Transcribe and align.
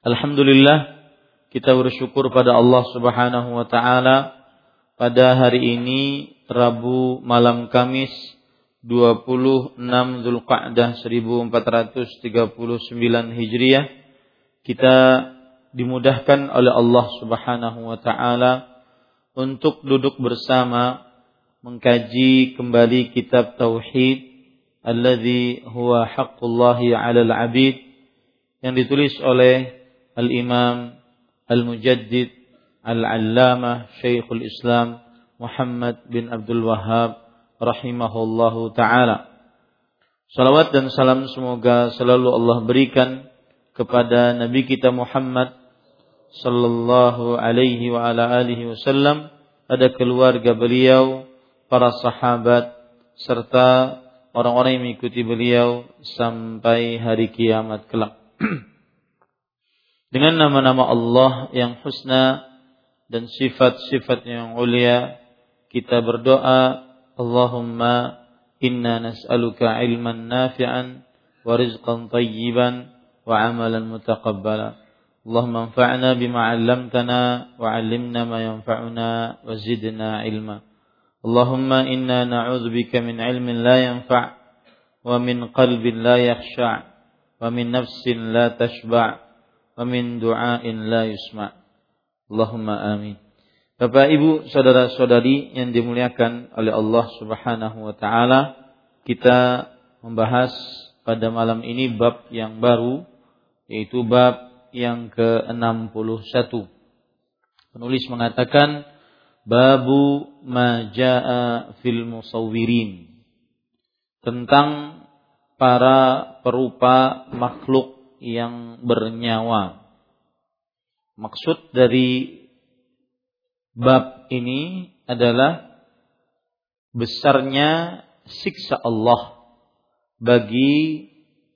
Alhamdulillah 0.00 0.96
kita 1.52 1.76
bersyukur 1.76 2.32
pada 2.32 2.56
Allah 2.56 2.88
Subhanahu 2.88 3.52
wa 3.52 3.68
taala. 3.68 4.32
Pada 4.96 5.36
hari 5.36 5.76
ini 5.76 6.32
Rabu 6.48 7.20
malam 7.20 7.68
Kamis 7.68 8.08
26 8.80 9.76
Zulqa'dah 10.24 10.96
1439 11.04 12.32
Hijriah 13.36 13.84
kita 14.64 14.96
dimudahkan 15.76 16.48
oleh 16.48 16.72
Allah 16.72 17.06
Subhanahu 17.20 17.92
wa 17.92 18.00
taala 18.00 18.80
untuk 19.36 19.84
duduk 19.84 20.16
bersama 20.16 21.12
mengkaji 21.60 22.56
kembali 22.56 23.12
kitab 23.12 23.60
tauhid 23.60 24.48
alladzi 24.80 25.60
huwa 25.68 26.08
haqqullahi 26.08 26.96
'alal 26.96 27.36
'abid 27.36 27.84
yang 28.64 28.72
ditulis 28.72 29.12
oleh 29.20 29.79
Al-Imam 30.16 30.98
Al-Mujaddid 31.50 32.30
Al-Allamah 32.86 33.90
Syekhul 34.00 34.46
Islam 34.46 35.02
Muhammad 35.40 36.04
bin 36.08 36.28
Abdul 36.28 36.64
Wahab 36.64 37.20
rahimahullahu 37.60 38.72
taala. 38.76 39.28
Salawat 40.30 40.70
dan 40.70 40.88
salam 40.94 41.26
semoga 41.32 41.90
selalu 41.96 42.28
Allah 42.30 42.58
berikan 42.64 43.10
kepada 43.74 44.36
Nabi 44.36 44.68
kita 44.68 44.92
Muhammad 44.92 45.56
sallallahu 46.44 47.40
alaihi 47.40 47.90
wa 47.90 48.06
ala 48.12 48.38
alihi 48.38 48.70
wasallam, 48.70 49.32
ada 49.66 49.90
keluarga 49.96 50.54
beliau, 50.54 51.26
para 51.70 51.94
sahabat 52.02 52.74
serta 53.14 54.02
orang-orang 54.34 54.78
yang 54.78 54.82
mengikuti 54.86 55.22
beliau 55.22 55.86
sampai 56.18 56.98
hari 56.98 57.30
kiamat 57.34 57.86
kelak. 57.90 58.18
dengan 60.10 60.42
nama-nama 60.42 60.90
Allah 60.90 61.32
yang 61.54 61.78
husna 61.86 62.42
dan 63.06 63.30
sifat-sifat 63.30 64.26
yang 64.26 64.58
ulia 64.58 65.22
kita 65.70 66.02
berdoa 66.02 66.82
Allahumma 67.14 68.26
inna 68.58 68.98
nas'aluka 68.98 69.78
ilman 69.86 70.26
nafi'an 70.26 71.06
wa 71.46 71.54
rizqan 71.54 72.10
tayyiban 72.10 72.90
wa 73.22 73.38
amalan 73.38 73.86
mutaqabbala. 73.86 74.82
Allahumma 75.22 75.70
anfa'na 75.70 76.18
bima 76.18 76.50
'allamtana 76.50 77.54
wa 77.54 77.70
'allimna 77.70 78.26
ma 78.26 78.42
yanfa'una 78.42 79.08
wa 79.46 79.52
zidna 79.62 80.26
ilma. 80.26 80.66
Allahumma 81.22 81.86
inna 81.86 82.26
na'udzubika 82.26 82.98
min 82.98 83.22
ilmin 83.22 83.62
la 83.62 83.78
yanfa' 83.78 84.26
wa 85.06 85.22
min 85.22 85.54
qalbin 85.54 86.02
la 86.02 86.18
yakhsha' 86.18 86.82
wa 87.38 87.46
min 87.52 87.70
nafsin 87.70 88.34
la 88.34 88.58
tashba' 88.58 89.29
wa 89.80 89.88
min 89.88 90.20
du'ain 90.20 90.92
la 90.92 91.08
yusma. 91.08 91.56
Allahumma 92.28 92.76
amin. 92.92 93.16
Bapak 93.80 94.12
Ibu, 94.12 94.52
saudara-saudari 94.52 95.56
yang 95.56 95.72
dimuliakan 95.72 96.52
oleh 96.52 96.68
Allah 96.68 97.08
Subhanahu 97.16 97.88
wa 97.88 97.96
taala, 97.96 98.60
kita 99.08 99.72
membahas 100.04 100.52
pada 101.00 101.32
malam 101.32 101.64
ini 101.64 101.96
bab 101.96 102.28
yang 102.28 102.60
baru 102.60 103.08
yaitu 103.72 104.04
bab 104.04 104.68
yang 104.76 105.08
ke-61. 105.16 106.68
Penulis 107.72 108.04
mengatakan 108.12 108.84
babu 109.48 110.28
majaa 110.44 111.72
fil 111.80 112.04
musawwirin 112.04 113.16
tentang 114.20 115.00
para 115.56 116.36
perupa 116.44 117.24
makhluk 117.32 117.99
yang 118.20 118.84
bernyawa. 118.84 119.80
Maksud 121.16 121.72
dari 121.72 122.44
bab 123.74 124.28
ini 124.28 124.92
adalah 125.08 125.82
besarnya 126.92 128.04
siksa 128.28 128.76
Allah 128.78 129.40
bagi 130.20 131.08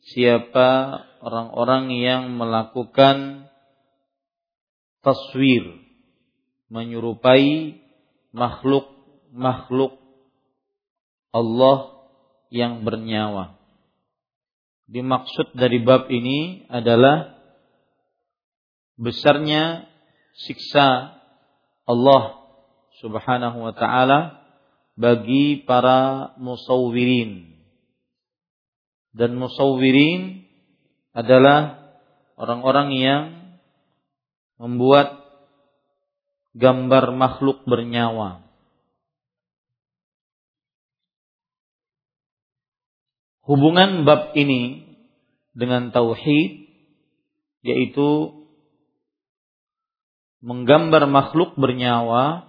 siapa 0.09 1.01
orang-orang 1.21 1.93
yang 1.93 2.23
melakukan 2.37 3.49
taswir 5.05 5.85
menyerupai 6.73 7.77
makhluk-makhluk 8.33 10.01
Allah 11.35 11.79
yang 12.49 12.87
bernyawa 12.87 13.64
dimaksud 14.89 15.57
dari 15.57 15.81
bab 15.81 16.13
ini 16.13 16.69
adalah 16.69 17.35
besarnya 19.01 19.89
siksa 20.47 21.19
Allah 21.85 22.25
Subhanahu 23.03 23.59
wa 23.69 23.75
taala 23.75 24.45
bagi 24.95 25.67
para 25.67 26.33
musawwirin. 26.39 27.53
Dan 29.15 29.39
musawwirin 29.39 30.47
adalah 31.15 31.91
orang-orang 32.35 32.89
yang 32.95 33.23
membuat 34.59 35.23
gambar 36.55 37.15
makhluk 37.15 37.67
bernyawa. 37.67 38.44
Hubungan 43.45 44.09
bab 44.09 44.33
ini 44.33 44.89
dengan 45.53 45.93
tauhid 45.93 46.65
yaitu 47.65 48.09
menggambar 50.45 51.09
makhluk 51.09 51.57
bernyawa 51.57 52.49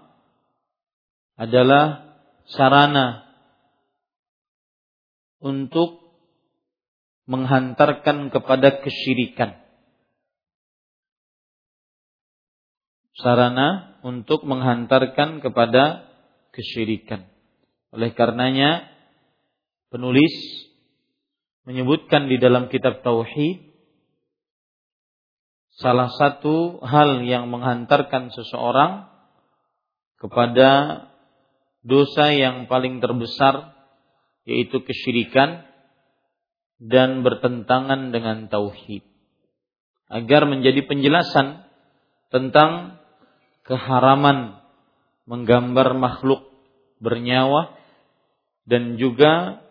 adalah 1.36 2.16
sarana 2.48 3.28
untuk 5.44 6.00
menghantarkan 7.28 8.32
kepada 8.32 8.80
kesyirikan. 8.80 9.60
Sarana 13.16 14.00
untuk 14.04 14.44
menghantarkan 14.44 15.40
kepada 15.40 16.08
kesyirikan. 16.52 17.28
Oleh 17.96 18.12
karenanya 18.12 18.92
penulis 19.88 20.36
menyebutkan 21.66 22.30
di 22.30 22.38
dalam 22.38 22.70
kitab 22.70 23.02
tauhid 23.02 23.74
salah 25.76 26.08
satu 26.08 26.80
hal 26.86 27.26
yang 27.28 27.52
menghantarkan 27.52 28.32
seseorang 28.32 29.12
kepada 30.22 31.04
dosa 31.84 32.32
yang 32.32 32.72
paling 32.72 33.04
terbesar 33.04 33.76
yaitu 34.48 34.80
kesyirikan 34.86 35.66
dan 36.78 37.26
bertentangan 37.26 38.14
dengan 38.14 38.48
tauhid. 38.48 39.04
Agar 40.06 40.46
menjadi 40.46 40.86
penjelasan 40.86 41.66
tentang 42.30 43.02
keharaman 43.66 44.62
menggambar 45.26 45.98
makhluk 45.98 46.46
bernyawa 47.02 47.74
dan 48.70 49.02
juga 49.02 49.65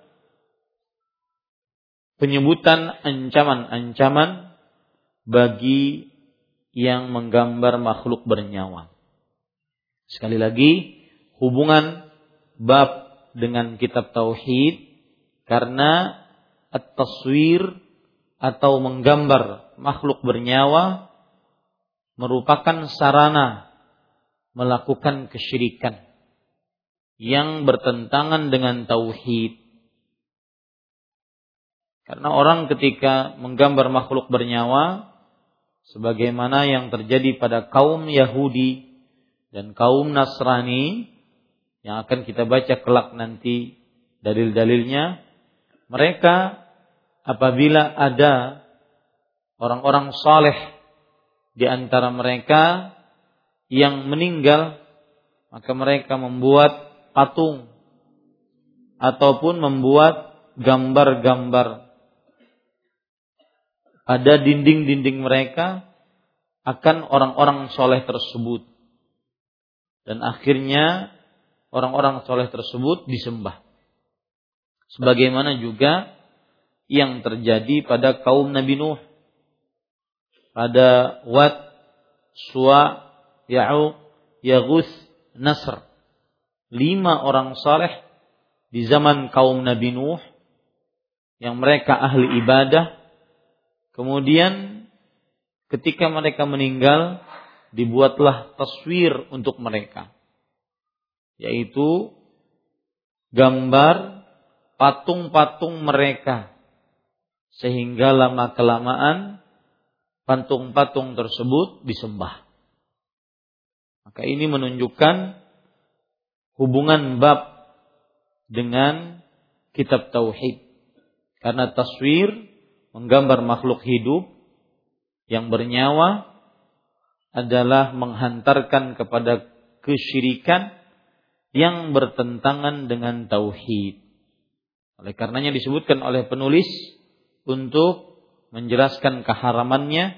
penyebutan 2.18 2.90
ancaman-ancaman 3.02 4.54
bagi 5.24 6.12
yang 6.74 7.14
menggambar 7.14 7.78
makhluk 7.78 8.26
bernyawa. 8.26 8.90
Sekali 10.10 10.36
lagi, 10.36 11.00
hubungan 11.38 12.10
bab 12.58 13.04
dengan 13.34 13.80
kitab 13.80 14.14
tauhid 14.14 14.94
karena 15.46 16.22
at-taswir 16.70 17.82
atau 18.38 18.82
menggambar 18.82 19.74
makhluk 19.78 20.22
bernyawa 20.22 21.10
merupakan 22.14 22.86
sarana 22.90 23.70
melakukan 24.54 25.26
kesyirikan 25.30 25.98
yang 27.18 27.66
bertentangan 27.66 28.50
dengan 28.50 28.86
tauhid. 28.86 29.63
Karena 32.04 32.28
orang 32.28 32.68
ketika 32.68 33.32
menggambar 33.40 33.88
makhluk 33.88 34.28
bernyawa 34.28 35.08
sebagaimana 35.88 36.68
yang 36.68 36.92
terjadi 36.92 37.40
pada 37.40 37.68
kaum 37.72 38.08
Yahudi 38.08 38.92
dan 39.52 39.72
kaum 39.72 40.12
Nasrani 40.12 41.08
yang 41.84 42.04
akan 42.04 42.28
kita 42.28 42.44
baca 42.44 42.80
kelak 42.80 43.12
nanti 43.16 43.76
dalil-dalilnya 44.24 45.20
mereka 45.88 46.64
apabila 47.24 47.92
ada 47.92 48.64
orang-orang 49.60 50.12
saleh 50.12 50.56
di 51.56 51.68
antara 51.68 52.08
mereka 52.12 52.92
yang 53.68 54.08
meninggal 54.08 54.80
maka 55.52 55.70
mereka 55.72 56.16
membuat 56.20 56.72
patung 57.14 57.68
ataupun 58.98 59.60
membuat 59.60 60.34
gambar-gambar 60.58 61.83
pada 64.04 64.36
dinding-dinding 64.40 65.24
mereka 65.24 65.88
akan 66.64 67.04
orang-orang 67.04 67.72
soleh 67.72 68.04
tersebut. 68.04 68.64
Dan 70.04 70.20
akhirnya 70.20 71.12
orang-orang 71.72 72.24
soleh 72.28 72.48
tersebut 72.52 73.08
disembah. 73.08 73.64
Sebagaimana 74.92 75.60
juga 75.60 76.12
yang 76.88 77.24
terjadi 77.24 77.84
pada 77.84 78.20
kaum 78.20 78.52
Nabi 78.52 78.76
Nuh. 78.76 79.00
Pada 80.52 81.20
Wat, 81.26 81.56
Suwa, 82.52 83.10
Ya'uq, 83.48 83.96
Yagus, 84.44 84.86
Nasr. 85.34 85.82
Lima 86.70 87.24
orang 87.24 87.56
saleh 87.58 87.90
di 88.68 88.84
zaman 88.86 89.32
kaum 89.32 89.64
Nabi 89.64 89.94
Nuh 89.94 90.20
yang 91.42 91.58
mereka 91.58 91.96
ahli 91.98 92.40
ibadah 92.42 93.03
kemudian 93.94 94.84
ketika 95.70 96.06
mereka 96.12 96.46
meninggal 96.46 97.24
dibuatlah 97.74 98.54
taswir 98.54 99.26
untuk 99.34 99.58
mereka. 99.58 100.14
Yaitu 101.42 102.14
gambar 103.34 104.22
patung-patung 104.78 105.82
mereka. 105.82 106.54
Sehingga 107.58 108.14
lama 108.14 108.54
kelamaan 108.54 109.42
patung-patung 110.26 111.18
tersebut 111.18 111.82
disembah. 111.82 112.46
Maka 114.06 114.22
ini 114.22 114.46
menunjukkan 114.46 115.42
hubungan 116.54 117.18
bab 117.18 117.66
dengan 118.46 119.26
kitab 119.74 120.14
tauhid. 120.14 120.62
Karena 121.42 121.74
taswir 121.74 122.53
menggambar 122.94 123.42
makhluk 123.42 123.82
hidup 123.82 124.30
yang 125.26 125.50
bernyawa 125.50 126.30
adalah 127.34 127.90
menghantarkan 127.90 128.94
kepada 128.94 129.50
kesyirikan 129.82 130.70
yang 131.50 131.90
bertentangan 131.90 132.86
dengan 132.86 133.26
tauhid. 133.26 133.98
Oleh 135.02 135.12
karenanya 135.18 135.50
disebutkan 135.50 135.98
oleh 136.06 136.30
penulis 136.30 136.66
untuk 137.42 138.22
menjelaskan 138.54 139.26
keharamannya 139.26 140.14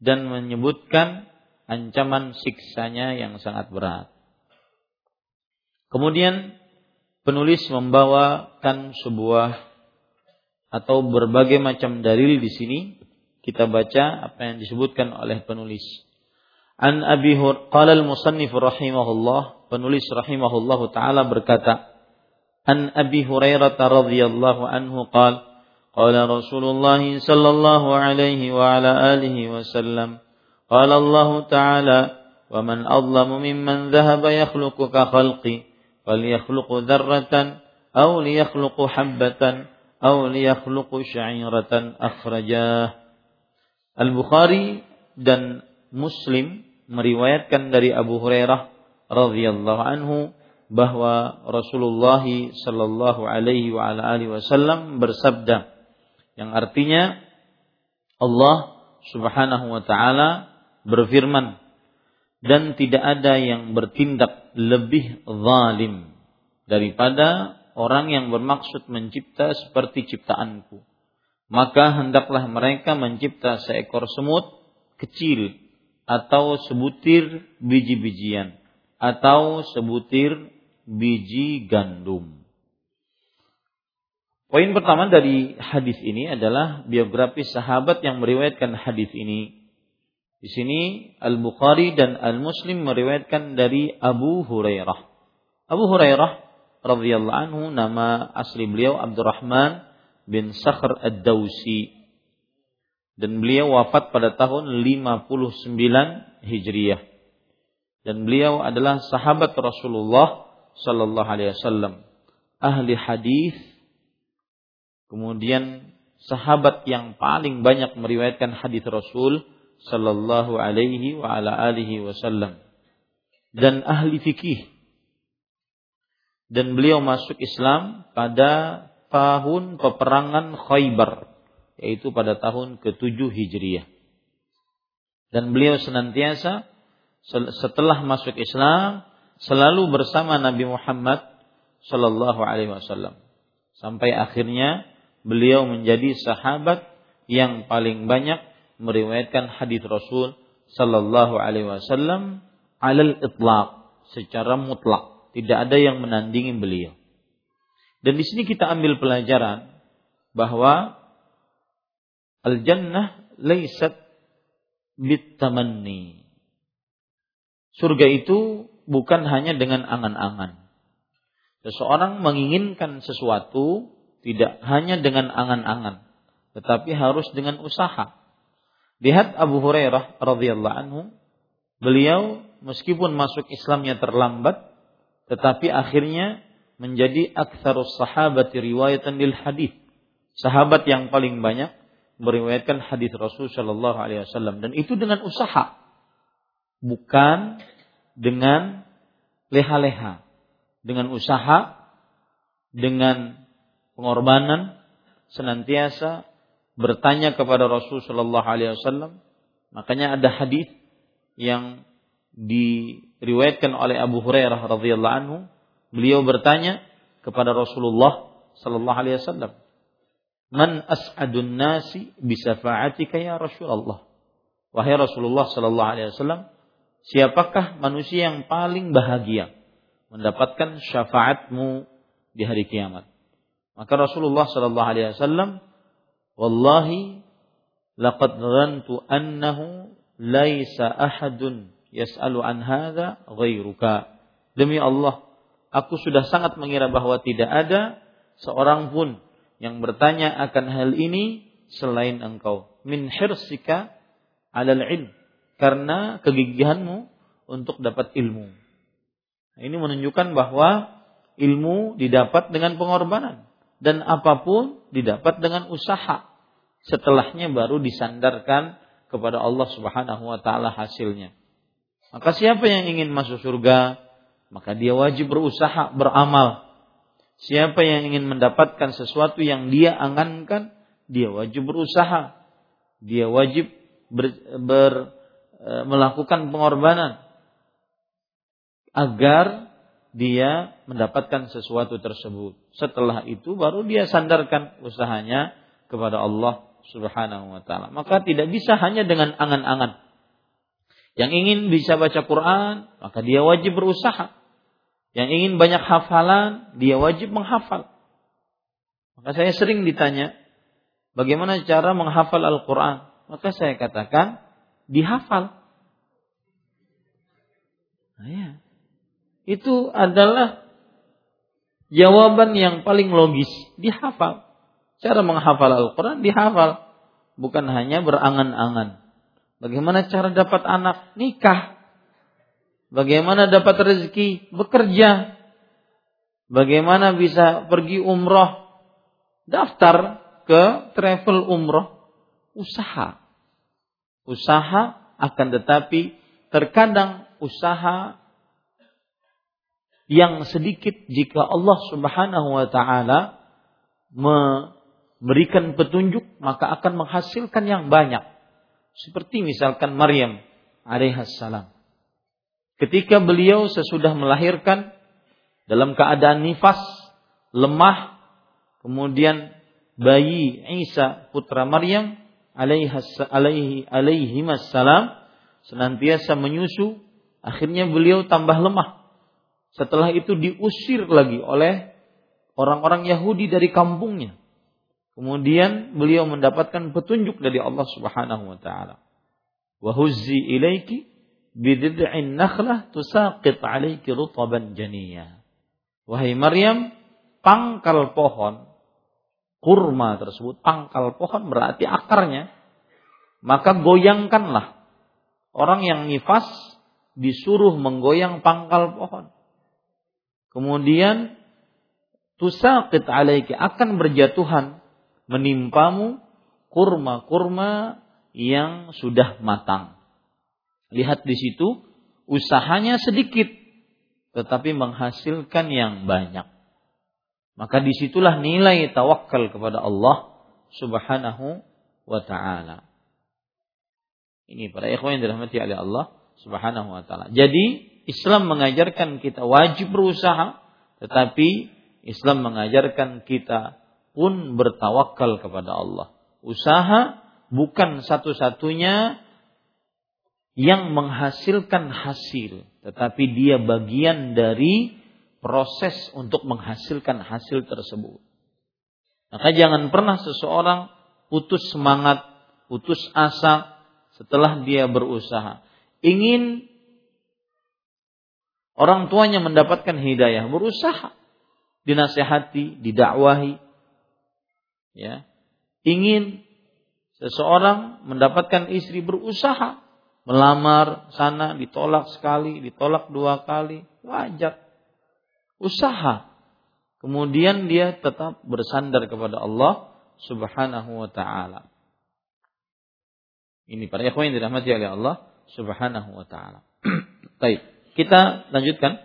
dan 0.00 0.24
menyebutkan 0.24 1.28
ancaman 1.68 2.32
siksanya 2.32 3.14
yang 3.20 3.36
sangat 3.38 3.68
berat. 3.68 4.08
Kemudian 5.92 6.56
penulis 7.22 7.60
membawakan 7.68 8.96
sebuah 9.04 9.69
atau 10.70 11.02
berbagai 11.02 11.58
macam 11.58 12.00
dalil 12.00 12.38
di 12.38 12.50
sini 12.50 12.78
kita 13.42 13.66
baca 13.66 14.30
apa 14.30 14.40
yang 14.40 14.56
disebutkan 14.62 15.10
oleh 15.10 15.42
penulis. 15.42 15.82
An 16.80 17.04
Abi 17.04 17.36
qala 17.68 17.92
al-musannif 17.92 18.54
rahimahullah 18.54 19.68
penulis 19.68 20.06
rahimahullahu 20.08 20.94
taala 20.96 21.28
berkata 21.28 21.92
An 22.64 22.88
Abi 22.96 23.26
Hurairah 23.26 23.76
radhiyallahu 23.76 24.62
anhu 24.64 25.10
qala 25.12 25.44
qala 25.92 26.24
Rasulullah 26.24 27.02
sallallahu 27.02 27.88
alaihi 27.90 28.54
wa 28.54 28.78
ala 28.78 28.96
alihi 29.12 29.50
wasallam 29.50 30.22
qala 30.70 30.94
Allah 31.02 31.30
taala 31.50 31.98
wa 32.48 32.60
man 32.62 32.86
adlamu 32.86 33.42
mimman 33.42 33.90
dhahaba 33.90 34.30
yakhluqu 34.32 34.88
ka 34.88 35.10
khalqi 35.10 35.66
falyakhluqu 36.06 36.86
dharratan 36.86 37.60
aw 37.92 38.22
liyakhluqu 38.22 38.86
habbatan 38.86 39.68
aw 40.00 40.16
liyakhluqu 40.32 41.04
sya'iratan 41.04 41.96
akhrajah 42.00 42.96
Al-Bukhari 44.00 44.80
dan 45.20 45.60
Muslim 45.92 46.64
meriwayatkan 46.88 47.68
dari 47.68 47.92
Abu 47.92 48.16
Hurairah 48.16 48.72
radhiyallahu 49.12 49.82
anhu 49.82 50.18
bahwa 50.70 51.42
Rasulullah 51.44 52.24
sallallahu 52.64 53.26
alaihi 53.26 53.74
wa 53.74 53.92
ala 53.92 54.16
alihi 54.16 54.40
wasallam 54.40 55.02
bersabda 55.02 55.68
yang 56.38 56.54
artinya 56.54 57.18
Allah 58.16 58.80
Subhanahu 59.10 59.66
wa 59.68 59.82
taala 59.82 60.48
berfirman 60.86 61.60
dan 62.40 62.72
tidak 62.78 63.02
ada 63.04 63.36
yang 63.36 63.76
bertindak 63.76 64.48
lebih 64.56 65.20
zalim 65.28 66.16
daripada 66.64 67.59
orang 67.80 68.12
yang 68.12 68.28
bermaksud 68.28 68.84
mencipta 68.92 69.56
seperti 69.56 70.04
ciptaanku. 70.04 70.84
Maka 71.48 71.96
hendaklah 71.96 72.44
mereka 72.46 72.92
mencipta 72.92 73.56
seekor 73.64 74.04
semut 74.12 74.60
kecil 75.00 75.56
atau 76.04 76.60
sebutir 76.68 77.48
biji-bijian 77.58 78.60
atau 79.00 79.64
sebutir 79.72 80.52
biji 80.84 81.66
gandum. 81.66 82.44
Poin 84.50 84.70
pertama 84.74 85.06
dari 85.06 85.54
hadis 85.56 85.96
ini 86.02 86.26
adalah 86.26 86.82
biografi 86.84 87.46
sahabat 87.46 88.02
yang 88.02 88.18
meriwayatkan 88.18 88.74
hadis 88.74 89.08
ini 89.14 89.70
di 90.42 90.48
sini 90.50 90.80
Al-Bukhari 91.22 91.94
dan 91.94 92.18
Al-Muslim 92.18 92.82
meriwayatkan 92.82 93.54
dari 93.54 93.94
Abu 94.02 94.42
Hurairah. 94.42 95.00
Abu 95.70 95.84
Hurairah 95.86 96.49
radhiyallahu 96.80 97.36
anhu 97.36 97.62
nama 97.72 98.28
asli 98.36 98.66
beliau 98.66 98.96
Abdurrahman 98.96 99.84
bin 100.28 100.52
Sakhr 100.56 100.96
Ad-Dausi. 101.00 102.00
Dan 103.20 103.44
beliau 103.44 103.76
wafat 103.76 104.16
pada 104.16 104.32
tahun 104.32 104.80
59 104.80 105.76
Hijriah. 106.40 107.00
Dan 108.00 108.24
beliau 108.24 108.64
adalah 108.64 109.04
sahabat 109.12 109.52
Rasulullah 109.52 110.48
sallallahu 110.80 111.28
alaihi 111.28 111.52
wasallam, 111.52 112.00
ahli 112.56 112.96
hadis 112.96 113.52
Kemudian 115.10 115.90
sahabat 116.30 116.86
yang 116.86 117.18
paling 117.18 117.66
banyak 117.66 117.98
meriwayatkan 117.98 118.54
hadis 118.54 118.86
Rasul 118.86 119.42
sallallahu 119.90 120.54
alaihi 120.54 121.18
wa 121.18 121.34
ala 121.34 121.50
alihi 121.50 122.06
wasallam 122.06 122.62
dan 123.50 123.82
ahli 123.82 124.22
fikih 124.22 124.70
dan 126.50 126.74
beliau 126.74 126.98
masuk 126.98 127.38
Islam 127.38 128.04
pada 128.12 128.84
tahun 129.14 129.78
peperangan 129.78 130.58
Khaybar 130.66 131.30
yaitu 131.80 132.12
pada 132.12 132.36
tahun 132.36 132.76
ke-7 132.84 133.16
Hijriah. 133.16 133.88
Dan 135.30 135.54
beliau 135.56 135.80
senantiasa 135.80 136.68
setelah 137.62 138.02
masuk 138.04 138.36
Islam 138.36 139.06
selalu 139.40 139.88
bersama 139.88 140.36
Nabi 140.36 140.68
Muhammad 140.68 141.24
sallallahu 141.88 142.44
alaihi 142.44 142.68
wasallam 142.68 143.16
sampai 143.80 144.12
akhirnya 144.12 144.84
beliau 145.24 145.64
menjadi 145.64 146.12
sahabat 146.20 146.84
yang 147.30 147.64
paling 147.70 148.04
banyak 148.04 148.42
meriwayatkan 148.76 149.48
hadis 149.48 149.80
Rasul 149.84 150.36
sallallahu 150.76 151.40
alaihi 151.40 151.68
wasallam 151.68 152.44
alal 152.82 153.16
itlaq 153.20 153.68
secara 154.12 154.60
mutlak 154.60 155.09
tidak 155.36 155.68
ada 155.68 155.76
yang 155.78 156.02
menandingi 156.02 156.56
beliau. 156.58 156.92
Dan 158.00 158.16
di 158.16 158.24
sini 158.24 158.48
kita 158.48 158.66
ambil 158.66 158.96
pelajaran 158.96 159.70
bahwa 160.32 160.96
al 162.40 162.64
jannah 162.64 163.28
laisat 163.36 163.96
bitamanni. 164.96 166.24
Surga 167.76 168.06
itu 168.08 168.68
bukan 168.84 169.24
hanya 169.24 169.56
dengan 169.56 169.86
angan-angan. 169.86 170.60
Seseorang 171.60 172.24
menginginkan 172.24 173.04
sesuatu 173.04 173.92
tidak 174.24 174.60
hanya 174.64 175.00
dengan 175.00 175.28
angan-angan, 175.28 176.04
tetapi 176.56 176.92
harus 176.92 177.28
dengan 177.36 177.60
usaha. 177.60 178.16
Lihat 179.00 179.36
Abu 179.36 179.64
Hurairah 179.64 180.20
radhiyallahu 180.20 180.76
anhu, 180.76 181.00
beliau 181.80 182.44
meskipun 182.60 183.16
masuk 183.16 183.48
Islamnya 183.48 183.96
terlambat, 183.96 184.60
tetapi 185.30 185.70
akhirnya 185.70 186.42
menjadi 186.82 187.30
aktsarus 187.38 187.94
sahabati 187.94 188.58
riwayatan 188.58 189.22
lil 189.22 189.30
hadis. 189.30 189.70
Sahabat 190.34 190.82
yang 190.90 191.14
paling 191.14 191.38
banyak 191.38 191.70
meriwayatkan 192.18 192.82
hadis 192.82 193.14
Rasul 193.14 193.46
Shallallahu 193.46 193.94
alaihi 193.94 194.26
wasallam 194.26 194.58
dan 194.58 194.74
itu 194.74 194.98
dengan 194.98 195.22
usaha. 195.22 195.78
Bukan 196.82 197.62
dengan 198.18 198.82
leha-leha. 199.54 200.26
Dengan 200.80 201.12
usaha, 201.12 201.76
dengan 202.72 203.44
pengorbanan 203.94 204.80
senantiasa 205.36 206.24
bertanya 206.80 207.36
kepada 207.36 207.68
Rasul 207.68 208.00
Shallallahu 208.00 208.46
Alaihi 208.46 208.72
Wasallam. 208.80 209.20
Makanya 209.76 210.16
ada 210.16 210.32
hadis 210.32 210.66
yang 211.36 211.84
diriwayatkan 213.20 213.70
oleh 213.76 214.00
Abu 214.00 214.24
Hurairah 214.24 214.60
radhiyallahu 214.64 215.16
anhu. 215.24 215.36
Beliau 215.92 216.24
bertanya 216.24 216.80
kepada 217.20 217.52
Rasulullah 217.52 218.32
Shallallahu 218.60 218.98
Alaihi 218.98 219.20
Wasallam, 219.20 219.52
Man 220.50 220.82
as'adun 220.82 221.54
nasi 221.54 222.10
bisafa'atika 222.18 223.22
ya 223.22 223.38
Rasulullah. 223.38 224.02
Wahai 224.74 224.98
Rasulullah 224.98 225.46
Shallallahu 225.46 225.90
Alaihi 225.94 226.10
Wasallam, 226.10 226.50
siapakah 227.06 227.78
manusia 227.78 228.34
yang 228.34 228.50
paling 228.50 228.90
bahagia 228.90 229.54
mendapatkan 230.10 230.82
syafaatmu 230.90 231.86
di 232.34 232.42
hari 232.42 232.66
kiamat? 232.66 233.06
Maka 233.78 233.94
Rasulullah 233.94 234.50
Shallallahu 234.50 234.90
Alaihi 234.90 235.14
Wasallam, 235.14 235.62
wallahi 236.34 237.22
laqad 237.94 238.34
rantu 238.42 239.06
annahu 239.06 239.94
laisa 240.18 240.90
ahadun 240.90 241.70
yas'alu 241.94 242.42
an 242.42 242.62
hadza 242.62 243.22
ghairuka. 243.26 244.18
Demi 244.54 244.78
Allah, 244.78 245.22
aku 245.70 245.98
sudah 246.00 246.26
sangat 246.26 246.58
mengira 246.58 246.90
bahwa 246.90 247.22
tidak 247.22 247.50
ada 247.50 248.02
seorang 248.42 248.90
pun 248.90 249.22
yang 249.60 249.84
bertanya 249.84 250.32
akan 250.50 250.66
hal 250.72 250.90
ini 250.96 251.46
selain 251.70 252.24
engkau. 252.24 252.66
Min 252.82 253.12
hirsika 253.12 253.92
alal 254.50 254.82
ilm. 254.82 255.12
Karena 255.60 256.18
kegigihanmu 256.24 257.06
untuk 257.50 257.76
dapat 257.84 258.16
ilmu. 258.16 258.48
Ini 259.60 259.76
menunjukkan 259.76 260.32
bahwa 260.32 260.88
ilmu 261.36 262.00
didapat 262.00 262.48
dengan 262.48 262.80
pengorbanan 262.80 263.44
dan 263.80 264.00
apa 264.00 264.40
pun 264.40 264.80
didapat 264.88 265.40
dengan 265.44 265.68
usaha. 265.68 266.28
Setelahnya 266.88 267.52
baru 267.52 267.76
disandarkan 267.76 268.80
kepada 269.12 269.36
Allah 269.36 269.68
Subhanahu 269.68 270.22
wa 270.24 270.38
taala 270.40 270.72
hasilnya. 270.72 271.36
Maka 272.10 272.34
siapa 272.34 272.66
yang 272.66 272.90
ingin 272.90 273.14
masuk 273.14 273.38
surga, 273.38 274.02
maka 274.50 274.74
dia 274.74 274.94
wajib 274.98 275.30
berusaha, 275.30 275.94
beramal. 275.94 276.66
Siapa 277.40 277.80
yang 277.86 278.10
ingin 278.10 278.26
mendapatkan 278.26 278.92
sesuatu 278.92 279.40
yang 279.40 279.70
dia 279.70 279.94
angankan, 279.94 280.74
dia 281.06 281.30
wajib 281.30 281.70
berusaha. 281.70 282.36
Dia 283.00 283.30
wajib 283.30 283.72
ber, 284.12 284.26
ber, 284.60 284.92
e, 285.56 285.70
melakukan 285.88 286.52
pengorbanan 286.52 287.24
agar 288.92 289.70
dia 290.10 290.74
mendapatkan 290.90 291.48
sesuatu 291.54 292.02
tersebut. 292.02 292.58
Setelah 292.74 293.22
itu 293.30 293.54
baru 293.54 293.86
dia 293.86 294.10
sandarkan 294.10 294.82
usahanya 294.82 295.54
kepada 295.86 296.18
Allah 296.18 296.66
Subhanahu 296.90 297.54
wa 297.54 297.62
taala. 297.62 297.94
Maka 297.94 298.20
tidak 298.26 298.50
bisa 298.50 298.74
hanya 298.74 299.06
dengan 299.06 299.32
angan-angan. 299.38 300.09
Yang 301.18 301.30
ingin 301.34 301.58
bisa 301.74 301.98
baca 301.98 302.20
Quran, 302.22 302.74
maka 303.02 303.18
dia 303.20 303.42
wajib 303.42 303.74
berusaha. 303.74 304.34
Yang 305.10 305.28
ingin 305.34 305.52
banyak 305.58 305.82
hafalan, 305.82 306.78
dia 306.78 306.96
wajib 306.98 307.34
menghafal. 307.34 307.90
Maka 309.18 309.30
saya 309.34 309.52
sering 309.52 309.82
ditanya, 309.82 310.38
bagaimana 311.18 311.66
cara 311.66 311.92
menghafal 311.92 312.40
Al-Quran? 312.40 313.10
Maka 313.26 313.48
saya 313.50 313.74
katakan, 313.74 314.38
dihafal. 314.86 315.58
Nah, 318.20 318.28
ya 318.28 318.48
itu 319.50 319.90
adalah 319.90 320.62
jawaban 321.90 322.54
yang 322.54 322.86
paling 322.86 323.10
logis, 323.10 323.50
dihafal. 323.82 324.46
Cara 325.02 325.20
menghafal 325.26 325.74
Al-Quran 325.74 326.22
dihafal, 326.22 326.86
bukan 327.34 327.66
hanya 327.66 328.04
berangan-angan. 328.04 328.99
Bagaimana 329.60 330.08
cara 330.08 330.32
dapat 330.32 330.64
anak? 330.64 331.12
Nikah. 331.20 331.76
Bagaimana 332.88 333.46
dapat 333.46 333.76
rezeki? 333.76 334.50
Bekerja. 334.56 335.36
Bagaimana 336.48 337.12
bisa 337.14 337.68
pergi 337.68 338.00
umroh? 338.00 338.66
Daftar 339.44 340.24
ke 340.48 340.96
travel 340.96 341.44
umroh. 341.44 342.08
Usaha. 342.56 343.20
Usaha 344.24 344.96
akan 345.20 345.46
tetapi 345.60 346.16
terkadang 346.48 347.28
usaha 347.38 348.16
yang 350.10 350.42
sedikit 350.48 350.96
jika 351.06 351.38
Allah 351.38 351.78
Subhanahu 351.92 352.48
wa 352.58 352.66
taala 352.66 353.38
memberikan 354.10 355.78
petunjuk 355.78 356.26
maka 356.42 356.74
akan 356.80 357.06
menghasilkan 357.06 357.64
yang 357.68 357.92
banyak. 357.92 358.39
Seperti 359.00 359.40
misalkan 359.40 359.96
Maryam 359.96 360.40
alaihissalam. 360.84 361.72
Ketika 362.80 363.20
beliau 363.20 363.68
sesudah 363.68 364.16
melahirkan 364.16 364.92
dalam 365.68 365.92
keadaan 365.92 366.44
nifas, 366.44 366.80
lemah, 367.52 368.20
kemudian 368.80 369.52
bayi 370.00 370.64
Isa 370.84 371.28
putra 371.32 371.68
Maryam 371.68 372.16
alaihi 372.56 373.84
alaihi 373.88 374.40
salam 374.72 375.12
senantiasa 375.68 376.36
menyusu, 376.40 377.00
akhirnya 377.44 377.84
beliau 377.88 378.24
tambah 378.24 378.56
lemah 378.56 379.00
setelah 379.76 380.10
itu 380.10 380.34
diusir 380.34 381.06
lagi 381.06 381.38
oleh 381.38 381.94
orang-orang 382.58 383.06
Yahudi 383.06 383.46
dari 383.46 383.70
kampungnya. 383.70 384.39
Kemudian 385.20 386.00
beliau 386.00 386.24
mendapatkan 386.24 386.96
petunjuk 386.96 387.44
dari 387.44 387.60
Allah 387.60 387.84
Subhanahu 387.84 388.56
wa 388.56 388.56
taala. 388.56 388.96
Wa 389.76 389.92
huzzi 389.92 390.32
ilaiki 390.56 391.04
bid'in 391.52 392.40
nakhlah 392.40 392.88
tusaqit 392.88 393.60
'alaiki 393.60 394.16
rutaban 394.16 394.72
janiyya. 394.72 395.44
Wahai 396.08 396.32
Maryam, 396.32 396.96
pangkal 397.44 398.16
pohon 398.16 398.64
kurma 399.60 400.16
tersebut, 400.16 400.64
pangkal 400.64 401.12
pohon 401.20 401.52
berarti 401.52 401.84
akarnya, 401.84 402.48
maka 403.44 403.76
goyangkanlah. 403.76 404.72
Orang 405.52 405.84
yang 405.84 406.08
nifas 406.08 406.48
disuruh 407.12 407.76
menggoyang 407.76 408.40
pangkal 408.40 408.96
pohon. 408.96 409.28
Kemudian 410.48 411.36
tusaqit 412.40 413.04
alaiki 413.04 413.52
akan 413.52 414.00
berjatuhan 414.00 414.79
menimpamu 415.30 416.18
kurma-kurma 416.74 418.02
yang 418.34 418.90
sudah 418.98 419.38
matang. 419.38 419.94
Lihat 420.90 421.22
di 421.22 421.38
situ, 421.38 421.86
usahanya 422.26 422.98
sedikit, 422.98 423.46
tetapi 424.34 424.74
menghasilkan 424.74 425.70
yang 425.70 426.10
banyak. 426.10 426.46
Maka 427.54 427.76
di 427.78 427.94
situlah 427.94 428.42
nilai 428.42 428.90
tawakal 428.90 429.54
kepada 429.54 429.78
Allah 429.78 430.34
Subhanahu 430.78 431.62
wa 432.06 432.20
Ta'ala. 432.26 432.86
Ini 434.50 434.74
para 434.74 434.90
ikhwan 434.90 435.18
yang 435.18 435.22
dirahmati 435.30 435.62
oleh 435.62 435.78
Allah 435.78 436.04
Subhanahu 436.42 436.90
wa 436.90 437.02
Ta'ala. 437.06 437.30
Jadi, 437.30 437.86
Islam 438.10 438.50
mengajarkan 438.50 439.22
kita 439.22 439.46
wajib 439.46 439.94
berusaha, 439.94 440.58
tetapi 440.98 441.70
Islam 442.02 442.42
mengajarkan 442.42 443.22
kita 443.28 443.78
pun 444.12 444.58
bertawakal 444.58 445.38
kepada 445.38 445.72
Allah. 445.74 446.06
Usaha 446.40 447.20
bukan 447.52 448.02
satu-satunya 448.02 449.22
yang 450.58 450.92
menghasilkan 450.92 451.88
hasil, 451.88 452.66
tetapi 452.84 453.22
dia 453.32 453.56
bagian 453.62 454.34
dari 454.34 454.98
proses 455.40 455.94
untuk 456.12 456.44
menghasilkan 456.44 457.22
hasil 457.22 457.64
tersebut. 457.64 458.20
Maka 459.30 459.54
jangan 459.54 459.88
pernah 459.94 460.18
seseorang 460.18 460.90
putus 461.30 461.70
semangat, 461.70 462.26
putus 462.66 462.98
asa 463.14 463.78
setelah 464.18 464.66
dia 464.66 464.90
berusaha. 464.90 465.62
Ingin 466.02 466.66
orang 468.74 469.06
tuanya 469.06 469.38
mendapatkan 469.38 469.96
hidayah, 469.96 470.50
berusaha 470.50 471.14
dinasehati, 471.84 472.80
didakwahi. 472.80 473.58
Ya. 474.96 475.28
Ingin 475.86 476.44
seseorang 477.20 478.04
mendapatkan 478.08 478.68
istri 478.72 479.00
berusaha 479.04 479.80
melamar 480.28 481.10
sana 481.16 481.56
ditolak 481.56 482.12
sekali, 482.12 482.60
ditolak 482.60 483.08
dua 483.08 483.44
kali, 483.44 483.84
wajar. 484.04 484.60
Usaha. 485.60 486.28
Kemudian 487.00 487.68
dia 487.68 487.96
tetap 487.96 488.44
bersandar 488.44 489.08
kepada 489.08 489.40
Allah 489.40 489.96
Subhanahu 490.28 491.00
wa 491.00 491.08
taala. 491.08 491.72
Ini 493.70 493.88
para 493.88 494.04
ikhwan 494.04 494.28
yang 494.28 494.36
dirahmati 494.36 494.68
oleh 494.68 494.88
Allah 494.92 495.14
Subhanahu 495.56 496.12
wa 496.12 496.26
taala. 496.28 496.60
Baik, 497.40 497.64
kita 497.96 498.52
lanjutkan 498.52 499.00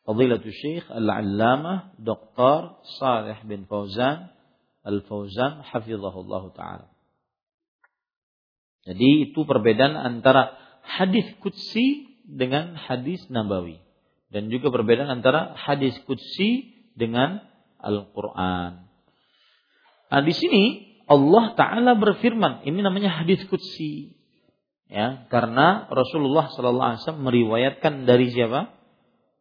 Fadilatul 0.03 0.51
Syekh 0.51 0.91
Al-Allamah 0.91 1.95
Dr. 2.03 2.83
Saleh 2.99 3.39
bin 3.47 3.71
Fauzan 3.71 4.35
Al-Fauzan 4.83 5.63
hafizahullah 5.71 6.51
taala. 6.59 6.90
Jadi 8.89 9.31
itu 9.31 9.45
perbedaan 9.45 9.93
antara 9.97 10.57
hadis 10.81 11.29
kutsi 11.45 12.17
dengan 12.25 12.79
hadis 12.79 13.21
nabawi 13.29 13.83
dan 14.31 14.49
juga 14.49 14.71
perbedaan 14.71 15.11
antara 15.11 15.59
hadis 15.59 15.99
kutsi 16.07 16.79
dengan 16.95 17.43
Al-Qur'an. 17.83 18.87
Nah, 20.11 20.23
di 20.23 20.35
sini 20.35 20.65
Allah 21.11 21.59
taala 21.59 21.99
berfirman, 21.99 22.63
ini 22.63 22.81
namanya 22.87 23.11
hadis 23.23 23.43
kutsi. 23.51 24.15
Ya, 24.91 25.27
karena 25.31 25.87
Rasulullah 25.91 26.51
sallallahu 26.51 26.89
alaihi 26.95 27.03
wasallam 27.03 27.27
meriwayatkan 27.27 27.93
dari 28.07 28.27
siapa? 28.31 28.75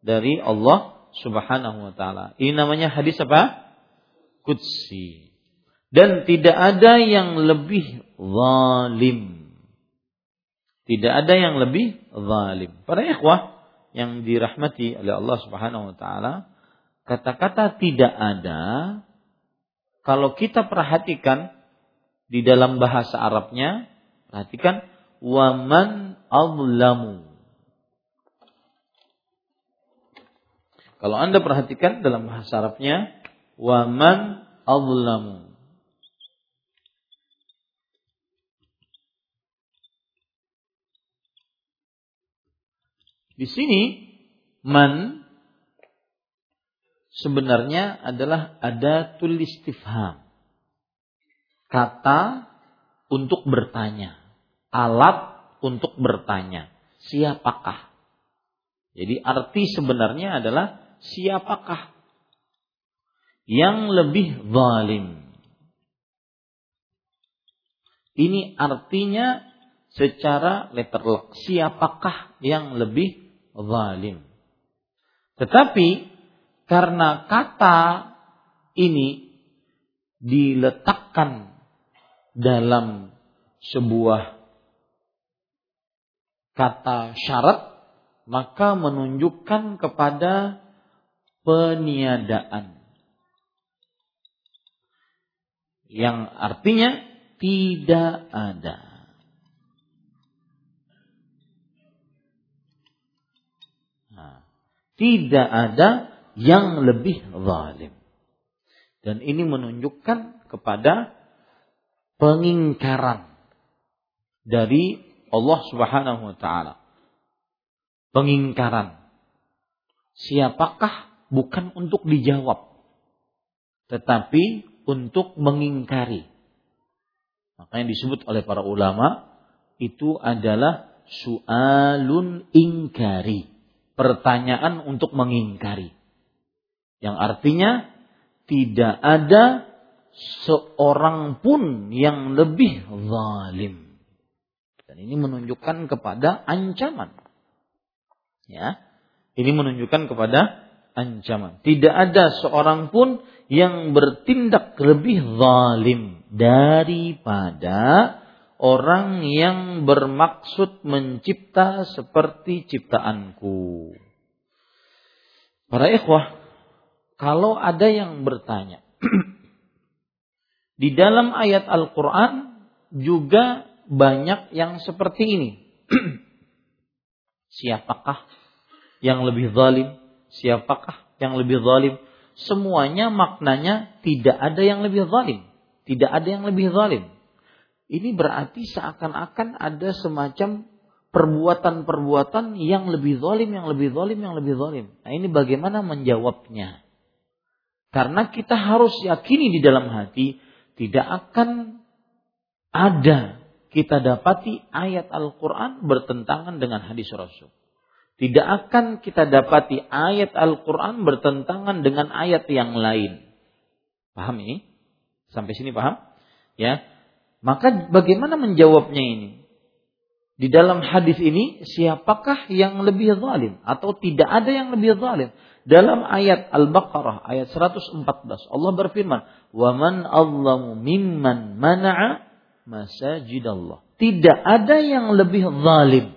Dari 0.02 0.38
Allah 0.42 1.10
Subhanahu 1.26 1.90
wa 1.90 1.94
taala. 1.94 2.38
Ini 2.38 2.54
namanya 2.54 2.90
hadis 2.94 3.18
apa? 3.22 3.70
Kutsi. 4.46 5.29
Dan 5.90 6.30
tidak 6.30 6.54
ada 6.54 7.02
yang 7.02 7.38
lebih 7.38 8.06
zalim. 8.18 9.20
Tidak 10.86 11.14
ada 11.14 11.34
yang 11.34 11.58
lebih 11.58 11.98
zalim. 12.14 12.72
Para 12.86 13.02
ikhwah 13.06 13.58
yang 13.94 14.22
dirahmati 14.22 15.02
oleh 15.02 15.14
Allah 15.18 15.38
Subhanahu 15.42 15.94
wa 15.94 15.96
taala, 15.98 16.34
kata-kata 17.10 17.82
tidak 17.82 18.14
ada 18.14 18.62
kalau 20.06 20.34
kita 20.34 20.66
perhatikan 20.66 21.54
di 22.30 22.46
dalam 22.46 22.78
bahasa 22.78 23.18
Arabnya, 23.18 23.90
perhatikan 24.30 24.86
waman 25.22 26.18
azlamu. 26.30 27.26
Kalau 31.00 31.18
Anda 31.18 31.40
perhatikan 31.40 32.02
dalam 32.06 32.30
bahasa 32.30 32.62
Arabnya, 32.62 33.10
waman 33.58 34.46
azlamu. 34.66 35.49
Di 43.40 43.48
sini 43.48 44.04
man 44.68 45.24
sebenarnya 47.24 48.04
adalah 48.04 48.60
ada 48.60 49.16
tulis 49.16 49.48
istifham. 49.48 50.20
Kata 51.72 52.52
untuk 53.08 53.48
bertanya, 53.48 54.20
alat 54.76 55.40
untuk 55.64 55.96
bertanya, 55.96 56.68
siapakah? 57.08 57.88
Jadi 58.92 59.24
arti 59.24 59.72
sebenarnya 59.72 60.44
adalah 60.44 61.00
siapakah 61.00 61.96
yang 63.48 63.88
lebih 63.88 64.52
zalim? 64.52 65.32
Ini 68.20 68.60
artinya 68.60 69.48
secara 69.96 70.68
letterlock. 70.76 71.40
Siapakah 71.48 72.36
yang 72.44 72.76
lebih 72.76 73.29
zalim. 73.56 74.26
Tetapi 75.40 75.88
karena 76.70 77.26
kata 77.26 77.80
ini 78.76 79.32
diletakkan 80.20 81.56
dalam 82.36 83.16
sebuah 83.64 84.36
kata 86.54 87.16
syarat 87.16 87.60
maka 88.28 88.76
menunjukkan 88.76 89.80
kepada 89.80 90.60
peniadaan 91.48 92.78
yang 95.90 96.28
artinya 96.28 97.00
tidak 97.40 98.28
ada 98.30 98.89
Tidak 105.00 105.48
ada 105.48 106.12
yang 106.36 106.84
lebih 106.84 107.24
zalim. 107.32 107.96
Dan 109.00 109.24
ini 109.24 109.48
menunjukkan 109.48 110.52
kepada 110.52 111.16
pengingkaran 112.20 113.32
dari 114.44 115.00
Allah 115.32 115.60
Subhanahu 115.72 116.22
wa 116.34 116.36
taala. 116.36 116.74
Pengingkaran. 118.12 119.00
Siapakah 120.20 121.08
bukan 121.32 121.72
untuk 121.80 122.04
dijawab, 122.04 122.76
tetapi 123.88 124.68
untuk 124.84 125.40
mengingkari. 125.40 126.28
Makanya 127.56 127.86
disebut 127.88 128.28
oleh 128.28 128.44
para 128.44 128.66
ulama 128.66 129.32
itu 129.80 130.20
adalah 130.20 130.92
sualun 131.24 132.52
ingkari. 132.52 133.59
Pertanyaan 134.00 134.80
untuk 134.88 135.12
mengingkari. 135.12 135.92
Yang 137.04 137.16
artinya 137.20 137.72
tidak 138.48 138.96
ada 139.04 139.44
seorang 140.48 141.44
pun 141.44 141.92
yang 141.92 142.40
lebih 142.40 142.88
zalim. 142.88 144.00
Dan 144.88 144.96
ini 145.04 145.16
menunjukkan 145.20 145.92
kepada 145.92 146.40
ancaman. 146.48 147.12
Ya. 148.48 148.80
Ini 149.36 149.52
menunjukkan 149.52 150.10
kepada 150.10 150.70
ancaman. 150.98 151.62
Tidak 151.62 151.94
ada 151.94 152.34
seorang 152.42 152.90
pun 152.90 153.22
yang 153.48 153.96
bertindak 153.96 154.76
lebih 154.82 155.40
zalim 155.40 156.26
daripada 156.34 158.19
orang 158.60 159.24
yang 159.24 159.88
bermaksud 159.88 160.84
mencipta 160.84 161.88
seperti 161.88 162.68
ciptaanku. 162.68 163.96
Para 165.72 165.88
ikhwah, 165.88 166.36
kalau 167.16 167.56
ada 167.56 167.88
yang 167.88 168.28
bertanya, 168.28 168.84
di 170.82 170.92
dalam 170.92 171.32
ayat 171.32 171.66
Al-Quran 171.72 172.60
juga 172.92 173.64
banyak 173.88 174.52
yang 174.52 174.84
seperti 174.84 175.24
ini. 175.40 175.52
Siapakah 177.56 178.28
yang 179.00 179.24
lebih 179.24 179.56
zalim? 179.56 179.96
Siapakah 180.36 181.18
yang 181.18 181.40
lebih 181.40 181.64
zalim? 181.64 181.96
Semuanya 182.36 183.08
maknanya 183.12 184.00
tidak 184.04 184.36
ada 184.36 184.62
yang 184.62 184.84
lebih 184.84 185.08
zalim. 185.08 185.48
Tidak 185.88 186.08
ada 186.08 186.28
yang 186.28 186.44
lebih 186.46 186.72
zalim. 186.72 187.19
Ini 187.90 188.14
berarti 188.14 188.70
seakan-akan 188.70 189.58
ada 189.58 189.90
semacam 189.98 190.70
perbuatan-perbuatan 191.10 192.54
yang 192.62 192.94
lebih 192.94 193.18
zalim, 193.18 193.50
yang 193.50 193.66
lebih 193.66 193.90
zalim, 193.98 194.22
yang 194.22 194.38
lebih 194.38 194.54
zalim. 194.62 194.94
Nah 195.02 195.12
ini 195.12 195.26
bagaimana 195.26 195.82
menjawabnya? 195.82 196.86
Karena 197.90 198.30
kita 198.30 198.54
harus 198.54 198.94
yakini 199.02 199.50
di 199.50 199.60
dalam 199.66 199.90
hati 199.90 200.38
tidak 200.78 201.34
akan 201.34 201.82
ada 202.70 203.42
kita 203.74 204.06
dapati 204.06 204.70
ayat 204.70 205.10
Al-Quran 205.10 205.90
bertentangan 205.90 206.62
dengan 206.62 206.86
hadis 206.86 207.10
Rasul. 207.10 207.50
Tidak 208.20 208.46
akan 208.46 209.02
kita 209.02 209.26
dapati 209.32 209.82
ayat 209.90 210.38
Al-Quran 210.38 211.08
bertentangan 211.08 211.82
dengan 211.82 212.14
ayat 212.14 212.46
yang 212.52 212.78
lain. 212.78 213.26
Paham 214.14 214.38
ini? 214.46 214.62
Sampai 215.34 215.58
sini 215.58 215.74
paham? 215.74 215.98
Ya, 216.60 216.84
maka 217.40 217.88
bagaimana 217.88 218.36
menjawabnya 218.36 219.00
ini? 219.00 219.30
Di 220.40 220.48
dalam 220.48 220.80
hadis 220.80 221.20
ini 221.20 221.68
siapakah 221.68 222.48
yang 222.48 222.80
lebih 222.88 223.20
zalim 223.20 223.60
atau 223.68 223.92
tidak 223.92 224.28
ada 224.28 224.52
yang 224.52 224.72
lebih 224.72 224.96
zalim? 224.96 225.36
Dalam 225.68 226.08
ayat 226.08 226.48
Al-Baqarah 226.56 227.28
ayat 227.28 227.52
114 227.52 228.48
Allah 228.48 228.72
berfirman, 228.72 229.22
"Wa 229.52 229.76
man 229.76 230.08
azlamu 230.08 230.80
mimman 230.80 231.60
mana'a 231.60 232.24
masajidallah." 232.64 233.84
Tidak 234.00 234.38
ada 234.40 234.80
yang 234.80 235.12
lebih 235.12 235.44
zalim 235.44 236.16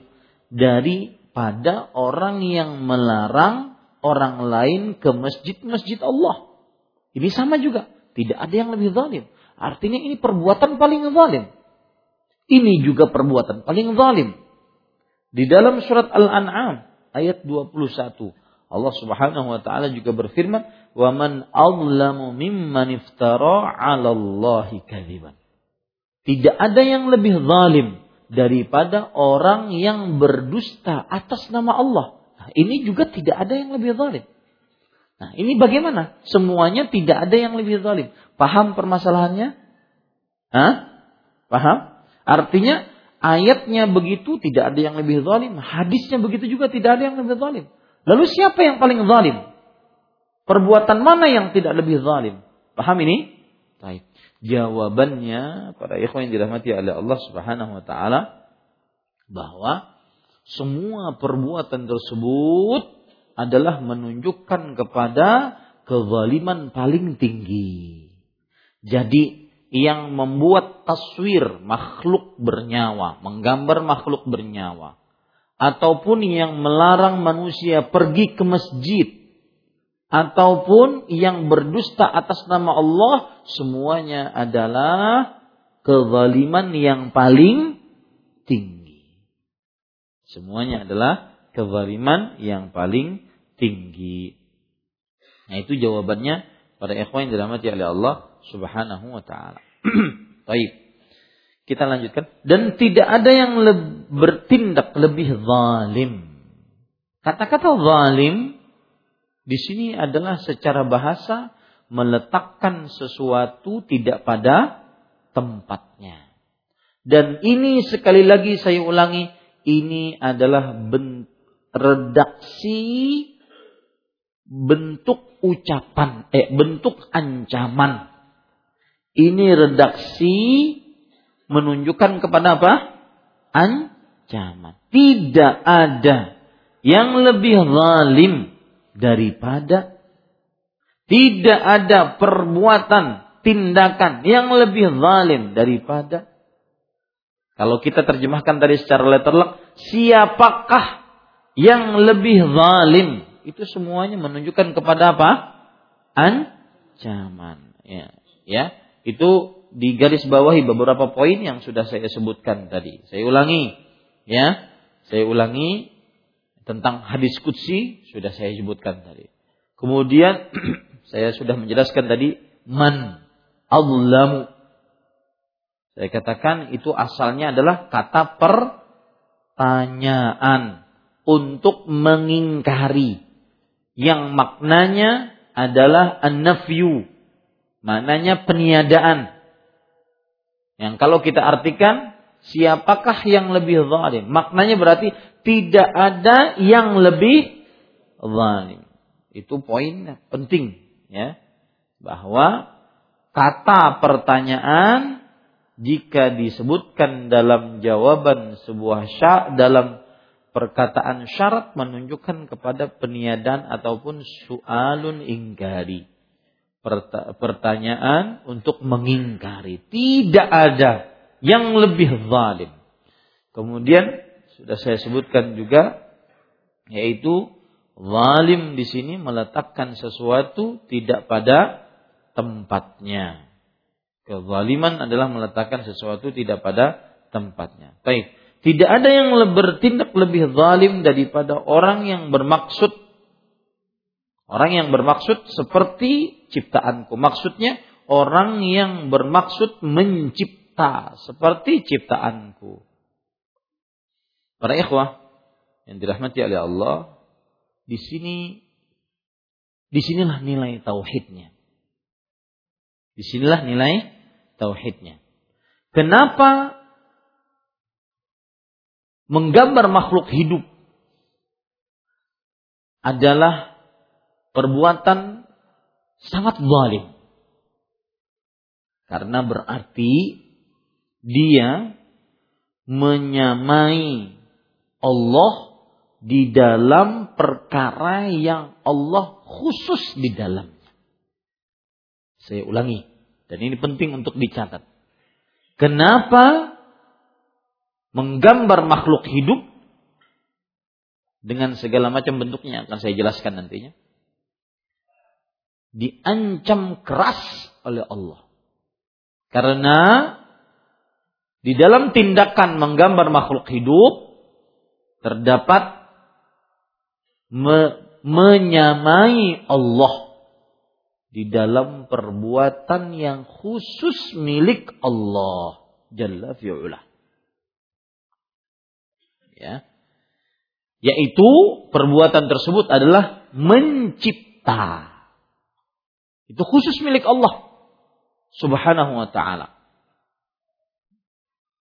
daripada 0.55 1.91
orang 1.91 2.47
yang 2.47 2.87
melarang 2.87 3.75
orang 4.07 4.47
lain 4.47 4.83
ke 5.03 5.11
masjid-masjid 5.11 5.99
Allah. 5.99 6.47
Ini 7.11 7.27
sama 7.35 7.59
juga, 7.59 7.91
tidak 8.15 8.39
ada 8.39 8.55
yang 8.55 8.71
lebih 8.71 8.95
zalim. 8.95 9.27
Artinya 9.63 10.03
ini 10.03 10.19
perbuatan 10.19 10.75
paling 10.83 11.15
zalim. 11.15 11.47
Ini 12.51 12.83
juga 12.83 13.07
perbuatan 13.15 13.63
paling 13.63 13.95
zalim. 13.95 14.35
Di 15.31 15.47
dalam 15.47 15.79
surat 15.87 16.11
Al-An'am 16.11 16.91
ayat 17.15 17.47
21 17.47 18.35
Allah 18.73 18.93
Subhanahu 18.97 19.53
wa 19.53 19.61
taala 19.61 19.93
juga 19.93 20.17
berfirman, 20.17 20.65
"Wa 20.97 21.13
man 21.13 21.47
azlamu 21.53 22.33
mimman 22.33 22.99
iftara 22.99 23.69
'ala 23.77 24.17
Allahi 24.17 24.81
kadziban." 24.89 25.37
Tidak 26.25 26.57
ada 26.57 26.81
yang 26.81 27.13
lebih 27.13 27.45
zalim 27.45 28.01
daripada 28.33 29.13
orang 29.13 29.77
yang 29.77 30.17
berdusta 30.17 31.05
atas 31.05 31.53
nama 31.53 31.77
Allah. 31.77 32.07
Nah, 32.41 32.49
ini 32.57 32.89
juga 32.89 33.07
tidak 33.13 33.37
ada 33.45 33.55
yang 33.55 33.77
lebih 33.77 33.93
zalim. 33.93 34.25
Nah, 35.23 35.31
ini 35.39 35.55
bagaimana? 35.55 36.19
Semuanya 36.27 36.91
tidak 36.91 37.31
ada 37.31 37.37
yang 37.39 37.55
lebih 37.55 37.79
zalim. 37.79 38.11
Paham 38.35 38.75
permasalahannya? 38.75 39.55
Hah? 40.51 40.73
Paham? 41.47 41.79
Artinya 42.27 42.91
ayatnya 43.23 43.87
begitu 43.87 44.43
tidak 44.43 44.75
ada 44.75 44.81
yang 44.83 44.99
lebih 44.99 45.23
zalim, 45.23 45.55
hadisnya 45.63 46.19
begitu 46.19 46.51
juga 46.51 46.67
tidak 46.67 46.99
ada 46.99 47.03
yang 47.07 47.17
lebih 47.23 47.39
zalim. 47.39 47.71
Lalu 48.03 48.25
siapa 48.35 48.59
yang 48.67 48.83
paling 48.83 49.07
zalim? 49.07 49.47
Perbuatan 50.43 51.07
mana 51.07 51.31
yang 51.31 51.55
tidak 51.55 51.79
lebih 51.79 52.03
zalim? 52.03 52.43
Paham 52.75 52.99
ini? 53.07 53.47
Baik. 53.79 54.03
Jawabannya 54.43 55.75
para 55.79 56.03
ikhwan 56.03 56.27
yang 56.27 56.35
dirahmati 56.35 56.75
oleh 56.75 56.99
Allah 56.99 57.19
Subhanahu 57.31 57.79
wa 57.79 57.83
taala 57.87 58.51
bahwa 59.31 59.87
semua 60.51 61.15
perbuatan 61.15 61.87
tersebut 61.87 63.02
adalah 63.35 63.81
menunjukkan 63.81 64.77
kepada 64.77 65.61
kezaliman 65.89 66.71
paling 66.71 67.17
tinggi. 67.17 68.11
Jadi 68.83 69.53
yang 69.73 70.13
membuat 70.13 70.85
taswir 70.85 71.65
makhluk 71.65 72.37
bernyawa, 72.37 73.25
menggambar 73.25 73.81
makhluk 73.81 74.29
bernyawa, 74.29 75.01
ataupun 75.57 76.21
yang 76.29 76.61
melarang 76.61 77.25
manusia 77.25 77.89
pergi 77.89 78.37
ke 78.37 78.45
masjid, 78.45 79.09
ataupun 80.13 81.09
yang 81.09 81.49
berdusta 81.49 82.05
atas 82.05 82.45
nama 82.53 82.77
Allah, 82.77 83.17
semuanya 83.49 84.29
adalah 84.29 85.41
kezaliman 85.89 86.77
yang 86.77 87.01
paling 87.17 87.81
tinggi. 88.45 89.25
Semuanya 90.29 90.85
adalah 90.85 91.32
kezaliman 91.53 92.41
yang 92.41 92.73
paling 92.73 93.29
tinggi. 93.61 94.41
Nah 95.49 95.61
itu 95.63 95.77
jawabannya 95.77 96.49
pada 96.83 96.93
ikhwan 96.99 97.29
yang 97.29 97.33
dirahmati 97.39 97.67
oleh 97.71 97.87
Allah 97.93 98.15
Subhanahu 98.51 99.07
wa 99.15 99.23
taala. 99.23 99.61
Baik. 100.49 100.71
Kita 101.63 101.87
lanjutkan 101.87 102.27
dan 102.43 102.75
tidak 102.75 103.07
ada 103.07 103.31
yang 103.31 103.63
le- 103.63 104.11
bertindak 104.11 104.91
lebih 104.99 105.47
zalim. 105.47 106.43
Kata-kata 107.23 107.79
zalim 107.79 108.59
di 109.47 109.59
sini 109.59 109.95
adalah 109.95 110.43
secara 110.43 110.83
bahasa 110.83 111.55
meletakkan 111.93 112.91
sesuatu 112.91 113.85
tidak 113.87 114.27
pada 114.27 114.83
tempatnya. 115.37 116.33
Dan 117.03 117.43
ini 117.43 117.83
sekali 117.83 118.23
lagi 118.23 118.59
saya 118.59 118.81
ulangi, 118.83 119.27
ini 119.67 120.15
adalah 120.19 120.75
bentuk 120.75 121.32
redaksi 121.73 122.81
bentuk 124.47 125.41
ucapan, 125.41 126.29
eh 126.31 126.53
bentuk 126.53 127.09
ancaman. 127.11 128.13
Ini 129.13 129.47
redaksi 129.57 130.37
menunjukkan 131.49 132.21
kepada 132.25 132.57
apa? 132.57 132.73
Ancaman. 133.53 134.81
Tidak 134.89 135.55
ada 135.65 136.41
yang 136.85 137.17
lebih 137.17 137.57
zalim 137.61 138.35
daripada 138.97 139.97
tidak 141.09 141.61
ada 141.61 142.17
perbuatan 142.17 143.05
tindakan 143.45 144.25
yang 144.25 144.49
lebih 144.49 144.97
zalim 144.97 145.53
daripada 145.53 146.31
kalau 147.53 147.79
kita 147.85 148.03
terjemahkan 148.07 148.59
tadi 148.59 148.81
secara 148.81 149.05
letterlock 149.07 149.61
siapakah 149.77 151.02
yang 151.53 152.01
lebih 152.01 152.49
zalim 152.57 153.29
itu 153.45 153.63
semuanya 153.69 154.17
menunjukkan 154.17 154.73
kepada 154.73 155.13
apa? 155.17 155.31
Ancaman. 156.17 157.75
Ya, 157.85 158.15
ya. 158.47 158.73
Itu 159.03 159.61
di 159.73 159.97
garis 159.99 160.25
bawahi 160.29 160.63
beberapa 160.65 161.11
poin 161.13 161.43
yang 161.43 161.61
sudah 161.61 161.85
saya 161.89 162.07
sebutkan 162.09 162.71
tadi. 162.71 163.03
Saya 163.11 163.27
ulangi, 163.27 163.75
ya. 164.25 164.71
Saya 165.11 165.27
ulangi 165.27 165.91
tentang 166.63 167.03
hadis 167.03 167.35
kutsi 167.43 168.07
sudah 168.15 168.31
saya 168.31 168.55
sebutkan 168.55 169.03
tadi. 169.03 169.27
Kemudian 169.75 170.47
saya 171.11 171.35
sudah 171.35 171.59
menjelaskan 171.59 172.07
tadi 172.07 172.39
man 172.65 173.27
azlamu. 173.67 174.47
Saya 175.99 176.09
katakan 176.09 176.73
itu 176.73 176.95
asalnya 176.95 177.53
adalah 177.53 177.91
kata 177.91 178.39
pertanyaan 179.59 180.82
untuk 181.23 181.87
mengingkari 181.87 183.23
yang 183.95 184.35
maknanya 184.35 185.37
adalah 185.53 186.19
an-nafyu 186.23 187.07
maknanya 187.85 188.49
peniadaan 188.49 189.43
yang 190.83 190.99
kalau 190.99 191.23
kita 191.23 191.39
artikan 191.39 192.19
siapakah 192.51 193.23
yang 193.23 193.55
lebih 193.55 193.87
zalim? 193.87 194.27
Maknanya 194.27 194.75
berarti 194.75 195.15
tidak 195.47 195.89
ada 195.95 196.59
yang 196.59 196.99
lebih 196.99 197.67
zalim. 198.19 198.83
Itu 199.31 199.63
poin 199.63 200.19
penting 200.27 200.83
ya. 201.07 201.39
Bahwa 202.03 202.75
kata 203.31 204.03
pertanyaan 204.03 205.23
jika 205.79 206.35
disebutkan 206.35 207.31
dalam 207.31 207.81
jawaban 207.81 208.59
sebuah 208.67 209.09
syarat 209.09 209.55
dalam 209.57 210.02
perkataan 210.53 211.25
syarat 211.27 211.73
menunjukkan 211.75 212.49
kepada 212.49 212.93
peniadaan 212.93 213.67
ataupun 213.73 214.25
soalun 214.47 215.25
ingkari. 215.25 216.07
Pertanyaan 217.41 218.45
untuk 218.45 218.85
mengingkari. 218.85 219.81
Tidak 219.89 220.49
ada 220.49 221.09
yang 221.41 221.73
lebih 221.75 222.29
zalim. 222.29 222.73
Kemudian 223.53 224.05
sudah 224.57 224.77
saya 224.77 225.01
sebutkan 225.01 225.57
juga 225.57 226.05
yaitu 226.91 227.53
zalim 227.97 228.75
di 228.75 228.85
sini 228.85 229.17
meletakkan 229.17 229.97
sesuatu 229.97 230.83
tidak 230.89 231.29
pada 231.29 231.89
tempatnya. 232.37 233.49
Kezaliman 234.23 235.03
adalah 235.03 235.29
meletakkan 235.29 235.83
sesuatu 235.83 236.31
tidak 236.31 236.63
pada 236.63 237.15
tempatnya. 237.35 237.99
Baik, 238.07 238.33
tidak 238.63 238.89
ada 239.03 239.09
yang 239.11 239.35
bertindak 239.59 240.15
lebih 240.15 240.55
zalim 240.55 241.03
daripada 241.03 241.59
orang 241.59 242.07
yang 242.07 242.31
bermaksud 242.31 242.95
orang 244.47 244.71
yang 244.71 244.89
bermaksud 244.95 245.51
seperti 245.51 246.47
ciptaanku. 246.55 247.19
Maksudnya 247.19 247.83
orang 248.07 248.63
yang 248.63 249.11
bermaksud 249.11 249.83
mencipta 249.83 251.19
seperti 251.27 251.83
ciptaanku. 251.83 252.87
Para 254.63 254.79
ikhwah 254.79 255.19
yang 255.91 255.99
dirahmati 255.99 256.39
oleh 256.47 256.63
Allah, 256.63 257.19
di 257.83 257.99
sini 257.99 258.63
di 259.91 260.01
sinilah 260.01 260.39
nilai 260.39 260.79
tauhidnya. 260.87 261.51
Di 263.19 263.25
sinilah 263.27 263.67
nilai 263.67 264.07
tauhidnya. 264.57 265.19
Kenapa 265.91 266.82
menggambar 269.27 269.87
makhluk 269.91 270.31
hidup 270.31 270.63
adalah 273.03 273.75
perbuatan 274.55 275.45
sangat 276.31 276.63
zalim. 276.63 277.13
Karena 279.11 279.45
berarti 279.45 280.41
dia 281.21 281.93
menyamai 282.89 284.35
Allah 285.03 285.55
di 286.23 286.55
dalam 286.55 287.35
perkara 287.35 288.31
yang 288.31 288.79
Allah 288.87 289.43
khusus 289.43 290.17
di 290.17 290.31
dalamnya. 290.33 290.87
Saya 292.43 292.63
ulangi, 292.63 293.07
dan 293.51 293.59
ini 293.59 293.77
penting 293.79 294.15
untuk 294.15 294.39
dicatat. 294.39 294.83
Kenapa 295.79 296.72
menggambar 298.13 298.85
makhluk 298.85 299.25
hidup 299.29 299.73
dengan 301.43 301.75
segala 301.75 302.13
macam 302.13 302.39
bentuknya 302.39 302.87
akan 302.87 302.99
saya 303.03 303.19
jelaskan 303.19 303.59
nantinya. 303.59 303.93
Diancam 305.93 307.05
keras 307.05 307.41
oleh 307.85 308.07
Allah. 308.07 308.49
Karena 309.53 309.99
di 311.61 311.77
dalam 311.77 312.17
tindakan 312.17 312.81
menggambar 312.81 313.29
makhluk 313.29 313.69
hidup 313.69 314.39
terdapat 315.21 316.09
me 317.53 318.09
menyamai 318.23 319.67
Allah 319.67 320.15
di 321.35 321.51
dalam 321.51 322.07
perbuatan 322.07 323.19
yang 323.19 323.43
khusus 323.43 324.39
milik 324.39 324.95
Allah 325.03 325.83
Jalla 326.13 326.53
fi'ula. 326.55 327.12
Ya. 329.63 329.87
Yaitu 331.03 331.49
perbuatan 331.95 332.51
tersebut 332.51 332.91
adalah 332.91 333.47
mencipta. 333.55 335.11
Itu 336.51 336.63
khusus 336.67 336.99
milik 337.07 337.23
Allah 337.23 337.71
Subhanahu 338.59 339.13
wa 339.17 339.29
taala. 339.31 339.73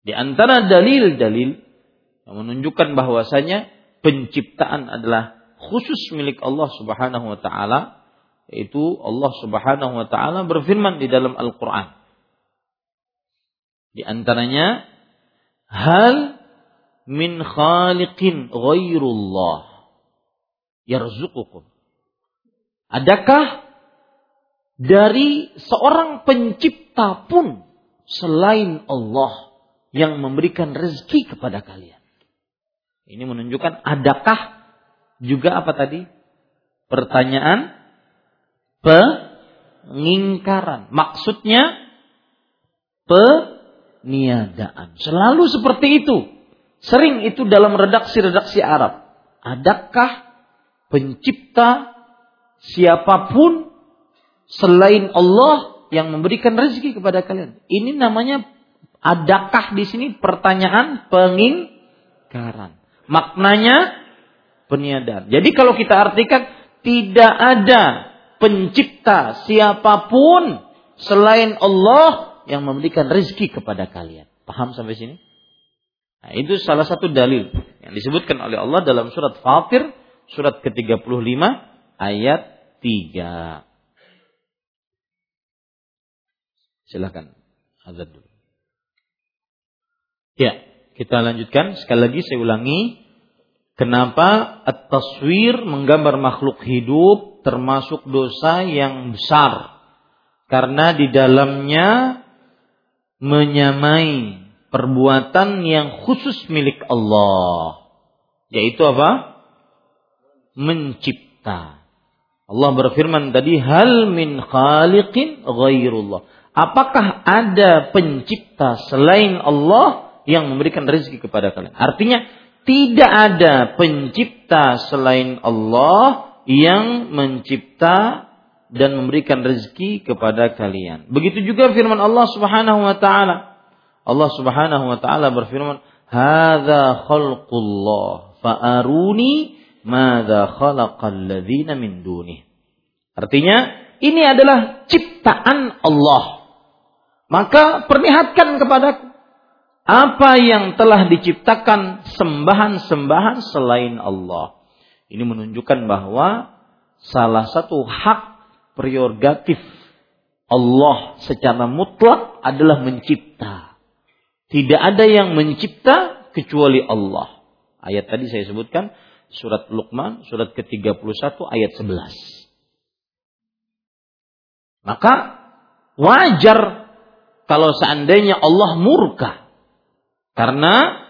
Di 0.04 0.12
antara 0.12 0.68
dalil-dalil 0.68 1.50
yang 2.28 2.36
menunjukkan 2.36 2.92
bahwasanya 2.92 3.72
penciptaan 4.04 4.92
adalah 4.92 5.40
khusus 5.56 6.12
milik 6.12 6.36
Allah 6.44 6.68
Subhanahu 6.76 7.34
wa 7.34 7.38
taala 7.40 8.04
yaitu 8.52 9.00
Allah 9.00 9.32
Subhanahu 9.40 9.92
wa 10.04 10.06
taala 10.12 10.44
berfirman 10.44 11.00
di 11.00 11.08
dalam 11.08 11.32
Al-Qur'an. 11.32 11.96
Di 13.96 14.04
antaranya 14.04 14.84
hal 15.70 16.43
min 17.04 17.40
khaliqin 17.40 18.48
ghairullah 18.48 19.92
yarzuqukum. 20.88 21.68
Adakah 22.88 23.64
dari 24.80 25.52
seorang 25.56 26.26
pencipta 26.26 27.28
pun 27.30 27.62
selain 28.04 28.84
Allah 28.90 29.54
yang 29.94 30.18
memberikan 30.18 30.74
rezeki 30.74 31.36
kepada 31.36 31.62
kalian. 31.62 32.00
Ini 33.06 33.22
menunjukkan 33.22 33.84
adakah 33.84 34.40
juga 35.22 35.62
apa 35.62 35.72
tadi? 35.76 36.02
Pertanyaan 36.90 37.70
pengingkaran. 38.82 40.90
Maksudnya 40.90 41.78
peniadaan. 43.06 44.98
Selalu 44.98 45.44
seperti 45.48 46.04
itu. 46.04 46.16
Sering 46.84 47.24
itu 47.24 47.48
dalam 47.48 47.76
redaksi-redaksi 47.80 48.60
Arab. 48.60 49.08
Adakah 49.40 50.28
pencipta 50.92 51.96
siapa 52.60 53.32
pun 53.32 53.72
selain 54.48 55.08
Allah 55.12 55.88
yang 55.88 56.12
memberikan 56.12 56.56
rezeki 56.56 57.00
kepada 57.00 57.24
kalian? 57.24 57.60
Ini 57.68 57.96
namanya 57.96 58.54
Adakah 59.04 59.76
di 59.76 59.84
sini 59.84 60.06
pertanyaan 60.16 61.12
pengingkaran? 61.12 62.80
Maknanya 63.04 63.76
peniadaan. 64.72 65.28
Jadi 65.28 65.52
kalau 65.52 65.76
kita 65.76 66.08
artikan 66.08 66.48
tidak 66.80 67.28
ada 67.36 67.82
pencipta 68.40 69.44
siapa 69.44 70.08
pun 70.08 70.64
selain 70.96 71.52
Allah 71.60 72.40
yang 72.48 72.64
memberikan 72.64 73.12
rezeki 73.12 73.60
kepada 73.60 73.92
kalian. 73.92 74.24
Paham 74.48 74.72
sampai 74.72 74.96
sini? 74.96 75.14
Nah, 76.24 76.32
itu 76.40 76.56
salah 76.56 76.88
satu 76.88 77.12
dalil 77.12 77.52
yang 77.84 77.92
disebutkan 77.92 78.40
oleh 78.40 78.56
Allah 78.56 78.80
dalam 78.80 79.12
surat 79.12 79.44
Fatir 79.44 79.92
surat 80.32 80.64
ke-35 80.64 81.04
ayat 82.00 82.40
3. 82.80 83.68
Silakan. 86.88 87.36
Azad 87.84 88.08
dulu. 88.08 88.24
Ya, 90.40 90.64
kita 90.96 91.20
lanjutkan. 91.20 91.76
Sekali 91.76 92.08
lagi 92.08 92.24
saya 92.24 92.40
ulangi. 92.40 93.04
Kenapa 93.76 94.62
at-taswir 94.64 95.60
menggambar 95.60 96.16
makhluk 96.16 96.64
hidup 96.64 97.44
termasuk 97.44 98.08
dosa 98.08 98.64
yang 98.64 99.12
besar? 99.12 99.76
Karena 100.48 100.96
di 100.96 101.12
dalamnya 101.12 102.22
menyamai 103.20 104.43
perbuatan 104.74 105.62
yang 105.62 106.02
khusus 106.02 106.50
milik 106.50 106.82
Allah. 106.90 107.86
Yaitu 108.50 108.82
apa? 108.82 109.38
Mencipta. 110.58 111.86
Allah 112.50 112.70
berfirman 112.74 113.30
tadi 113.30 113.62
hal 113.62 114.10
min 114.10 114.42
khaliqin 114.42 115.46
ghairullah. 115.46 116.26
Apakah 116.50 117.22
ada 117.22 117.94
pencipta 117.94 118.82
selain 118.90 119.38
Allah 119.38 120.04
yang 120.26 120.50
memberikan 120.50 120.88
rezeki 120.88 121.22
kepada 121.22 121.52
kalian. 121.52 121.76
Artinya 121.76 122.18
tidak 122.64 123.10
ada 123.12 123.54
pencipta 123.76 124.80
selain 124.88 125.38
Allah 125.44 126.40
yang 126.48 127.12
mencipta 127.12 128.28
dan 128.72 128.96
memberikan 128.96 129.44
rezeki 129.44 130.02
kepada 130.02 130.56
kalian. 130.56 131.12
Begitu 131.12 131.44
juga 131.44 131.70
firman 131.76 132.00
Allah 132.00 132.26
Subhanahu 132.32 132.80
wa 132.82 132.96
taala. 132.98 133.53
Allah 134.04 134.28
Subhanahu 134.36 134.84
wa 134.84 134.98
taala 135.00 135.32
berfirman, 135.32 135.80
"Hadza 136.08 137.08
khalqullah 137.08 138.38
fa'aruni 138.44 139.56
madza 139.84 140.60
khalaqal 140.60 141.24
ladzina 141.24 141.72
min 141.72 142.04
dunih." 142.04 142.44
Artinya, 143.16 143.84
ini 144.04 144.20
adalah 144.20 144.84
ciptaan 144.86 145.80
Allah. 145.80 146.44
Maka 147.32 147.88
perlihatkan 147.88 148.60
kepadaku 148.60 149.14
apa 149.84 150.30
yang 150.40 150.80
telah 150.80 151.08
diciptakan 151.12 152.08
sembahan-sembahan 152.16 153.44
selain 153.52 154.00
Allah. 154.00 154.64
Ini 155.12 155.24
menunjukkan 155.24 155.84
bahwa 155.84 156.56
salah 157.04 157.44
satu 157.48 157.84
hak 157.84 158.20
prerogatif 158.76 159.60
Allah 160.48 161.20
secara 161.20 161.68
mutlak 161.68 162.40
adalah 162.40 162.80
mencipta. 162.80 163.73
Tidak 164.54 164.78
ada 164.78 165.02
yang 165.02 165.34
mencipta 165.34 166.30
kecuali 166.30 166.78
Allah. 166.86 167.42
Ayat 167.82 168.06
tadi 168.06 168.30
saya 168.30 168.46
sebutkan 168.46 168.94
surat 169.34 169.66
Luqman 169.66 170.22
surat 170.30 170.54
ke-31 170.54 171.02
ayat 171.42 171.74
11. 171.74 171.90
Maka 174.86 175.14
wajar 175.98 176.86
kalau 177.50 177.74
seandainya 177.74 178.38
Allah 178.38 178.78
murka 178.78 179.50
karena 180.38 181.02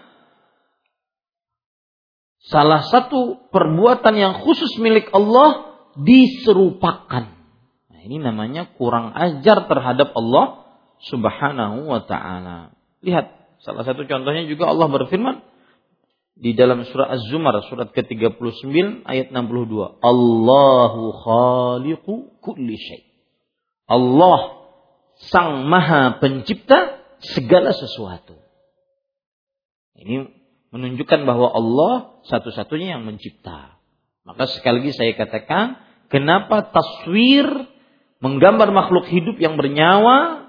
salah 2.49 2.81
satu 2.81 3.49
perbuatan 3.53 4.15
yang 4.17 4.33
khusus 4.41 4.73
milik 4.81 5.09
Allah 5.13 5.77
diserupakan. 6.01 7.29
Nah, 7.93 7.99
ini 8.01 8.17
namanya 8.17 8.73
kurang 8.73 9.13
ajar 9.13 9.69
terhadap 9.69 10.11
Allah 10.17 10.65
Subhanahu 11.05 11.87
wa 11.93 12.01
taala. 12.03 12.74
Lihat, 13.05 13.25
salah 13.61 13.85
satu 13.85 14.09
contohnya 14.09 14.49
juga 14.49 14.73
Allah 14.73 14.89
berfirman 14.89 15.45
di 16.35 16.51
dalam 16.51 16.83
surah 16.83 17.15
Az-Zumar 17.15 17.55
surat 17.71 17.95
ke-39 17.95 19.07
ayat 19.07 19.31
62. 19.31 20.03
Allahu 20.03 21.01
khaliqu 21.23 22.13
kulli 22.43 22.75
syai. 22.75 23.07
Allah 23.85 24.67
sang 25.31 25.69
maha 25.69 26.19
pencipta 26.19 26.99
segala 27.23 27.71
sesuatu. 27.71 28.35
Ini 29.95 30.27
menunjukkan 30.75 31.23
bahwa 31.23 31.47
Allah 31.55 32.19
satu-satunya 32.27 32.99
yang 32.99 33.07
mencipta. 33.07 33.79
Maka 34.27 34.51
sekali 34.51 34.83
lagi 34.83 34.91
saya 34.91 35.15
katakan, 35.15 35.79
kenapa 36.11 36.67
taswir 36.67 37.47
menggambar 38.19 38.75
makhluk 38.75 39.07
hidup 39.07 39.39
yang 39.39 39.55
bernyawa 39.55 40.44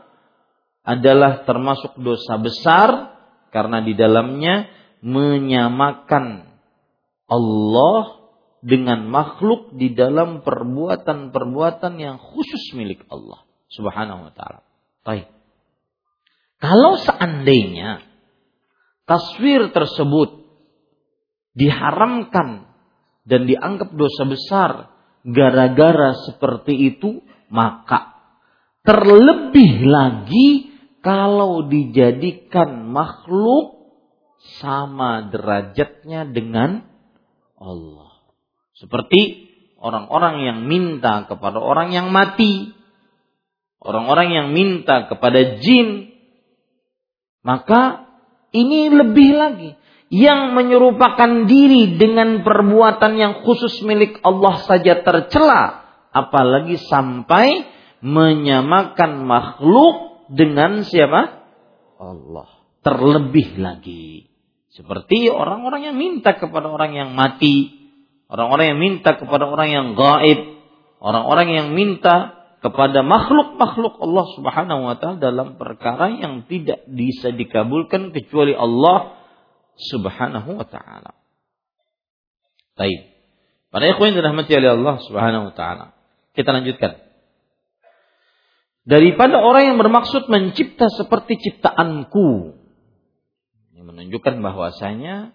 adalah 0.87 1.43
termasuk 1.43 1.99
dosa 1.99 2.39
besar 2.39 3.19
karena 3.51 3.83
di 3.83 3.99
dalamnya 3.99 4.71
menyamakan 5.03 6.47
Allah 7.27 8.03
dengan 8.63 9.11
makhluk 9.11 9.75
di 9.75 9.95
dalam 9.99 10.47
perbuatan-perbuatan 10.47 11.93
yang 11.99 12.17
khusus 12.23 12.71
milik 12.79 13.03
Allah 13.11 13.43
Subhanahu 13.67 14.31
wa 14.31 14.33
taala. 14.33 14.63
Baik. 15.03 15.27
Kalau 16.63 16.97
seandainya 17.03 18.07
taswir 19.05 19.75
tersebut 19.75 20.47
diharamkan 21.59 22.71
dan 23.27 23.51
dianggap 23.51 23.91
dosa 23.91 24.23
besar 24.25 24.71
gara-gara 25.27 26.15
seperti 26.31 26.95
itu, 26.95 27.27
maka 27.51 28.15
terlebih 28.87 29.83
lagi 29.83 30.76
kalau 31.07 31.71
dijadikan 31.71 32.91
makhluk 32.91 33.95
sama 34.59 35.31
derajatnya 35.31 36.27
dengan 36.27 36.83
Allah. 37.63 38.27
Seperti 38.75 39.47
orang-orang 39.79 40.43
yang 40.43 40.59
minta 40.67 41.23
kepada 41.31 41.63
orang 41.63 41.95
yang 41.95 42.11
mati, 42.11 42.75
orang-orang 43.79 44.35
yang 44.35 44.47
minta 44.51 45.07
kepada 45.07 45.63
jin, 45.63 46.11
maka 47.47 48.11
ini 48.51 48.91
lebih 48.91 49.31
lagi. 49.39 49.71
Yang 50.07 50.55
menyerupakan 50.55 51.51
diri 51.51 51.99
dengan 51.99 52.43
perbuatan 52.47 53.15
yang 53.19 53.43
khusus 53.47 53.79
milik 53.83 54.23
Allah 54.23 54.63
saja 54.63 55.03
tercela, 55.03 55.87
apalagi 56.11 56.79
sampai 56.79 57.67
menyamakan 58.03 59.27
makhluk 59.27 60.06
dengan 60.31 60.83
siapa? 60.87 61.47
Allah. 61.99 62.49
Terlebih 62.83 63.59
lagi. 63.59 64.31
Seperti 64.71 65.33
orang-orang 65.33 65.91
yang 65.91 65.97
minta 65.97 66.37
kepada 66.37 66.69
orang 66.69 66.93
yang 66.93 67.17
mati, 67.17 67.87
Orang-orang 68.27 68.75
yang 68.75 68.81
minta 68.83 69.15
kepada 69.15 69.47
orang 69.47 69.69
yang 69.71 69.87
gaib, 69.95 70.59
orang-orang 70.99 71.49
yang 71.55 71.69
minta 71.79 72.43
kepada 72.59 73.07
makhluk-makhluk 73.07 74.03
Allah 74.03 74.27
Subhanahu 74.35 74.81
wa 74.83 74.95
taala 74.99 75.23
dalam 75.23 75.55
perkara 75.55 76.11
yang 76.11 76.43
tidak 76.51 76.83
bisa 76.91 77.31
dikabulkan 77.31 78.11
kecuali 78.11 78.51
Allah 78.51 79.15
Subhanahu 79.79 80.59
wa 80.59 80.67
taala. 80.67 81.15
Baik. 82.75 83.15
Para 83.71 83.95
ikhwan 83.95 84.19
dirahmati 84.19 84.51
oleh 84.59 84.75
Allah 84.75 84.97
Subhanahu 85.07 85.45
wa 85.53 85.55
taala. 85.55 85.95
Kita 86.35 86.51
lanjutkan. 86.51 87.06
Daripada 88.87 89.43
orang 89.43 89.75
yang 89.75 89.79
bermaksud 89.83 90.31
mencipta 90.31 90.87
seperti 90.87 91.43
ciptaanku. 91.43 92.55
Ini 93.75 93.83
menunjukkan 93.83 94.39
bahwasanya 94.39 95.35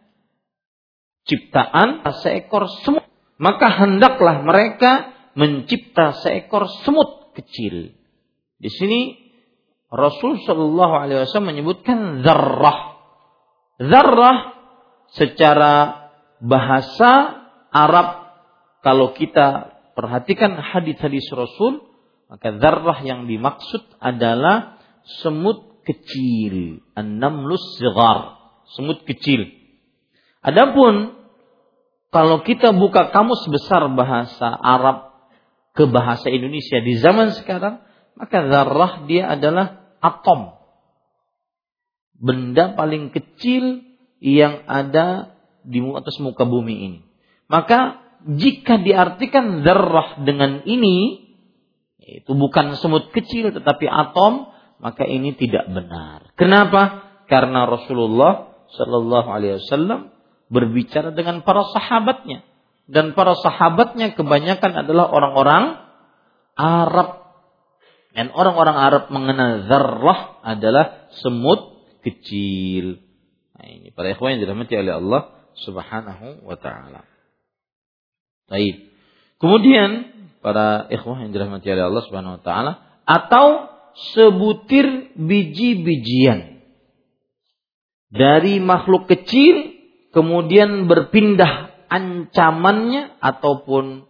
ciptaan 1.28 2.00
seekor 2.24 2.72
semut. 2.88 3.04
Maka 3.36 3.68
hendaklah 3.84 4.40
mereka 4.48 5.12
mencipta 5.36 6.16
seekor 6.24 6.72
semut 6.88 7.36
kecil. 7.36 7.92
Di 8.56 8.70
sini 8.72 9.20
Rasul 9.92 10.40
Shallallahu 10.48 10.94
Alaihi 10.96 11.28
Wasallam 11.28 11.52
menyebutkan 11.52 12.24
zarrah. 12.24 12.96
Zarrah 13.84 14.38
secara 15.12 16.08
bahasa 16.40 17.44
Arab 17.68 18.32
kalau 18.80 19.12
kita 19.12 19.76
perhatikan 19.92 20.56
hadis-hadis 20.56 21.28
Rasul 21.36 21.91
maka 22.32 22.56
zarrah 22.64 23.04
yang 23.04 23.28
dimaksud 23.28 24.00
adalah 24.00 24.80
semut 25.20 25.84
kecil, 25.84 26.80
an-namlus 26.96 27.76
semut 28.80 29.04
kecil. 29.04 29.52
Adapun 30.40 31.12
kalau 32.08 32.40
kita 32.48 32.72
buka 32.72 33.12
kamus 33.12 33.44
besar 33.52 33.84
bahasa 33.92 34.48
Arab 34.48 35.12
ke 35.76 35.88
bahasa 35.88 36.32
Indonesia 36.32 36.80
di 36.80 37.00
zaman 37.00 37.36
sekarang, 37.36 37.84
maka 38.16 38.48
zarrah 38.48 39.04
dia 39.08 39.32
adalah 39.32 39.96
atom. 40.04 40.56
Benda 42.16 42.76
paling 42.80 43.12
kecil 43.12 43.84
yang 44.24 44.64
ada 44.72 45.36
di 45.68 45.84
atas 45.84 46.16
muka 46.24 46.48
bumi 46.48 46.76
ini. 46.80 47.00
Maka 47.52 48.00
jika 48.28 48.80
diartikan 48.80 49.64
zarrah 49.66 50.22
dengan 50.22 50.62
ini, 50.68 51.31
itu 52.02 52.34
bukan 52.34 52.76
semut 52.82 53.14
kecil 53.14 53.54
tetapi 53.54 53.86
atom, 53.86 54.50
maka 54.82 55.06
ini 55.06 55.38
tidak 55.38 55.70
benar. 55.70 56.34
Kenapa? 56.34 57.06
Karena 57.30 57.70
Rasulullah 57.70 58.52
Shallallahu 58.74 59.28
Alaihi 59.30 59.62
Wasallam 59.62 60.10
berbicara 60.52 61.14
dengan 61.14 61.46
para 61.46 61.64
sahabatnya 61.70 62.44
dan 62.92 63.16
para 63.16 63.38
sahabatnya 63.40 64.18
kebanyakan 64.18 64.84
adalah 64.84 65.08
orang-orang 65.08 65.80
Arab 66.60 67.22
dan 68.12 68.28
orang-orang 68.36 68.76
Arab 68.76 69.04
mengenal 69.08 69.72
zarrah 69.72 70.44
adalah 70.44 71.08
semut 71.24 71.80
kecil. 72.04 73.00
Nah, 73.56 73.68
ini 73.72 73.96
para 73.96 74.12
ikhwan 74.12 74.36
yang 74.36 74.44
dirahmati 74.44 74.76
oleh 74.76 75.00
Allah 75.00 75.22
Subhanahu 75.64 76.44
wa 76.44 76.58
taala. 76.60 77.08
Baik. 78.52 78.92
Kemudian 79.40 80.12
para 80.42 80.90
ikhwah 80.90 81.22
yang 81.22 81.32
dirahmati 81.32 81.70
oleh 81.70 81.86
Allah 81.86 82.04
Subhanahu 82.06 82.38
wa 82.38 82.44
taala 82.44 82.72
atau 83.06 83.70
sebutir 84.14 85.16
biji-bijian. 85.16 86.64
Dari 88.12 88.60
makhluk 88.60 89.08
kecil 89.08 89.78
kemudian 90.12 90.92
berpindah 90.92 91.72
ancamannya 91.88 93.20
ataupun 93.24 94.08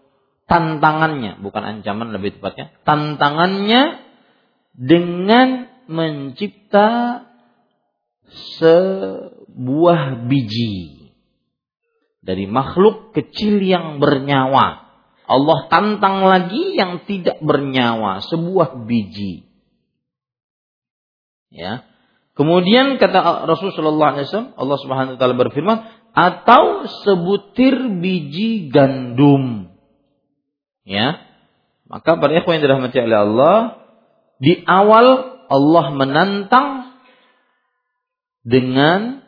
tantangannya, 0.49 1.39
bukan 1.39 1.63
ancaman 1.63 2.13
lebih 2.13 2.37
tepatnya, 2.37 2.73
tantangannya 2.83 4.03
dengan 4.73 5.69
mencipta 5.85 7.21
sebuah 8.59 10.27
biji. 10.27 11.13
Dari 12.21 12.45
makhluk 12.45 13.17
kecil 13.17 13.65
yang 13.65 13.97
bernyawa. 13.97 14.80
Allah 15.31 15.71
tantang 15.71 16.27
lagi 16.27 16.75
yang 16.75 17.07
tidak 17.07 17.39
bernyawa, 17.39 18.19
sebuah 18.27 18.83
biji. 18.83 19.47
Ya. 21.47 21.87
Kemudian 22.35 22.99
kata 22.99 23.47
Rasulullah 23.47 24.15
SAW, 24.19 24.55
Allah 24.59 24.77
Subhanahu 24.79 25.15
wa 25.15 25.19
taala 25.19 25.35
berfirman, 25.39 25.77
atau 26.11 26.87
sebutir 27.07 27.75
biji 28.03 28.67
gandum. 28.71 29.71
Ya. 30.83 31.23
Maka 31.87 32.19
para 32.19 32.35
ikhwan 32.35 32.59
yang 32.59 32.63
dirahmati 32.67 32.97
oleh 33.03 33.19
Allah, 33.19 33.57
di 34.39 34.63
awal 34.63 35.07
Allah 35.51 35.85
menantang 35.91 36.95
dengan 38.47 39.27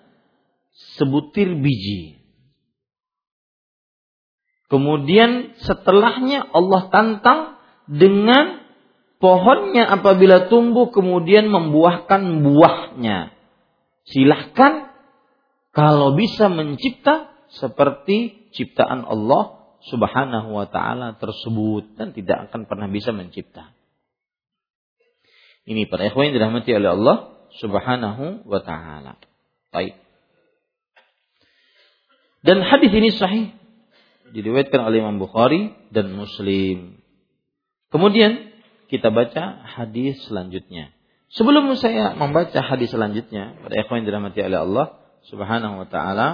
sebutir 0.95 1.59
biji. 1.59 2.22
Kemudian 4.73 5.53
setelahnya 5.61 6.49
Allah 6.49 6.89
tantang 6.89 7.61
dengan 7.85 8.65
pohonnya 9.21 9.85
apabila 9.85 10.49
tumbuh 10.49 10.89
kemudian 10.89 11.45
membuahkan 11.45 12.41
buahnya. 12.41 13.37
Silahkan 14.09 14.89
kalau 15.77 16.17
bisa 16.17 16.49
mencipta 16.49 17.29
seperti 17.53 18.49
ciptaan 18.57 19.05
Allah 19.05 19.61
Subhanahu 19.93 20.57
wa 20.57 20.65
taala 20.65 21.21
tersebut 21.21 21.93
dan 21.93 22.17
tidak 22.17 22.49
akan 22.49 22.65
pernah 22.65 22.89
bisa 22.89 23.13
mencipta. 23.13 23.77
Ini 25.69 25.85
para 25.85 26.09
ikhwan 26.09 26.33
yang 26.33 26.41
dirahmati 26.41 26.73
oleh 26.73 26.97
Allah 26.97 27.17
Subhanahu 27.61 28.49
wa 28.49 28.57
taala. 28.65 29.21
Baik. 29.69 30.01
Dan 32.41 32.65
hadis 32.65 32.89
ini 32.89 33.13
sahih 33.13 33.62
diriwayatkan 34.33 34.81
oleh 34.81 35.05
Imam 35.05 35.21
Bukhari 35.21 35.77
dan 35.93 36.09
Muslim. 36.17 36.97
Kemudian 37.93 38.49
kita 38.89 39.13
baca 39.13 39.61
hadis 39.77 40.17
selanjutnya. 40.25 40.89
Sebelum 41.33 41.69
saya 41.77 42.13
membaca 42.17 42.57
hadis 42.61 42.93
selanjutnya, 42.93 43.57
pada 43.61 43.73
ikhwan 43.77 44.01
yang 44.01 44.07
dirahmati 44.09 44.41
oleh 44.41 44.59
Allah 44.65 44.87
Subhanahu 45.29 45.81
wa 45.81 45.87
taala, 45.89 46.29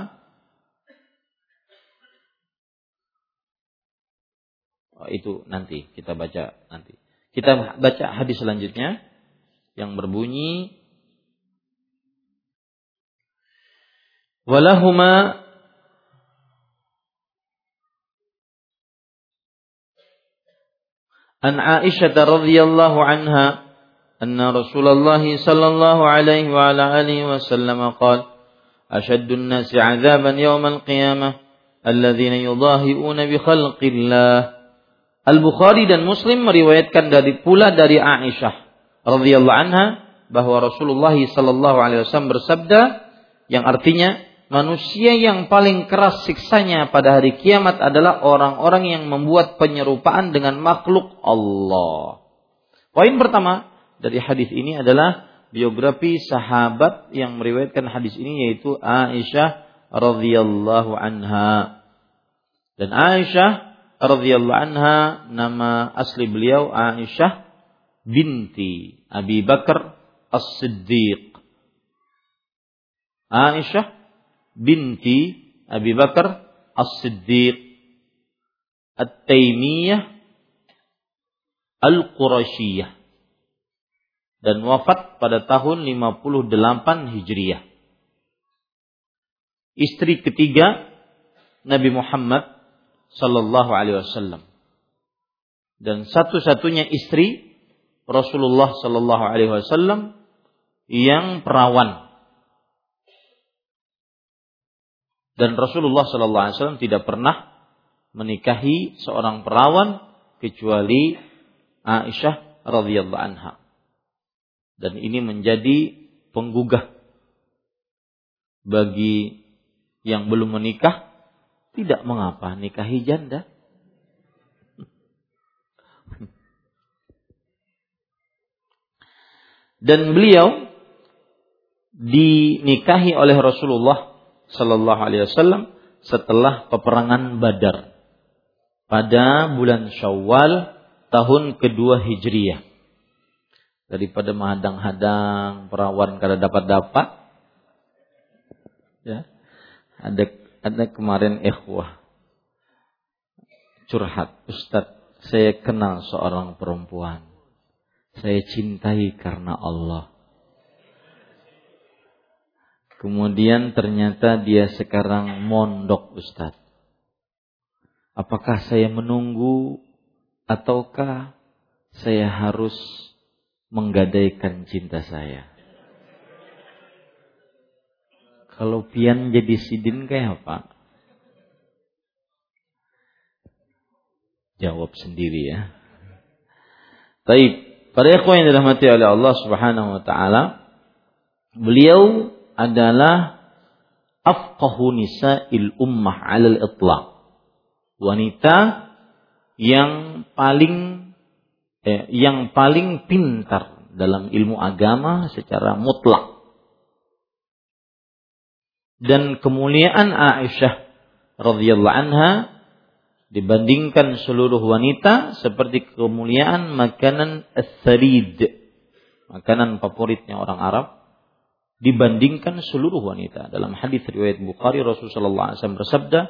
oh, 4.99 5.07
itu 5.07 5.43
nanti 5.47 5.87
kita 5.95 6.15
baca 6.15 6.55
nanti. 6.67 6.99
Kita 7.31 7.79
baca 7.79 8.05
hadis 8.11 8.39
selanjutnya 8.43 8.99
yang 9.79 9.95
berbunyi 9.95 10.75
walahuma 14.43 15.38
an 21.39 21.55
Aisyah 21.55 22.11
radhiyallahu 22.11 22.99
anha 22.99 23.63
anna 24.19 24.51
Rasulullah 24.51 25.23
sallallahu 25.23 26.03
alaihi 26.03 26.51
wasallam 26.51 27.95
qala 27.95 28.35
ashaddu 28.91 29.39
nasi 29.39 29.79
'adzaban 29.79 30.35
yawm 30.35 30.63
al-qiyamah 30.67 31.39
alladhina 31.87 32.43
yudahi'una 32.43 33.23
bi 33.31 33.37
khalqillah. 33.39 34.59
Al-Bukhari 35.23 35.87
dan 35.87 36.03
Muslim 36.03 36.43
meriwayatkan 36.43 37.07
dari 37.13 37.39
pula 37.39 37.71
dari 37.71 38.01
Aisyah 38.01 38.53
radhiyallahu 39.07 39.59
anha 39.63 39.85
bahwa 40.27 40.61
Rasulullah 40.61 41.15
sallallahu 41.15 41.77
alaihi 41.79 42.03
wasallam 42.03 42.29
bersabda 42.35 42.81
yang 43.49 43.63
artinya 43.65 44.28
manusia 44.49 45.13
yang 45.13 45.47
paling 45.47 45.85
keras 45.85 46.25
siksanya 46.25 46.89
pada 46.89 47.21
hari 47.21 47.37
kiamat 47.37 47.77
adalah 47.77 48.25
orang-orang 48.25 48.89
yang 48.89 49.03
membuat 49.05 49.61
penyerupaan 49.61 50.33
dengan 50.33 50.57
makhluk 50.57 51.21
Allah. 51.21 52.25
Poin 52.89 53.13
pertama 53.21 53.69
dari 54.01 54.17
hadis 54.17 54.49
ini 54.49 54.81
adalah 54.81 55.29
biografi 55.53 56.17
sahabat 56.17 57.13
yang 57.13 57.37
meriwayatkan 57.37 57.85
hadis 57.89 58.17
ini 58.17 58.49
yaitu 58.49 58.75
Aisyah 58.81 59.65
radhiyallahu 59.93 60.97
anha. 60.97 61.85
Dan 62.81 62.89
Aisyah 62.89 63.51
radhiyallahu 64.01 64.61
anha 64.73 65.29
nama 65.29 65.93
asli 65.93 66.25
beliau 66.25 66.73
Aisyah 66.73 67.45
binti 68.01 69.05
Abi 69.13 69.45
Bakar 69.45 69.93
As-Siddiq. 70.33 71.37
Aisyah 73.29 73.98
binti 74.59 75.47
Abi 75.71 75.95
Bakar 75.95 76.43
As-Siddiq 76.75 77.55
At-Taimiyah 78.99 80.19
Al-Qurashiyah 81.79 82.91
dan 84.43 84.63
wafat 84.63 85.19
pada 85.19 85.47
tahun 85.47 85.87
58 85.87 87.15
Hijriah. 87.15 87.63
Istri 89.79 90.23
ketiga 90.27 90.91
Nabi 91.63 91.91
Muhammad 91.91 92.43
sallallahu 93.15 93.71
alaihi 93.71 94.03
wasallam. 94.03 94.43
Dan 95.79 96.03
satu-satunya 96.03 96.83
istri 96.91 97.55
Rasulullah 98.09 98.73
Shallallahu 98.73 99.23
Alaihi 99.23 99.53
Wasallam 99.53 100.17
yang 100.89 101.45
perawan 101.45 102.08
dan 105.39 105.55
Rasulullah 105.55 106.03
Shallallahu 106.03 106.43
Alaihi 106.43 106.55
Wasallam 106.59 106.83
tidak 106.83 107.07
pernah 107.07 107.47
menikahi 108.11 108.99
seorang 108.99 109.47
perawan 109.47 110.03
kecuali 110.43 111.15
Aisyah 111.87 112.67
radhiyallahu 112.67 113.15
anha. 113.15 113.55
Dan 114.75 114.99
ini 114.99 115.23
menjadi 115.23 115.95
penggugah 116.35 116.91
bagi 118.67 119.47
yang 120.03 120.27
belum 120.27 120.59
menikah 120.59 121.07
tidak 121.71 122.03
mengapa 122.03 122.59
nikahi 122.59 123.07
janda. 123.07 123.47
Dan 129.79 130.11
beliau 130.11 130.67
dinikahi 131.95 133.15
oleh 133.15 133.39
Rasulullah 133.39 134.08
Sallallahu 134.53 135.01
Alaihi 135.01 135.29
Wasallam 135.29 135.73
setelah 136.01 136.69
peperangan 136.71 137.37
Badar 137.37 137.93
pada 138.89 139.53
bulan 139.53 139.93
Syawal 139.93 140.73
tahun 141.13 141.61
kedua 141.61 142.01
Hijriyah. 142.01 142.65
Daripada 143.89 144.37
menghadang-hadang 144.37 145.73
perawan 145.73 146.21
kada 146.21 146.37
dapat-dapat, 146.37 147.07
ya 149.01 149.25
ada 149.97 150.23
ada 150.61 150.83
kemarin 150.93 151.41
ikhwah 151.41 151.97
curhat 153.89 154.37
Ustadz 154.45 155.25
saya 155.33 155.57
kenal 155.65 156.05
seorang 156.05 156.61
perempuan 156.61 157.29
saya 158.19 158.43
cintai 158.43 159.15
karena 159.15 159.55
Allah. 159.55 160.11
Kemudian 162.99 163.71
ternyata 163.71 164.43
dia 164.43 164.67
sekarang 164.75 165.47
mondok 165.47 166.19
Ustaz. 166.19 166.51
Apakah 168.11 168.59
saya 168.67 168.91
menunggu 168.91 169.79
ataukah 170.43 171.31
saya 171.95 172.27
harus 172.27 172.75
menggadaikan 173.71 174.67
cinta 174.67 174.99
saya? 175.07 175.47
Kalau 178.59 178.83
pian 178.83 179.31
jadi 179.31 179.55
sidin 179.55 180.03
kayak 180.03 180.43
apa? 180.43 180.67
Jawab 184.59 184.91
sendiri 184.99 185.55
ya. 185.55 185.71
Taib. 187.23 187.71
Para 187.95 188.11
ikhwan 188.11 188.43
yang 188.43 188.51
dirahmati 188.51 188.85
oleh 188.91 189.07
Allah 189.07 189.33
Subhanahu 189.39 189.87
wa 189.95 190.01
taala, 190.03 190.43
beliau 191.55 192.35
adalah 192.59 193.39
afqahu 194.27 194.91
nisa'il 194.91 195.79
ummah 195.79 196.19
'alal 196.19 196.59
itlaq. 196.59 197.05
Wanita 197.99 198.55
yang 199.55 200.23
paling 200.35 200.75
eh, 201.87 202.07
yang 202.11 202.51
paling 202.51 203.07
pintar 203.07 203.87
dalam 203.95 204.31
ilmu 204.31 204.59
agama 204.59 205.31
secara 205.31 205.79
mutlak. 205.79 206.39
Dan 208.99 209.39
kemuliaan 209.39 210.11
Aisyah 210.11 210.73
radhiyallahu 211.39 211.95
anha 212.03 212.59
dibandingkan 213.31 214.19
seluruh 214.27 214.59
wanita 214.59 215.39
seperti 215.39 215.87
kemuliaan 215.95 216.75
makanan 216.75 217.47
as-sarid 217.55 218.41
makanan 219.29 219.77
favoritnya 219.77 220.35
orang 220.35 220.59
Arab 220.59 220.98
dibandingkan 221.79 222.59
seluruh 222.59 222.99
wanita 222.99 223.47
dalam 223.47 223.71
hadis 223.71 224.03
riwayat 224.03 224.43
Bukhari 224.43 224.83
Rasulullah 224.83 225.55
SAW 225.55 225.79
bersabda 225.79 226.21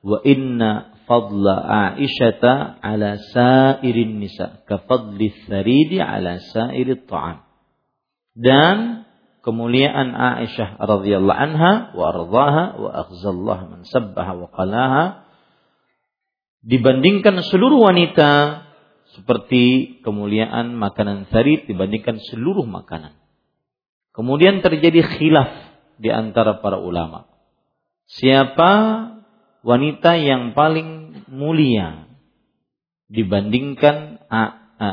wa 0.00 0.20
inna 0.24 0.96
fadla 1.04 1.56
Aisyata 1.96 2.80
ala 2.80 3.16
sairin 3.32 4.20
nisa 4.20 4.64
ka 4.68 4.84
fadli 4.84 5.32
saridi 5.48 6.00
ala 6.00 6.40
sairit 6.40 7.08
ta'am 7.08 7.44
dan 8.36 9.08
kemuliaan 9.40 10.12
Aisyah 10.12 10.76
radhiyallahu 10.76 11.40
anha 11.48 11.72
wa 11.96 12.04
ardhaha 12.12 12.64
wa 12.76 12.90
aghzallah 12.92 13.58
man 13.72 13.80
sabbaha 13.88 14.32
wa 14.36 14.48
qalaha 14.52 15.04
dibandingkan 16.60 17.40
seluruh 17.40 17.80
wanita 17.80 18.62
seperti 19.16 19.96
kemuliaan 20.04 20.76
makanan 20.76 21.26
sarit 21.32 21.66
dibandingkan 21.66 22.20
seluruh 22.30 22.64
makanan. 22.68 23.19
Kemudian 24.10 24.60
terjadi 24.60 25.06
khilaf 25.06 25.50
di 26.00 26.10
antara 26.10 26.58
para 26.58 26.80
ulama. 26.80 27.30
Siapa 28.10 28.72
wanita 29.62 30.18
yang 30.18 30.56
paling 30.56 31.22
mulia 31.30 32.10
dibandingkan 33.06 34.18
a, 34.26 34.42
a, 34.80 34.88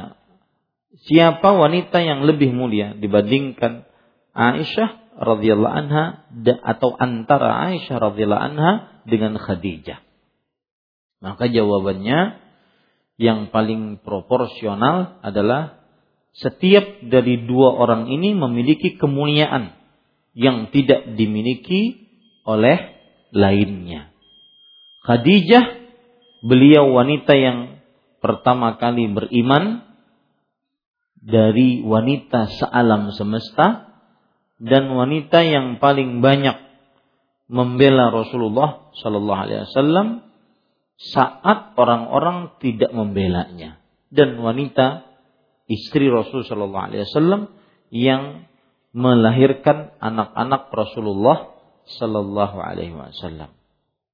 siapa 1.07 1.49
wanita 1.49 1.97
yang 2.03 2.25
lebih 2.27 2.53
mulia 2.53 2.93
dibandingkan 2.93 3.89
Aisyah 4.37 5.17
radhiyallahu 5.17 5.75
anha 5.81 6.29
atau 6.61 6.93
antara 6.93 7.73
Aisyah 7.73 7.97
radhiyallahu 7.97 8.43
anha 8.53 9.01
dengan 9.09 9.33
Khadijah? 9.41 9.97
Maka 11.25 11.49
jawabannya 11.49 12.37
yang 13.17 13.49
paling 13.49 13.97
proporsional 14.05 15.17
adalah 15.25 15.86
setiap 16.37 17.01
dari 17.01 17.49
dua 17.49 17.73
orang 17.73 18.13
ini 18.13 18.37
memiliki 18.37 18.93
kemuliaan 19.01 19.73
yang 20.37 20.69
tidak 20.69 21.17
dimiliki 21.17 22.05
oleh 22.45 22.77
lainnya. 23.33 24.13
Khadijah 25.01 25.65
beliau 26.45 26.93
wanita 26.93 27.33
yang 27.33 27.81
pertama 28.21 28.77
kali 28.77 29.09
beriman 29.09 29.81
dari 31.17 31.81
wanita 31.81 32.53
sealam 32.53 33.09
semesta 33.17 33.97
dan 34.61 34.93
wanita 34.93 35.41
yang 35.41 35.81
paling 35.81 36.21
banyak 36.21 36.57
membela 37.49 38.13
Rasulullah 38.13 38.93
Shallallahu 38.99 39.41
Alaihi 39.41 39.63
Wasallam 39.65 40.07
saat 40.97 41.73
orang-orang 41.77 42.57
tidak 42.61 42.93
membelanya 42.93 43.81
dan 44.13 44.37
wanita 44.37 45.06
istri 45.67 46.07
Rasul 46.07 46.47
Shallallahu 46.47 46.85
Alaihi 46.91 47.03
Wasallam 47.05 47.41
yang 47.91 48.47
melahirkan 48.95 49.93
anak-anak 49.99 50.71
Rasulullah 50.71 51.53
Shallallahu 51.99 52.57
Alaihi 52.57 52.95
Wasallam. 52.95 53.53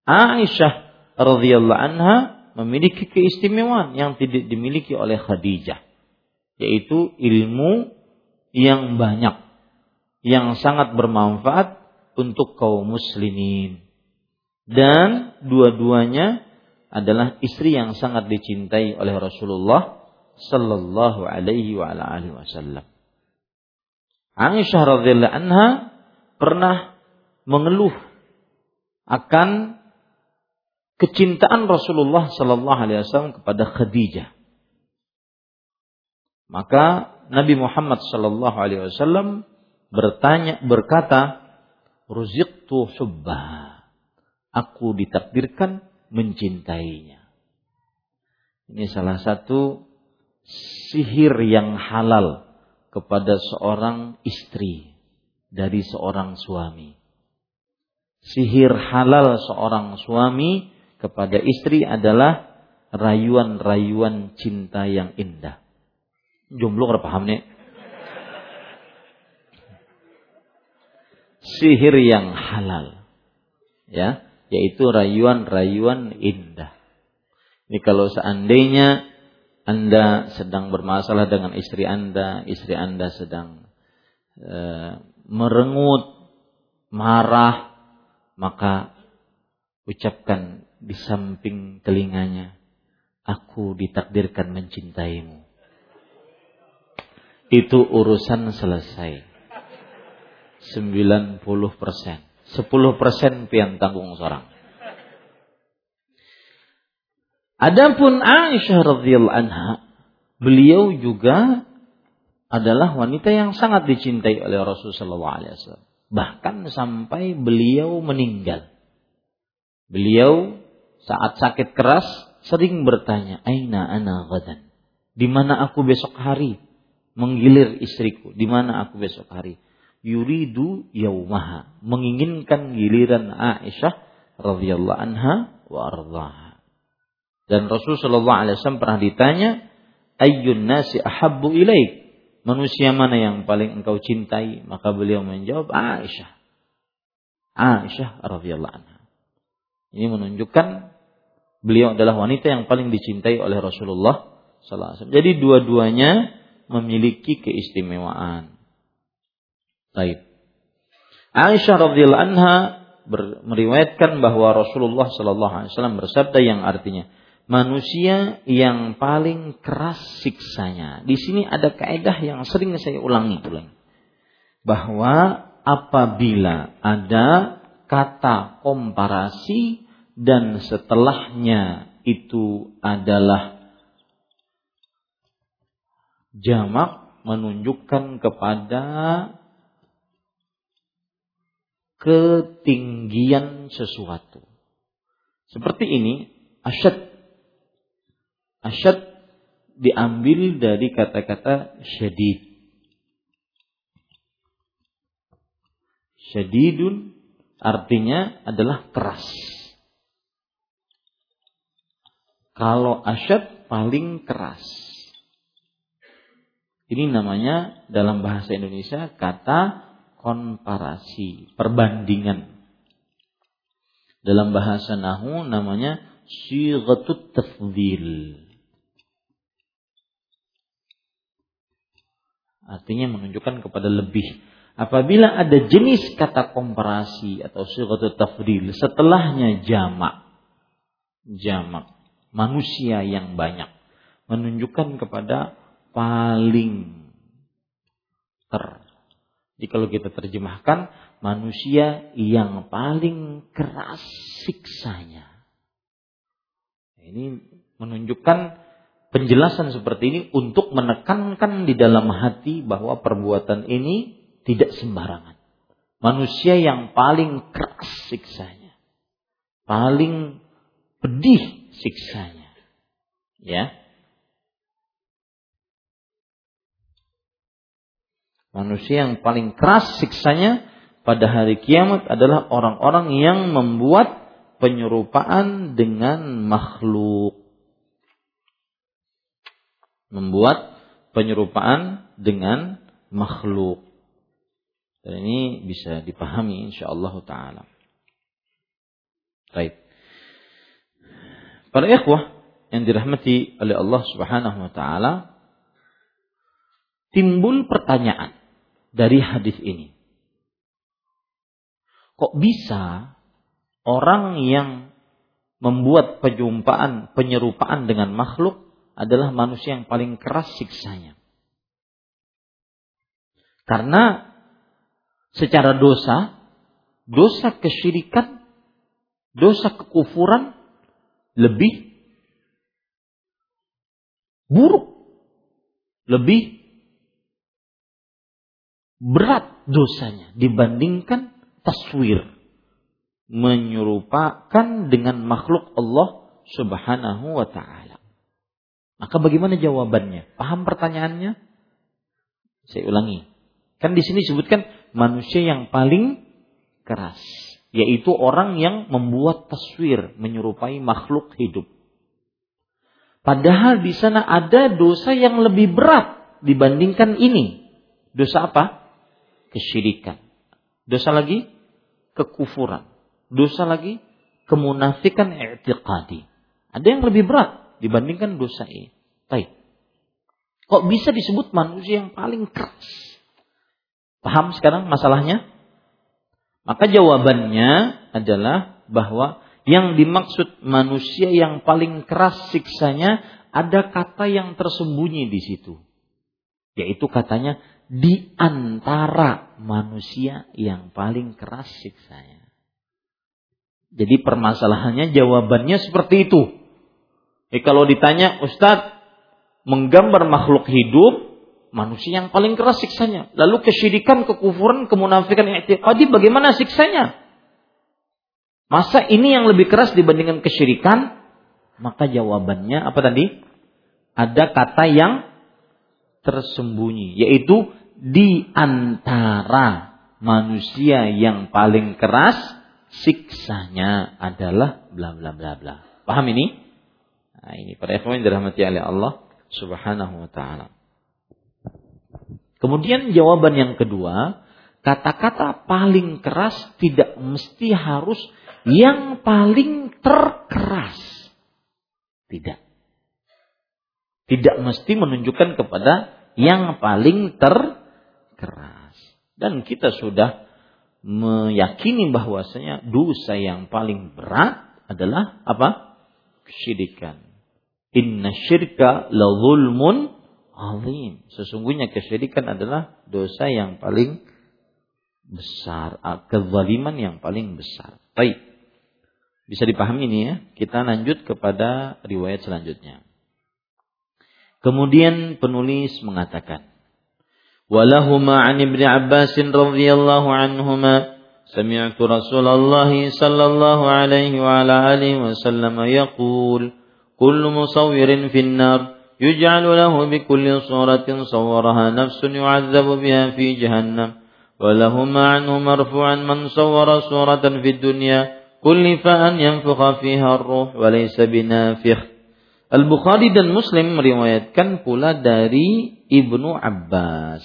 Aisyah 0.03 0.73
radhiyallahu 1.15 1.79
anha 1.79 2.15
memiliki 2.59 3.07
keistimewaan 3.07 3.95
yang 3.97 4.19
tidak 4.19 4.45
dimiliki 4.51 4.93
oleh 4.93 5.17
Khadijah, 5.17 5.79
yaitu 6.59 7.15
ilmu 7.17 7.95
yang 8.53 8.99
banyak, 9.01 9.41
yang 10.21 10.53
sangat 10.59 10.93
bermanfaat 10.93 11.81
untuk 12.13 12.59
kaum 12.59 12.85
muslimin. 12.85 13.81
Dan 14.69 15.39
dua-duanya 15.43 16.45
adalah 16.93 17.41
istri 17.41 17.73
yang 17.73 17.97
sangat 17.97 18.29
dicintai 18.29 18.93
oleh 18.95 19.17
Rasulullah 19.17 20.02
sallallahu 20.49 21.23
alaihi 21.27 21.77
wa 21.77 21.93
ala 21.93 22.03
alihi 22.19 22.33
wasallam. 22.33 22.85
Aisyah 24.33 24.81
radhiyallahu 24.81 25.35
anha 25.35 25.67
pernah 26.41 26.97
mengeluh 27.45 27.93
akan 29.05 29.79
kecintaan 30.97 31.67
Rasulullah 31.67 32.31
sallallahu 32.31 32.79
alaihi 32.79 33.03
wasallam 33.05 33.35
kepada 33.35 33.63
Khadijah. 33.67 34.31
Maka 36.49 37.13
Nabi 37.33 37.57
Muhammad 37.57 37.99
sallallahu 38.03 38.57
alaihi 38.57 38.89
wasallam 38.89 39.47
bertanya 39.89 40.61
berkata, 40.65 41.43
"Ruziqtu 42.09 42.89
hubba." 42.99 43.73
Aku 44.53 44.93
ditakdirkan 44.93 45.81
mencintainya. 46.13 47.25
Ini 48.69 48.85
salah 48.85 49.17
satu 49.17 49.89
sihir 50.45 51.33
yang 51.47 51.79
halal 51.79 52.47
kepada 52.93 53.39
seorang 53.39 54.21
istri 54.21 54.93
dari 55.49 55.81
seorang 55.81 56.37
suami. 56.37 56.93
Sihir 58.23 58.71
halal 58.71 59.35
seorang 59.35 59.99
suami 59.99 60.71
kepada 61.01 61.35
istri 61.41 61.83
adalah 61.83 62.63
rayuan-rayuan 62.93 64.37
cinta 64.39 64.87
yang 64.87 65.11
indah. 65.19 65.59
Jomblo 66.53 66.87
nggak 66.87 67.03
paham 67.03 67.27
nih? 67.27 67.41
Sihir 71.43 71.95
yang 71.99 72.31
halal. 72.31 73.03
Ya, 73.91 74.23
yaitu 74.47 74.89
rayuan-rayuan 74.89 76.15
indah. 76.17 76.71
Ini 77.67 77.79
kalau 77.83 78.07
seandainya 78.09 79.12
anda 79.63 80.27
sedang 80.35 80.75
bermasalah 80.75 81.31
dengan 81.31 81.55
istri 81.55 81.87
Anda, 81.87 82.43
istri 82.43 82.75
Anda 82.75 83.07
sedang 83.15 83.63
e, 84.35 84.59
merengut, 85.23 86.35
marah, 86.91 87.71
maka 88.35 88.91
ucapkan 89.87 90.67
di 90.83 90.99
samping 90.99 91.79
telinganya, 91.79 92.59
aku 93.23 93.71
ditakdirkan 93.79 94.51
mencintaimu. 94.51 95.47
Itu 97.47 97.87
urusan 97.87 98.51
selesai. 98.51 99.31
90 100.75 101.39
persen. 101.79 102.19
10 102.51 102.99
persen 102.99 103.47
pian 103.47 103.79
tanggung 103.79 104.11
seorang. 104.19 104.52
Adapun 107.61 108.19
Aisyah 108.19 108.79
radhiyallahu 108.81 109.33
anha, 109.33 109.85
beliau 110.41 110.93
juga 110.97 111.67
adalah 112.53 112.93
wanita 112.93 113.33
yang 113.33 113.57
sangat 113.57 113.89
dicintai 113.89 114.37
oleh 114.37 114.61
Rasulullah 114.61 115.41
SAW. 115.41 115.81
Bahkan 116.13 116.69
sampai 116.69 117.33
beliau 117.33 117.97
meninggal. 118.05 118.69
Beliau 119.89 120.61
saat 121.05 121.41
sakit 121.41 121.73
keras 121.73 122.05
sering 122.45 122.85
bertanya, 122.85 123.41
"Aina 123.41 123.89
ana 123.89 124.29
gadan?" 124.29 124.69
Di 125.13 125.25
mana 125.29 125.69
aku 125.69 125.85
besok 125.85 126.13
hari? 126.17 126.57
Menggilir 127.13 127.77
istriku, 127.77 128.33
di 128.33 128.49
mana 128.49 128.89
aku 128.89 128.97
besok 128.97 129.29
hari? 129.29 129.61
Yuridu 130.01 130.89
yaumaha, 130.91 131.77
menginginkan 131.85 132.73
giliran 132.73 133.29
Aisyah 133.29 133.93
radhiyallahu 134.41 134.97
anha 134.97 135.33
wa 135.69 135.79
ardhaha. 135.93 136.42
Dan 137.47 137.67
Rasul 137.67 137.99
Shallallahu 137.99 138.39
Alaihi 138.39 138.55
Wasallam 138.59 138.81
pernah 138.81 138.99
ditanya, 138.99 139.49
Ayyun 140.21 140.69
nasi 140.69 141.01
ahabbu 141.01 141.51
ilaik. 141.51 142.03
Manusia 142.43 142.91
mana 142.91 143.15
yang 143.15 143.35
paling 143.47 143.81
engkau 143.81 143.99
cintai? 144.03 144.63
Maka 144.67 144.91
beliau 144.91 145.23
menjawab, 145.23 145.71
Aisyah. 145.71 146.31
Aisyah 147.55 148.19
radhiyallahu 148.19 148.73
anha. 148.73 148.97
Ini 149.93 150.09
menunjukkan 150.09 150.91
beliau 151.63 151.93
adalah 151.95 152.17
wanita 152.17 152.49
yang 152.49 152.63
paling 152.65 152.91
dicintai 152.91 153.39
oleh 153.39 153.61
Rasulullah 153.61 154.33
Sallallahu 154.65 154.89
Alaihi 154.89 154.99
Wasallam. 154.99 155.15
Jadi 155.15 155.31
dua-duanya 155.39 156.11
memiliki 156.67 157.39
keistimewaan. 157.39 158.57
Baik. 159.93 160.25
Aisyah 161.33 161.75
radhiyallahu 161.77 162.23
anha 162.33 162.55
meriwayatkan 163.43 164.23
bahwa 164.23 164.55
Rasulullah 164.55 165.11
Sallallahu 165.11 165.53
Alaihi 165.53 165.71
Wasallam 165.75 165.99
bersabda 165.99 166.39
yang 166.41 166.63
artinya, 166.65 167.07
manusia 167.47 168.39
yang 168.47 168.95
paling 168.95 169.59
keras 169.59 169.99
siksanya. 170.23 171.03
Di 171.03 171.15
sini 171.19 171.43
ada 171.43 171.75
kaidah 171.75 172.17
yang 172.23 172.47
sering 172.47 172.75
saya 172.79 172.99
ulangi 172.99 173.43
ulangi. 173.43 173.71
Bahwa 174.63 175.49
apabila 175.67 176.79
ada 176.79 177.59
kata 177.91 178.63
komparasi 178.63 179.83
dan 180.15 180.63
setelahnya 180.63 181.93
itu 182.07 182.75
adalah 182.79 183.59
jamak 186.37 187.21
menunjukkan 187.23 188.19
kepada 188.19 188.85
ketinggian 192.03 193.71
sesuatu. 193.71 194.43
Seperti 195.47 195.87
ini, 195.87 196.13
asyad 196.65 197.12
Asyad 198.63 198.97
diambil 199.75 200.57
dari 200.57 200.95
kata-kata 200.95 201.83
syadid. 201.99 202.53
Syadidun 206.31 207.11
artinya 207.59 208.39
adalah 208.47 208.87
keras. 208.95 209.25
Kalau 212.53 213.03
asyad 213.03 213.67
paling 213.67 214.23
keras. 214.23 214.63
Ini 216.87 217.09
namanya 217.09 217.83
dalam 217.89 218.21
bahasa 218.21 218.53
Indonesia 218.53 219.09
kata 219.17 219.91
komparasi, 220.21 221.57
perbandingan. 221.57 222.53
Dalam 224.23 224.55
bahasa 224.55 224.95
Nahu 224.95 225.43
namanya 225.49 225.99
sighatut 226.47 227.35
tafdil. 227.35 228.42
Artinya 232.67 233.11
menunjukkan 233.11 233.63
kepada 233.63 233.91
lebih. 233.91 234.39
Apabila 234.73 235.37
ada 235.37 235.69
jenis 235.69 236.17
kata 236.17 236.55
komparasi 236.55 237.45
atau 237.45 237.61
suatu 237.67 238.17
tafdil 238.17 238.73
setelahnya 238.73 239.61
jamak. 239.67 240.25
Jamak. 241.27 241.93
Manusia 242.33 243.05
yang 243.05 243.37
banyak. 243.37 243.69
Menunjukkan 244.25 244.97
kepada 244.97 245.53
paling 245.93 247.05
ter. 248.49 248.65
Jadi 249.61 249.67
kalau 249.69 249.87
kita 249.87 250.09
terjemahkan 250.09 250.89
manusia 251.21 252.09
yang 252.17 252.67
paling 252.73 253.45
keras 253.53 254.01
siksanya. 254.43 255.29
Ini 256.97 257.37
menunjukkan 257.77 258.62
penjelasan 259.13 259.69
seperti 259.69 260.03
ini 260.09 260.21
untuk 260.33 260.73
menekankan 260.73 261.69
di 261.69 261.77
dalam 261.77 262.09
hati 262.09 262.65
bahwa 262.65 262.99
perbuatan 263.05 263.69
ini 263.69 264.17
tidak 264.43 264.73
sembarangan. 264.73 265.37
Manusia 266.01 266.59
yang 266.59 266.91
paling 266.91 267.53
keras 267.55 268.11
siksanya. 268.11 268.75
Paling 269.63 270.43
pedih 270.99 271.71
siksanya. 271.79 272.51
Ya. 273.39 273.71
Manusia 278.51 279.07
yang 279.07 279.23
paling 279.23 279.55
keras 279.55 280.01
siksanya 280.01 280.67
pada 281.07 281.25
hari 281.29 281.61
kiamat 281.61 282.03
adalah 282.09 282.49
orang-orang 282.51 283.15
yang 283.15 283.39
membuat 283.55 284.23
penyerupaan 284.59 285.79
dengan 285.79 286.47
makhluk. 286.47 287.42
Membuat 290.13 290.77
penyerupaan 291.17 292.05
dengan 292.21 292.77
makhluk. 293.09 293.81
Dan 295.01 295.19
ini 295.25 295.65
bisa 295.65 296.05
dipahami 296.05 296.69
insyaallah 296.69 297.13
taala. 297.25 297.65
Baik. 299.51 299.75
Para 301.73 301.89
ikhwah 301.89 302.33
yang 302.73 302.85
dirahmati 302.85 303.57
oleh 303.57 303.75
Allah 303.77 304.01
Subhanahu 304.13 304.57
wa 304.69 304.71
taala, 304.73 305.13
timbul 307.13 307.69
pertanyaan 307.69 308.33
dari 308.93 309.21
hadis 309.21 309.57
ini. 309.61 309.93
Kok 312.17 312.37
bisa 312.37 313.17
orang 313.83 314.41
yang 314.45 314.93
membuat 315.59 316.21
penyumpaan, 316.21 317.11
penyerupaan 317.17 317.89
dengan 317.89 318.13
makhluk 318.15 318.62
adalah 318.93 319.33
manusia 319.33 319.77
yang 319.77 319.85
paling 319.89 320.17
keras 320.21 320.49
siksanya? 320.57 321.17
Karena 323.63 324.33
secara 325.33 325.79
dosa, 325.79 326.35
dosa 327.07 327.55
kesyirikan, 327.57 328.43
dosa 329.33 329.73
kekufuran 329.73 330.53
lebih 331.33 331.95
buruk, 334.51 334.93
lebih 336.05 336.61
berat 339.03 339.67
dosanya 339.67 340.31
dibandingkan 340.37 341.33
taswir 341.65 342.23
menyerupakan 343.31 344.91
dengan 344.91 345.23
makhluk 345.25 345.73
Allah 345.73 346.07
Subhanahu 346.53 347.39
wa 347.39 347.47
taala. 347.47 347.92
Maka 349.03 349.19
bagaimana 349.19 349.59
jawabannya? 349.59 350.39
Paham 350.39 350.63
pertanyaannya? 350.63 351.35
Saya 352.71 352.87
ulangi. 352.87 353.27
Kan 353.83 353.99
di 353.99 354.03
sini 354.05 354.23
disebutkan 354.23 354.63
manusia 354.95 355.43
yang 355.43 355.67
paling 355.75 356.23
keras, 356.87 357.19
yaitu 357.75 358.15
orang 358.15 358.63
yang 358.63 358.87
membuat 358.87 359.51
taswir 359.51 360.15
menyerupai 360.15 360.79
makhluk 360.79 361.35
hidup. 361.35 361.67
Padahal 363.27 363.83
di 363.83 363.91
sana 363.91 364.23
ada 364.23 364.71
dosa 364.71 365.11
yang 365.11 365.43
lebih 365.43 365.75
berat 365.75 366.39
dibandingkan 366.39 367.19
ini. 367.19 367.75
Dosa 368.15 368.47
apa? 368.47 368.87
Kesyirikan. 369.51 370.15
Dosa 370.87 371.11
lagi 371.11 371.43
kekufuran. 372.15 372.87
Dosa 373.27 373.67
lagi 373.67 373.99
kemunafikan 374.47 375.35
i'tiqadi. 375.35 376.23
Ada 376.71 376.87
yang 376.87 377.03
lebih 377.03 377.27
berat 377.27 377.62
dibandingkan 377.83 378.39
dosa 378.39 378.63
ini. 378.63 378.95
Baik. 379.27 379.51
Kok 380.71 380.87
bisa 380.87 381.11
disebut 381.11 381.51
manusia 381.51 382.07
yang 382.07 382.15
paling 382.15 382.47
keras? 382.47 382.87
Paham 384.23 384.55
sekarang 384.55 384.87
masalahnya? 384.87 385.43
Maka 386.63 386.87
jawabannya 386.87 387.71
adalah 388.15 388.87
bahwa 388.87 389.43
yang 389.67 389.99
dimaksud 389.99 390.63
manusia 390.63 391.27
yang 391.27 391.67
paling 391.67 392.07
keras 392.07 392.39
siksanya 392.55 393.19
ada 393.51 393.91
kata 393.91 394.31
yang 394.31 394.55
tersembunyi 394.55 395.27
di 395.27 395.39
situ. 395.43 395.83
Yaitu 396.79 397.11
katanya 397.11 397.59
di 397.91 398.31
antara 398.39 399.59
manusia 399.59 400.47
yang 400.55 400.95
paling 400.95 401.35
keras 401.35 401.67
siksanya. 401.83 402.47
Jadi 403.93 404.25
permasalahannya 404.25 405.11
jawabannya 405.13 405.77
seperti 405.83 406.31
itu. 406.31 406.62
Jadi 407.53 407.61
kalau 407.61 407.85
ditanya 407.85 408.41
Ustadz 408.41 408.97
menggambar 409.69 410.25
makhluk 410.25 410.65
hidup 410.65 411.37
manusia 411.69 412.25
yang 412.25 412.33
paling 412.33 412.57
keras 412.57 412.81
siksanya. 412.81 413.29
Lalu 413.37 413.61
kesyirikan, 413.61 414.25
kekufuran, 414.25 414.89
kemunafikan, 414.89 415.45
i'tiqadi 415.61 416.09
bagaimana 416.09 416.57
siksanya? 416.57 417.13
Masa 418.73 419.05
ini 419.05 419.37
yang 419.37 419.45
lebih 419.45 419.69
keras 419.69 419.93
dibandingkan 419.93 420.41
kesyirikan? 420.41 421.21
Maka 421.77 422.09
jawabannya 422.09 422.81
apa 422.89 422.99
tadi? 423.05 423.45
Ada 424.17 424.49
kata 424.49 424.89
yang 424.89 425.13
tersembunyi, 426.25 427.21
yaitu 427.21 427.69
di 428.01 428.49
antara 428.57 429.93
manusia 430.17 431.05
yang 431.13 431.53
paling 431.53 432.01
keras 432.01 432.33
siksanya 433.05 434.17
adalah 434.17 434.89
bla 434.89 435.13
bla 435.13 435.37
bla 435.37 435.53
bla. 435.53 435.75
Paham 436.09 436.33
ini? 436.33 436.62
Nah, 437.43 437.59
ini 437.59 437.75
para 437.75 437.99
ikhwan 437.99 438.23
dirahmati 438.23 438.63
oleh 438.63 438.79
Allah 438.79 439.27
Subhanahu 439.51 440.23
wa 440.23 440.29
taala. 440.31 440.71
Kemudian 442.63 443.11
jawaban 443.11 443.59
yang 443.59 443.73
kedua, 443.75 444.47
kata-kata 444.87 445.67
paling 445.67 446.23
keras 446.23 446.55
tidak 446.79 447.19
mesti 447.19 447.75
harus 447.75 448.15
yang 448.63 449.19
paling 449.19 449.91
terkeras. 449.99 450.95
Tidak. 452.31 452.59
Tidak 454.23 454.55
mesti 454.63 454.93
menunjukkan 454.95 455.59
kepada 455.59 456.15
yang 456.39 456.79
paling 456.79 457.35
terkeras. 457.35 458.95
Dan 459.35 459.67
kita 459.67 459.91
sudah 459.99 460.47
meyakini 461.03 462.15
bahwasanya 462.15 462.87
dosa 462.87 463.35
yang 463.35 463.67
paling 463.67 464.15
berat 464.15 464.71
adalah 464.87 465.43
apa? 465.43 465.99
Kesyirikan. 466.47 467.32
Inna 467.93 468.33
syirka 468.49 469.07
la 469.13 469.27
zulmun 469.37 470.09
azim. 470.53 471.25
Sesungguhnya 471.33 471.93
kesyirikan 471.93 472.45
adalah 472.49 472.97
dosa 473.05 473.49
yang 473.49 473.77
paling 473.77 474.25
besar, 475.29 476.01
kezaliman 476.29 476.97
yang 476.97 477.15
paling 477.21 477.57
besar. 477.57 477.97
Baik. 478.17 478.37
Bisa 479.45 479.69
dipahami 479.69 480.07
ini 480.07 480.19
ya. 480.25 480.35
Kita 480.55 480.81
lanjut 480.81 481.25
kepada 481.27 482.01
riwayat 482.05 482.45
selanjutnya. 482.45 483.05
Kemudian 484.63 485.37
penulis 485.43 485.91
mengatakan, 486.07 486.63
"Walahuma 487.67 488.47
'an 488.47 488.63
Ibnu 488.63 488.79
Abbas 488.79 489.35
radhiyallahu 489.35 490.29
anhuma 490.31 491.19
sami'tu 491.51 492.07
Rasulullah 492.07 492.87
sallallahu 492.87 493.83
alaihi 493.83 494.39
wa 494.39 494.63
ala 494.63 494.95
alihi 494.95 495.19
wasallam 495.19 495.75
yaqul, 495.83 496.71
kullu 497.18 497.50
musawwirin 497.54 498.30
fin 498.32 498.56
nar 498.58 498.98
يجعل 499.18 499.66
له 499.66 499.94
بكل 500.10 500.46
صورة 500.70 501.08
صورها 501.22 501.90
نفس 501.90 502.20
يعذب 502.24 502.88
بها 503.02 503.30
في 503.30 503.46
جهنم 503.54 504.10
ولهما 504.60 505.22
عنه 505.28 505.58
مرفوعا 505.58 506.14
من 506.14 506.48
صور 506.48 507.00
صورة 507.00 507.44
في 507.62 507.70
الدنيا 507.70 508.20
كلف 508.62 509.06
أن 509.06 509.34
ينفخ 509.40 509.80
فيها 510.00 510.34
الروح 510.34 510.76
وليس 510.76 511.20
بنافخ 511.20 512.00
Al-Bukhari 512.68 513.32
dan 513.32 513.48
Muslim 513.48 513.96
meriwayatkan 513.96 514.84
pula 514.84 515.16
dari 515.16 516.04
Ibnu 516.04 516.52
Abbas 516.52 517.40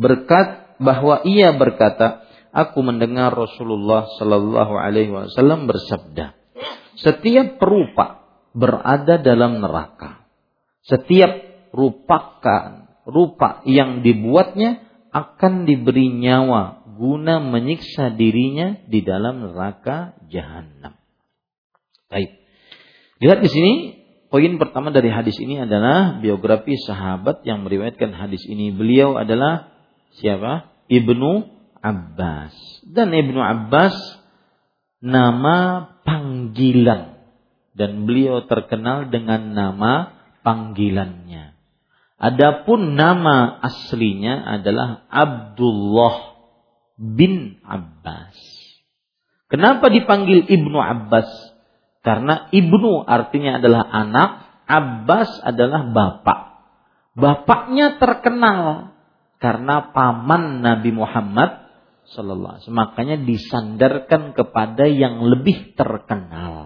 berkat 0.00 0.80
bahwa 0.80 1.20
ia 1.28 1.52
berkata, 1.52 2.24
aku 2.56 2.80
mendengar 2.80 3.36
Rasulullah 3.36 4.08
Shallallahu 4.16 4.72
Alaihi 4.72 5.12
Wasallam 5.12 5.68
bersabda, 5.68 6.32
setiap 6.96 7.60
perupa 7.60 8.15
berada 8.57 9.21
dalam 9.21 9.61
neraka 9.61 10.25
setiap 10.81 11.29
rupakan 11.75 12.89
rupa 13.05 13.61
yang 13.69 14.01
dibuatnya 14.01 14.81
akan 15.13 15.69
diberi 15.69 16.09
nyawa 16.11 16.83
guna 16.97 17.39
menyiksa 17.39 18.17
dirinya 18.17 18.81
di 18.89 19.05
dalam 19.05 19.45
neraka 19.45 20.17
jahanam. 20.27 20.97
Baik. 22.09 22.41
Lihat 23.21 23.39
di 23.45 23.49
sini 23.49 23.73
poin 24.33 24.57
pertama 24.57 24.89
dari 24.89 25.13
hadis 25.13 25.37
ini 25.37 25.61
adalah 25.61 26.17
biografi 26.19 26.75
sahabat 26.75 27.45
yang 27.45 27.63
meriwayatkan 27.63 28.11
hadis 28.17 28.41
ini. 28.49 28.73
Beliau 28.73 29.15
adalah 29.15 29.69
siapa? 30.17 30.73
Ibnu 30.89 31.45
Abbas. 31.83 32.55
Dan 32.87 33.13
Ibnu 33.13 33.37
Abbas 33.37 33.95
nama 35.03 35.85
panggilan 36.01 37.16
dan 37.77 38.09
beliau 38.09 38.43
terkenal 38.49 39.13
dengan 39.13 39.53
nama 39.53 40.17
panggilannya. 40.41 41.53
Adapun 42.17 42.97
nama 42.97 43.61
aslinya 43.61 44.57
adalah 44.57 45.05
Abdullah 45.05 46.41
bin 46.97 47.61
Abbas. 47.61 48.33
Kenapa 49.53 49.93
dipanggil 49.93 50.49
Ibnu 50.49 50.81
Abbas? 50.81 51.29
Karena 52.01 52.49
Ibnu 52.49 53.05
artinya 53.05 53.61
adalah 53.61 53.85
anak, 53.85 54.29
Abbas 54.65 55.29
adalah 55.45 55.85
bapak. 55.93 56.39
Bapaknya 57.13 58.01
terkenal 58.01 58.93
karena 59.37 59.93
paman 59.93 60.65
Nabi 60.65 60.89
Muhammad 60.89 61.69
sallallahu 62.09 62.57
alaihi 62.57 62.73
Makanya 62.73 63.17
disandarkan 63.21 64.33
kepada 64.33 64.89
yang 64.89 65.21
lebih 65.21 65.77
terkenal. 65.77 66.56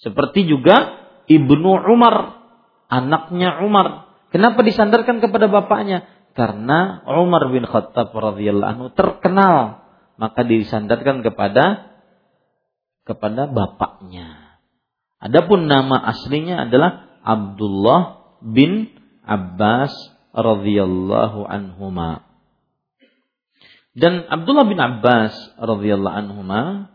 Seperti 0.00 0.48
juga 0.48 1.06
Ibnu 1.28 1.70
Umar, 1.92 2.40
anaknya 2.88 3.60
Umar 3.62 4.10
Kenapa 4.30 4.62
disandarkan 4.62 5.18
kepada 5.18 5.50
bapaknya? 5.50 6.06
Karena 6.38 7.02
Umar 7.02 7.50
bin 7.50 7.66
Khattab 7.66 8.14
radhiyallahu 8.14 8.70
anhu 8.70 8.86
terkenal, 8.94 9.82
maka 10.14 10.46
disandarkan 10.46 11.26
kepada 11.26 11.90
kepada 13.02 13.50
bapaknya. 13.50 14.54
Adapun 15.18 15.66
nama 15.66 15.98
aslinya 16.14 16.70
adalah 16.70 17.10
Abdullah 17.26 18.22
bin 18.40 18.94
Abbas 19.26 19.90
radhiyallahu 20.30 21.42
anhuma. 21.50 22.22
Dan 23.98 24.22
Abdullah 24.30 24.70
bin 24.70 24.78
Abbas 24.78 25.34
radhiyallahu 25.58 26.16
anhuma 26.22 26.94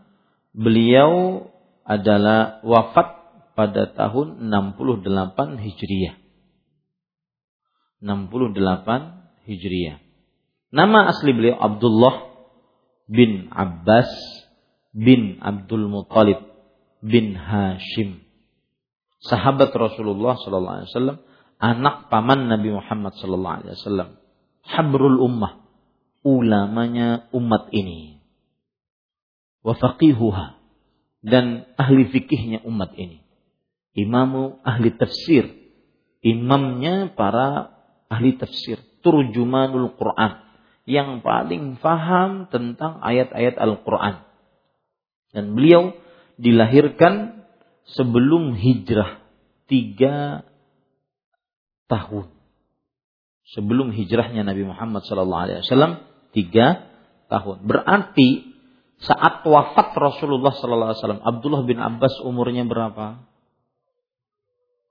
beliau 0.56 1.44
adalah 1.86 2.60
wafat 2.66 3.08
pada 3.54 3.94
tahun 3.94 4.50
68 4.50 5.62
Hijriah. 5.62 6.18
68 8.02 9.46
Hijriah. 9.46 9.96
Nama 10.74 10.98
asli 11.14 11.30
beliau 11.32 11.56
Abdullah 11.56 12.26
bin 13.06 13.48
Abbas 13.54 14.10
bin 14.92 15.38
Abdul 15.40 15.86
Muthalib 15.86 16.42
bin 17.00 17.38
Hashim. 17.38 18.26
Sahabat 19.22 19.72
Rasulullah 19.72 20.36
sallallahu 20.36 20.76
alaihi 20.82 20.90
wasallam, 20.92 21.18
anak 21.62 22.12
paman 22.12 22.50
Nabi 22.50 22.74
Muhammad 22.74 23.16
sallallahu 23.16 23.56
alaihi 23.62 23.78
wasallam. 23.78 24.08
Habrul 24.66 25.22
ummah, 25.22 25.64
ulamanya 26.26 27.30
umat 27.30 27.70
ini. 27.70 28.20
Wa 29.62 29.78
faqihuha 29.78 30.55
dan 31.26 31.66
ahli 31.74 32.06
fikihnya 32.06 32.62
umat 32.62 32.94
ini. 32.94 33.18
Imamu 33.98 34.62
ahli 34.62 34.94
tafsir, 34.94 35.50
imamnya 36.22 37.10
para 37.18 37.74
ahli 38.06 38.38
tafsir, 38.38 38.78
turjumanul 39.02 39.98
Quran 39.98 40.46
yang 40.86 41.18
paling 41.26 41.82
faham 41.82 42.46
tentang 42.46 43.02
ayat-ayat 43.02 43.58
Al-Quran. 43.58 44.22
Dan 45.34 45.58
beliau 45.58 45.98
dilahirkan 46.38 47.42
sebelum 47.90 48.54
hijrah 48.54 49.18
tiga 49.66 50.46
tahun. 51.90 52.30
Sebelum 53.50 53.90
hijrahnya 53.90 54.46
Nabi 54.46 54.62
Muhammad 54.62 55.02
SAW 55.02 56.06
tiga 56.30 56.86
tahun. 57.26 57.66
Berarti 57.66 58.55
saat 59.00 59.44
wafat 59.44 59.92
Rasulullah 59.92 60.56
SAW, 60.56 61.20
Abdullah 61.20 61.62
bin 61.68 61.76
Abbas 61.76 62.16
umurnya 62.24 62.64
berapa? 62.64 63.20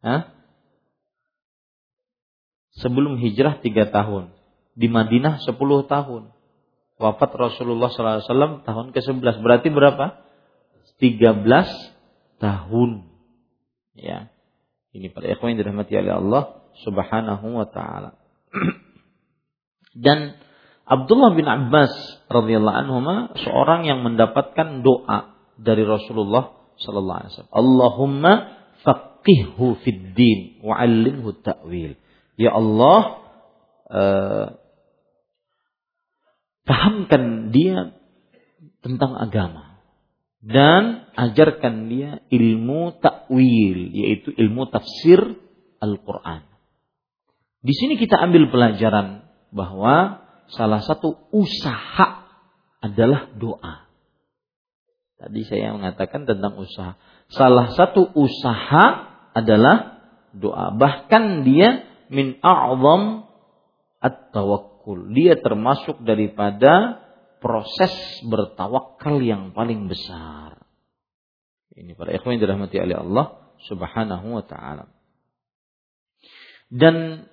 Hah? 0.06 0.36
sebelum 2.80 3.20
hijrah 3.20 3.60
tiga 3.64 3.88
tahun. 3.90 4.32
Di 4.76 4.92
Madinah 4.92 5.40
sepuluh 5.44 5.88
tahun. 5.88 6.32
Wafat 6.96 7.32
Rasulullah 7.36 7.92
SAW 7.92 8.64
tahun 8.64 8.92
ke-11. 8.96 9.44
Berarti 9.44 9.68
berapa? 9.72 10.20
13 11.00 12.40
tahun. 12.40 12.92
Ya. 13.96 14.32
Ini 14.96 15.12
pada 15.12 15.28
ikhwan 15.32 15.56
yang 15.56 15.60
dirahmati 15.64 15.92
oleh 15.96 16.14
Allah 16.16 16.44
Subhanahu 16.84 17.48
wa 17.52 17.68
taala. 17.68 18.16
Dan 20.06 20.40
Abdullah 20.86 21.34
bin 21.34 21.50
Abbas 21.50 21.90
radhiyallahu 22.30 22.78
anhu 22.86 22.98
seorang 23.42 23.90
yang 23.90 24.06
mendapatkan 24.06 24.86
doa 24.86 25.34
dari 25.58 25.82
Rasulullah 25.82 26.54
sallallahu 26.78 27.18
alaihi 27.18 27.32
wasallam. 27.34 27.56
Allahumma 27.58 28.34
faqihhu 28.86 29.82
fid 29.82 30.14
din 30.14 30.62
wa 30.62 30.78
'allimhu 30.78 31.34
ta'wil. 31.42 31.98
Ya 32.38 32.54
Allah, 32.54 33.02
eh, 33.90 34.48
pahamkan 36.70 37.50
dia 37.50 37.98
tentang 38.86 39.18
agama 39.18 39.82
dan 40.46 41.10
ajarkan 41.18 41.90
dia 41.90 42.22
ilmu 42.30 43.02
takwil 43.02 43.90
yaitu 43.90 44.30
ilmu 44.38 44.70
tafsir 44.70 45.42
Al-Qur'an. 45.82 46.46
Di 47.66 47.74
sini 47.74 47.98
kita 47.98 48.22
ambil 48.22 48.54
pelajaran 48.54 49.26
bahwa 49.50 50.25
salah 50.52 50.82
satu 50.82 51.30
usaha 51.34 52.26
adalah 52.84 53.34
doa. 53.34 53.86
Tadi 55.16 55.42
saya 55.48 55.74
mengatakan 55.74 56.28
tentang 56.28 56.60
usaha. 56.60 57.00
Salah 57.32 57.74
satu 57.74 58.06
usaha 58.14 58.86
adalah 59.34 60.04
doa. 60.36 60.76
Bahkan 60.76 61.48
dia 61.48 61.88
min 62.12 62.38
a'zam 62.44 63.26
at-tawakkul. 64.04 65.16
Dia 65.16 65.40
termasuk 65.40 66.04
daripada 66.04 67.02
proses 67.40 67.94
bertawakal 68.28 69.24
yang 69.24 69.56
paling 69.56 69.88
besar. 69.90 70.62
Ini 71.76 71.96
para 71.98 72.16
ikhwan 72.16 72.38
yang 72.38 72.44
dirahmati 72.48 72.78
oleh 72.80 72.98
Allah 73.00 73.26
Subhanahu 73.68 74.28
wa 74.40 74.44
taala. 74.46 74.92
Dan 76.72 77.28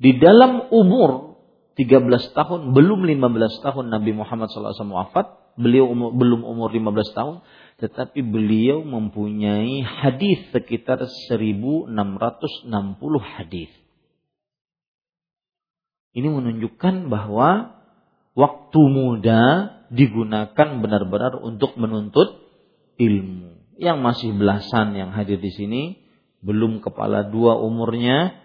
di 0.00 0.18
dalam 0.18 0.68
umur 0.72 1.31
13 1.72 2.36
tahun, 2.36 2.76
belum 2.76 3.00
15 3.08 3.64
tahun 3.64 3.84
Nabi 3.88 4.12
Muhammad 4.12 4.52
SAW 4.52 4.76
wafat, 4.92 5.56
beliau 5.56 5.88
umur, 5.88 6.12
belum 6.12 6.44
umur 6.44 6.68
15 6.68 7.16
tahun, 7.16 7.36
tetapi 7.80 8.20
beliau 8.20 8.84
mempunyai 8.84 9.80
hadis 9.80 10.52
sekitar 10.52 11.00
1660 11.32 11.88
hadis. 13.20 13.72
Ini 16.12 16.28
menunjukkan 16.28 17.08
bahwa 17.08 17.80
waktu 18.36 18.80
muda 18.92 19.42
digunakan 19.88 20.68
benar-benar 20.80 21.40
untuk 21.40 21.76
menuntut 21.80 22.36
ilmu. 23.00 23.64
Yang 23.80 23.98
masih 23.98 24.30
belasan 24.36 24.92
yang 24.92 25.16
hadir 25.16 25.40
di 25.40 25.48
sini 25.48 25.82
belum 26.44 26.84
kepala 26.84 27.32
dua 27.32 27.56
umurnya, 27.56 28.36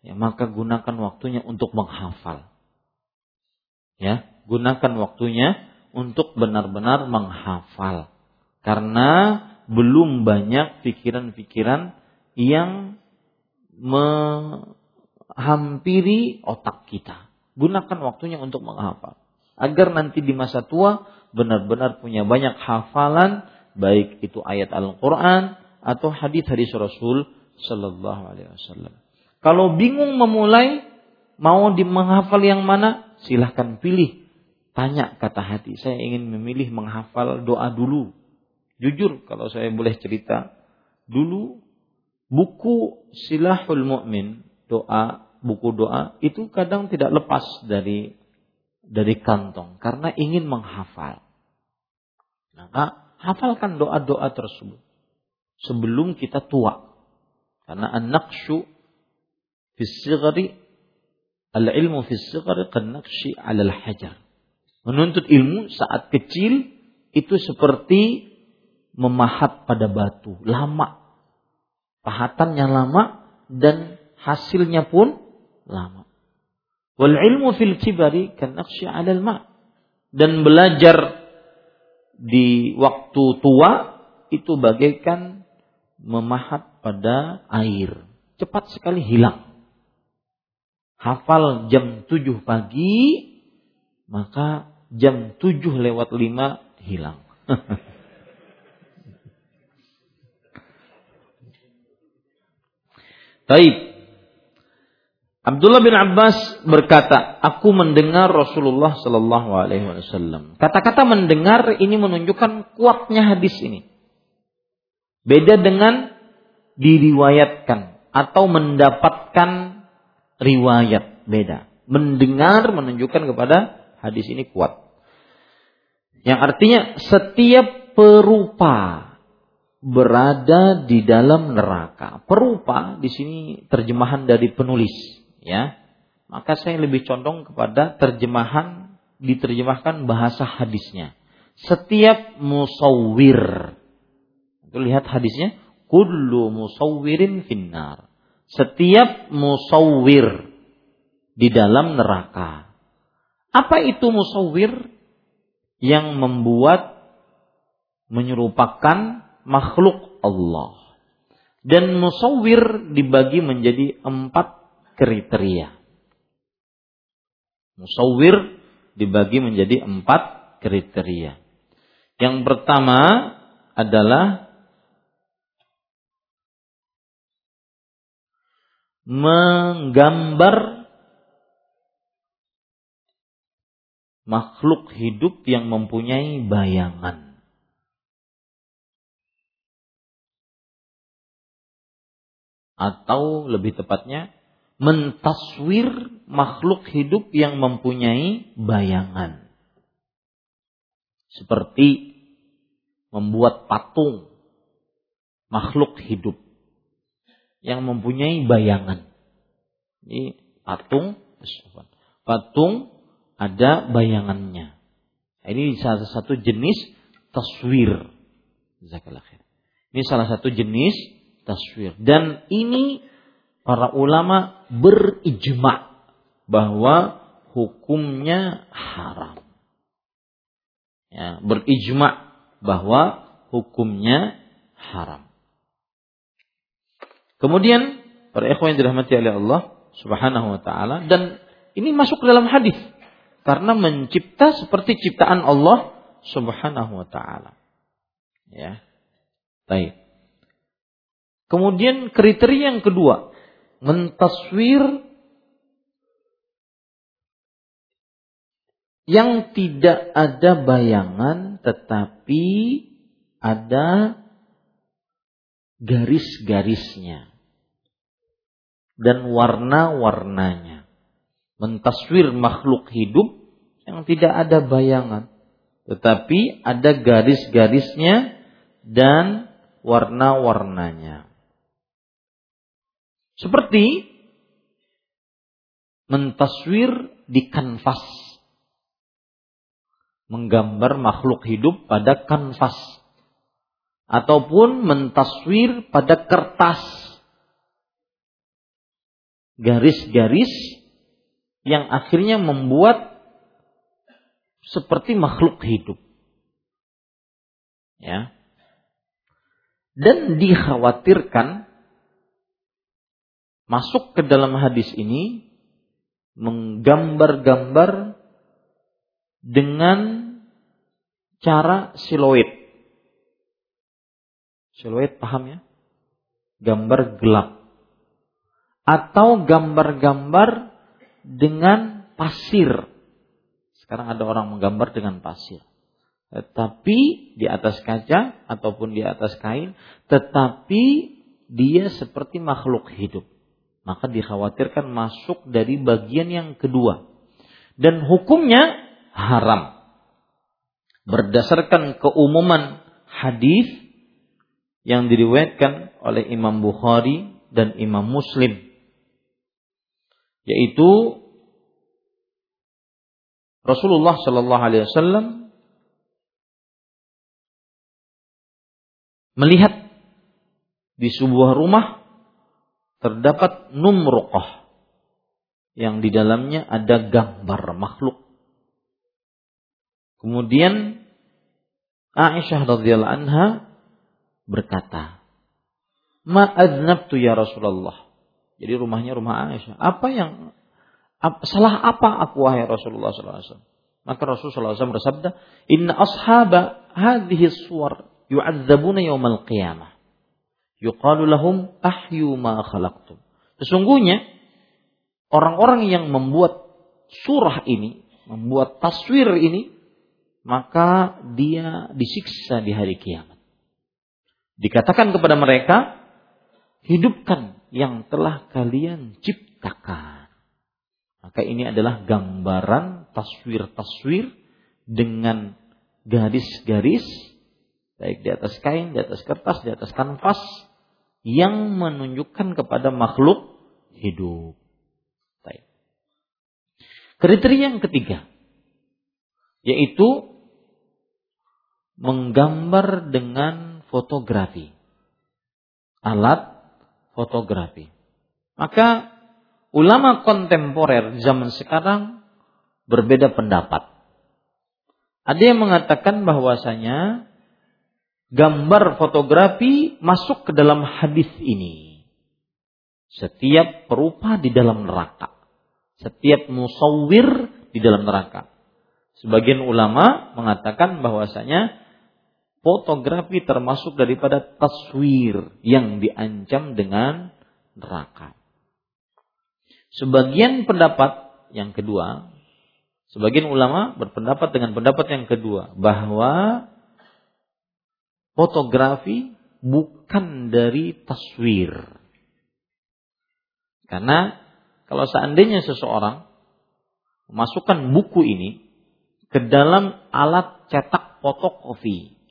ya 0.00 0.16
maka 0.16 0.48
gunakan 0.48 0.94
waktunya 0.98 1.44
untuk 1.44 1.76
menghafal. 1.76 2.51
Ya, 4.02 4.26
gunakan 4.50 4.98
waktunya 4.98 5.70
untuk 5.94 6.34
benar-benar 6.34 7.06
menghafal 7.06 8.10
karena 8.66 9.38
belum 9.70 10.26
banyak 10.26 10.82
pikiran-pikiran 10.82 11.94
yang 12.34 12.98
menghampiri 13.78 16.42
otak 16.42 16.90
kita. 16.90 17.30
Gunakan 17.54 17.98
waktunya 18.02 18.42
untuk 18.42 18.66
menghafal. 18.66 19.14
Agar 19.54 19.94
nanti 19.94 20.18
di 20.24 20.32
masa 20.34 20.66
tua 20.66 21.06
benar-benar 21.30 22.02
punya 22.02 22.26
banyak 22.26 22.58
hafalan, 22.58 23.46
baik 23.78 24.18
itu 24.24 24.42
ayat 24.42 24.72
Al-Quran 24.72 25.54
atau 25.82 26.10
hadis-hadis 26.10 26.74
Rasul 26.74 27.26
Sallallahu 27.68 28.22
Alaihi 28.34 28.48
Wasallam. 28.50 28.94
Kalau 29.42 29.76
bingung 29.76 30.16
memulai, 30.16 30.86
mau 31.36 31.74
di 31.74 31.82
menghafal 31.82 32.40
yang 32.40 32.62
mana, 32.62 33.11
silahkan 33.24 33.78
pilih. 33.82 34.22
Tanya 34.72 35.20
kata 35.20 35.44
hati, 35.44 35.76
saya 35.76 36.00
ingin 36.00 36.32
memilih 36.32 36.72
menghafal 36.72 37.44
doa 37.44 37.68
dulu 37.76 38.16
Jujur 38.82 39.22
kalau 39.30 39.46
saya 39.46 39.70
boleh 39.70 39.94
cerita, 40.02 40.58
dulu 41.06 41.62
buku 42.26 43.06
Silahul 43.14 43.86
Mu'min, 43.86 44.42
doa 44.66 45.30
buku 45.38 45.70
doa 45.70 46.18
itu 46.18 46.50
kadang 46.50 46.90
tidak 46.90 47.14
lepas 47.14 47.46
dari 47.70 48.18
dari 48.82 49.14
kantong 49.22 49.78
karena 49.78 50.10
ingin 50.10 50.50
menghafal. 50.50 51.22
Maka 52.58 53.14
hafalkan 53.22 53.78
doa-doa 53.78 54.34
tersebut 54.34 54.82
sebelum 55.62 56.18
kita 56.18 56.42
tua. 56.50 56.90
Karena 57.62 57.86
an-naqsyu 57.86 58.66
fi 59.78 59.84
al-ilmu 61.52 62.04
fi 62.08 62.16
sigari 62.16 62.68
kan 62.72 62.92
naqshi 62.96 63.36
'ala 63.36 63.62
al-hajar. 63.68 64.16
Menuntut 64.82 65.28
ilmu 65.28 65.70
saat 65.70 66.10
kecil 66.10 66.72
itu 67.14 67.34
seperti 67.38 68.32
memahat 68.96 69.68
pada 69.68 69.86
batu, 69.86 70.40
lama. 70.42 70.98
Pahatannya 72.02 72.66
lama 72.66 73.02
dan 73.46 74.00
hasilnya 74.18 74.90
pun 74.90 75.22
lama. 75.68 76.08
Wal 76.98 77.14
ilmu 77.14 77.54
fil 77.54 77.78
kibari 77.78 78.34
kan 78.34 78.58
naqshi 78.58 78.88
'alal 78.88 79.22
ma. 79.22 79.46
Dan 80.12 80.44
belajar 80.44 81.24
di 82.18 82.76
waktu 82.76 83.24
tua 83.40 83.70
itu 84.28 84.60
bagaikan 84.60 85.48
memahat 86.02 86.82
pada 86.84 87.46
air. 87.48 88.04
Cepat 88.36 88.72
sekali 88.74 89.00
hilang. 89.00 89.51
Hafal 91.02 91.66
jam 91.66 92.06
7 92.06 92.46
pagi, 92.46 93.26
maka 94.06 94.70
jam 94.94 95.34
7 95.34 95.58
lewat 95.82 96.14
5 96.14 96.86
hilang. 96.86 97.26
Baik. 103.50 103.90
Abdullah 105.42 105.82
bin 105.82 105.90
Abbas 105.90 106.62
berkata, 106.62 107.42
aku 107.42 107.74
mendengar 107.74 108.30
Rasulullah 108.30 108.94
Shallallahu 108.94 109.58
Alaihi 109.58 109.82
Wasallam. 109.82 110.54
Kata-kata 110.54 111.02
mendengar 111.02 111.82
ini 111.82 111.98
menunjukkan 111.98 112.78
kuatnya 112.78 113.34
hadis 113.34 113.58
ini. 113.58 113.90
Beda 115.26 115.58
dengan 115.58 116.14
diriwayatkan 116.78 118.06
atau 118.14 118.46
mendapatkan 118.46 119.81
riwayat 120.42 121.24
beda. 121.30 121.70
Mendengar 121.86 122.68
menunjukkan 122.74 123.22
kepada 123.30 123.56
hadis 124.02 124.26
ini 124.26 124.50
kuat. 124.50 124.82
Yang 126.22 126.38
artinya 126.38 126.80
setiap 126.98 127.94
perupa 127.94 129.06
berada 129.82 130.86
di 130.86 131.02
dalam 131.02 131.54
neraka. 131.54 132.22
Perupa 132.26 132.98
di 132.98 133.10
sini 133.10 133.38
terjemahan 133.66 134.26
dari 134.26 134.50
penulis 134.54 135.22
ya 135.42 135.74
maka 136.30 136.54
saya 136.54 136.78
lebih 136.78 137.02
condong 137.04 137.44
kepada 137.44 137.98
terjemahan 137.98 138.96
diterjemahkan 139.18 140.06
bahasa 140.06 140.46
hadisnya 140.46 141.18
setiap 141.58 142.38
musawwir 142.38 143.74
itu 144.70 144.78
lihat 144.78 145.04
hadisnya 145.04 145.58
kullu 145.90 146.48
musawwirin 146.54 147.44
finnar 147.44 148.08
setiap 148.52 149.32
musawwir 149.32 150.52
di 151.32 151.48
dalam 151.48 151.96
neraka 151.96 152.68
apa 153.52 153.76
itu 153.84 154.12
musawwir 154.12 154.92
yang 155.80 156.20
membuat 156.20 157.00
menyerupakan 158.12 159.24
makhluk 159.48 160.20
Allah 160.20 160.82
dan 161.62 161.94
musawwir 161.96 162.92
dibagi 162.92 163.38
menjadi 163.38 164.02
empat 164.02 164.62
kriteria. 164.98 165.72
Musawir 167.78 168.60
dibagi 168.94 169.40
menjadi 169.40 169.82
empat 169.82 170.22
kriteria. 170.60 171.40
Yang 172.20 172.36
pertama 172.44 173.00
adalah 173.72 174.51
menggambar 179.02 180.86
makhluk 184.22 184.94
hidup 184.94 185.42
yang 185.46 185.66
mempunyai 185.66 186.46
bayangan. 186.46 187.34
Atau 192.78 193.46
lebih 193.46 193.78
tepatnya 193.78 194.34
mentaswir 194.82 195.86
makhluk 196.26 196.82
hidup 196.90 197.30
yang 197.30 197.62
mempunyai 197.62 198.50
bayangan. 198.58 199.46
Seperti 201.30 202.18
membuat 203.14 203.70
patung 203.70 204.26
makhluk 205.46 206.00
hidup 206.02 206.41
yang 207.62 207.86
mempunyai 207.86 208.44
bayangan. 208.44 209.06
Ini 210.02 210.34
patung, 210.66 211.16
patung 212.26 212.90
ada 213.38 213.86
bayangannya. 213.88 214.74
Ini 215.42 215.78
salah 215.82 216.06
satu 216.06 216.38
jenis 216.38 216.94
taswir. 217.34 218.10
Ini 219.94 220.02
salah 220.06 220.26
satu 220.30 220.50
jenis 220.50 220.94
taswir. 221.46 221.94
Dan 221.98 222.46
ini 222.50 223.02
para 223.62 223.90
ulama 223.94 224.66
berijma 224.70 226.06
bahwa 226.46 227.22
hukumnya 227.54 228.66
haram. 228.70 229.42
Ya, 231.12 231.38
berijma 231.44 232.34
bahwa 232.62 233.28
hukumnya 233.52 234.38
haram. 234.78 235.31
Kemudian 237.42 237.98
para 238.30 238.46
ikhwan 238.54 238.72
yang 238.72 238.86
dirahmati 238.86 239.18
oleh 239.18 239.34
Allah 239.34 239.60
Subhanahu 239.98 240.46
wa 240.54 240.60
taala 240.62 241.10
dan 241.10 241.42
ini 241.74 241.90
masuk 241.90 242.22
ke 242.22 242.26
dalam 242.30 242.46
hadis 242.46 242.78
karena 243.42 243.74
mencipta 243.74 244.54
seperti 244.54 244.94
ciptaan 244.94 245.42
Allah 245.42 245.90
Subhanahu 246.30 247.02
wa 247.02 247.06
taala. 247.10 247.58
Ya. 248.46 248.78
Baik. 249.66 249.98
Kemudian 251.50 252.14
kriteria 252.14 252.78
yang 252.78 252.80
kedua, 252.80 253.34
mentaswir 253.82 255.02
yang 259.10 259.50
tidak 259.50 260.14
ada 260.14 260.62
bayangan 260.62 261.58
tetapi 261.58 262.46
ada 263.42 264.22
garis-garisnya 265.82 267.31
dan 268.98 269.30
warna-warnanya. 269.30 270.88
Mentaswir 271.60 272.34
makhluk 272.34 272.90
hidup 272.90 273.38
yang 273.86 274.02
tidak 274.06 274.32
ada 274.46 274.58
bayangan 274.64 275.32
tetapi 275.82 276.62
ada 276.62 276.90
garis-garisnya 276.94 278.38
dan 278.86 279.50
warna-warnanya. 279.82 281.26
Seperti 283.34 284.06
mentaswir 286.06 287.10
di 287.26 287.50
kanvas. 287.50 287.98
Menggambar 290.30 290.96
makhluk 291.02 291.42
hidup 291.44 291.90
pada 291.90 292.24
kanvas. 292.30 292.78
Ataupun 294.06 294.86
mentaswir 294.86 295.90
pada 295.90 296.24
kertas. 296.30 296.80
Garis-garis 299.60 300.50
yang 301.62 301.86
akhirnya 301.90 302.40
membuat 302.40 303.22
seperti 304.66 305.14
makhluk 305.18 305.62
hidup. 305.62 305.98
Ya. 308.02 308.34
Dan 309.92 310.40
dikhawatirkan 310.40 311.68
masuk 313.70 314.16
ke 314.18 314.22
dalam 314.26 314.56
hadis 314.58 314.90
ini 314.96 315.52
menggambar-gambar 316.34 318.16
dengan 319.44 319.98
cara 321.44 321.92
siluet. 321.98 322.48
Siluet 324.80 325.20
paham 325.20 325.42
ya? 325.46 325.58
Gambar 326.62 327.20
gelap. 327.20 327.61
Atau 328.82 329.46
gambar-gambar 329.46 330.74
dengan 331.22 332.10
pasir. 332.18 332.90
Sekarang 333.82 334.10
ada 334.10 334.22
orang 334.26 334.50
menggambar 334.50 334.90
dengan 334.90 335.22
pasir. 335.22 335.62
Tetapi 336.32 336.98
di 337.36 337.46
atas 337.46 337.78
kaca 337.84 338.40
ataupun 338.48 338.96
di 338.96 339.04
atas 339.04 339.36
kain, 339.38 339.76
tetapi 340.08 340.82
dia 341.52 341.92
seperti 341.92 342.40
makhluk 342.40 342.88
hidup 342.96 343.28
maka 343.82 344.06
dikhawatirkan 344.06 344.86
masuk 344.90 345.42
dari 345.50 345.78
bagian 345.78 346.30
yang 346.30 346.48
kedua. 346.54 347.06
Dan 347.74 348.06
hukumnya 348.06 348.78
haram. 349.10 349.82
Berdasarkan 351.02 351.98
keumuman 351.98 352.78
hadis 353.10 353.66
yang 354.86 355.10
diriwayatkan 355.10 355.98
oleh 355.98 356.30
Imam 356.30 356.62
Bukhari 356.62 357.34
dan 357.50 357.74
Imam 357.74 358.06
Muslim 358.06 358.70
yaitu 360.46 361.22
Rasulullah 363.62 364.18
Shallallahu 364.18 364.62
Alaihi 364.62 364.84
Wasallam 364.90 365.26
melihat 369.38 369.86
di 370.98 371.08
sebuah 371.14 371.54
rumah 371.54 372.02
terdapat 373.02 373.74
numruqah 373.74 374.66
yang 375.74 376.04
di 376.04 376.12
dalamnya 376.12 376.62
ada 376.68 377.08
gambar 377.08 377.62
makhluk. 377.74 378.22
Kemudian 380.20 381.02
Aisyah 382.12 382.68
radhiyallahu 382.68 383.14
anha 383.24 383.46
berkata, 384.44 385.24
"Ma 386.28 386.44
aznabtu 386.44 387.16
ya 387.16 387.32
Rasulullah." 387.32 388.01
Jadi 388.62 388.78
rumahnya 388.78 389.18
rumah 389.18 389.50
Aisyah. 389.50 389.74
Apa 389.74 390.06
yang 390.14 390.30
salah 391.42 391.82
apa 391.82 392.30
aku 392.30 392.46
wahai 392.46 392.62
Rasulullah 392.62 393.10
SAW? 393.10 393.58
Maka 394.06 394.22
Rasulullah 394.22 394.78
SAW 394.78 394.94
bersabda, 394.94 395.34
Inna 395.66 395.98
ashaba 395.98 396.86
hadhihi 396.94 397.50
suwar 397.66 398.06
yu'adzabuna 398.30 399.02
yawmal 399.02 399.42
qiyamah. 399.50 399.98
Yuqalu 400.78 401.26
lahum 401.26 401.74
ahyu 401.82 402.38
ma 402.38 402.62
khalaqtum. 402.62 403.18
Sesungguhnya, 403.58 404.22
orang-orang 405.34 405.90
yang 405.90 406.10
membuat 406.14 406.62
surah 407.26 407.66
ini, 407.66 408.06
membuat 408.30 408.78
taswir 408.78 409.26
ini, 409.42 409.74
maka 410.46 411.18
dia 411.34 411.90
disiksa 411.98 412.62
di 412.62 412.70
hari 412.70 412.94
kiamat. 412.94 413.38
Dikatakan 414.58 415.10
kepada 415.10 415.34
mereka, 415.34 415.98
hidupkan 416.86 417.51
yang 417.72 418.04
telah 418.12 418.46
kalian 418.52 419.16
ciptakan. 419.24 420.28
Maka 421.24 421.40
ini 421.40 421.72
adalah 421.72 422.04
gambaran 422.04 423.16
taswir-taswir 423.16 424.28
dengan 424.84 425.56
garis-garis 426.04 427.06
baik 427.96 428.26
di 428.26 428.30
atas 428.34 428.58
kain, 428.58 428.90
di 428.92 428.98
atas 428.98 429.22
kertas, 429.22 429.62
di 429.62 429.70
atas 429.70 429.94
kanvas 429.94 430.42
yang 431.22 431.78
menunjukkan 431.78 432.58
kepada 432.58 432.90
makhluk 432.90 433.62
hidup. 433.94 434.58
Baik. 435.46 435.64
Kriteria 437.22 437.72
yang 437.72 437.78
ketiga 437.80 438.26
yaitu 439.62 440.34
menggambar 441.94 443.14
dengan 443.14 443.86
fotografi. 443.86 444.74
Alat 446.02 446.51
fotografi. 447.12 447.88
Maka 448.56 449.12
ulama 449.72 450.24
kontemporer 450.24 451.20
zaman 451.24 451.52
sekarang 451.52 452.24
berbeda 452.86 453.32
pendapat. 453.32 453.88
Ada 455.22 455.42
yang 455.54 455.58
mengatakan 455.62 456.26
bahwasanya 456.26 457.30
gambar 458.32 458.98
fotografi 458.98 459.96
masuk 460.02 460.50
ke 460.50 460.52
dalam 460.52 460.82
hadis 460.82 461.30
ini. 461.38 462.04
Setiap 463.12 463.92
perupa 463.92 464.40
di 464.40 464.50
dalam 464.50 464.88
neraka. 464.88 465.30
Setiap 466.00 466.48
musawir 466.48 467.28
di 467.70 467.78
dalam 467.78 468.08
neraka. 468.08 468.50
Sebagian 469.20 469.62
ulama 469.62 470.34
mengatakan 470.34 471.04
bahwasanya 471.04 471.81
fotografi 472.62 473.42
termasuk 473.42 473.98
daripada 473.98 474.40
taswir 474.56 475.50
yang 475.66 475.98
diancam 475.98 476.78
dengan 476.78 477.34
neraka. 477.74 478.38
Sebagian 479.92 480.64
pendapat 480.64 481.34
yang 481.52 481.76
kedua, 481.76 482.32
sebagian 483.12 483.50
ulama 483.50 483.92
berpendapat 483.98 484.56
dengan 484.56 484.72
pendapat 484.72 485.06
yang 485.10 485.24
kedua 485.28 485.76
bahwa 485.76 486.64
fotografi 488.32 489.36
bukan 489.60 490.48
dari 490.48 490.96
taswir. 491.04 492.00
Karena 493.90 494.40
kalau 494.88 495.04
seandainya 495.04 495.60
seseorang 495.60 496.24
memasukkan 497.28 497.92
buku 497.92 498.20
ini 498.24 498.50
ke 499.28 499.48
dalam 499.52 499.96
alat 500.12 500.68
cetak 500.72 501.20
fotokopi, 501.20 502.21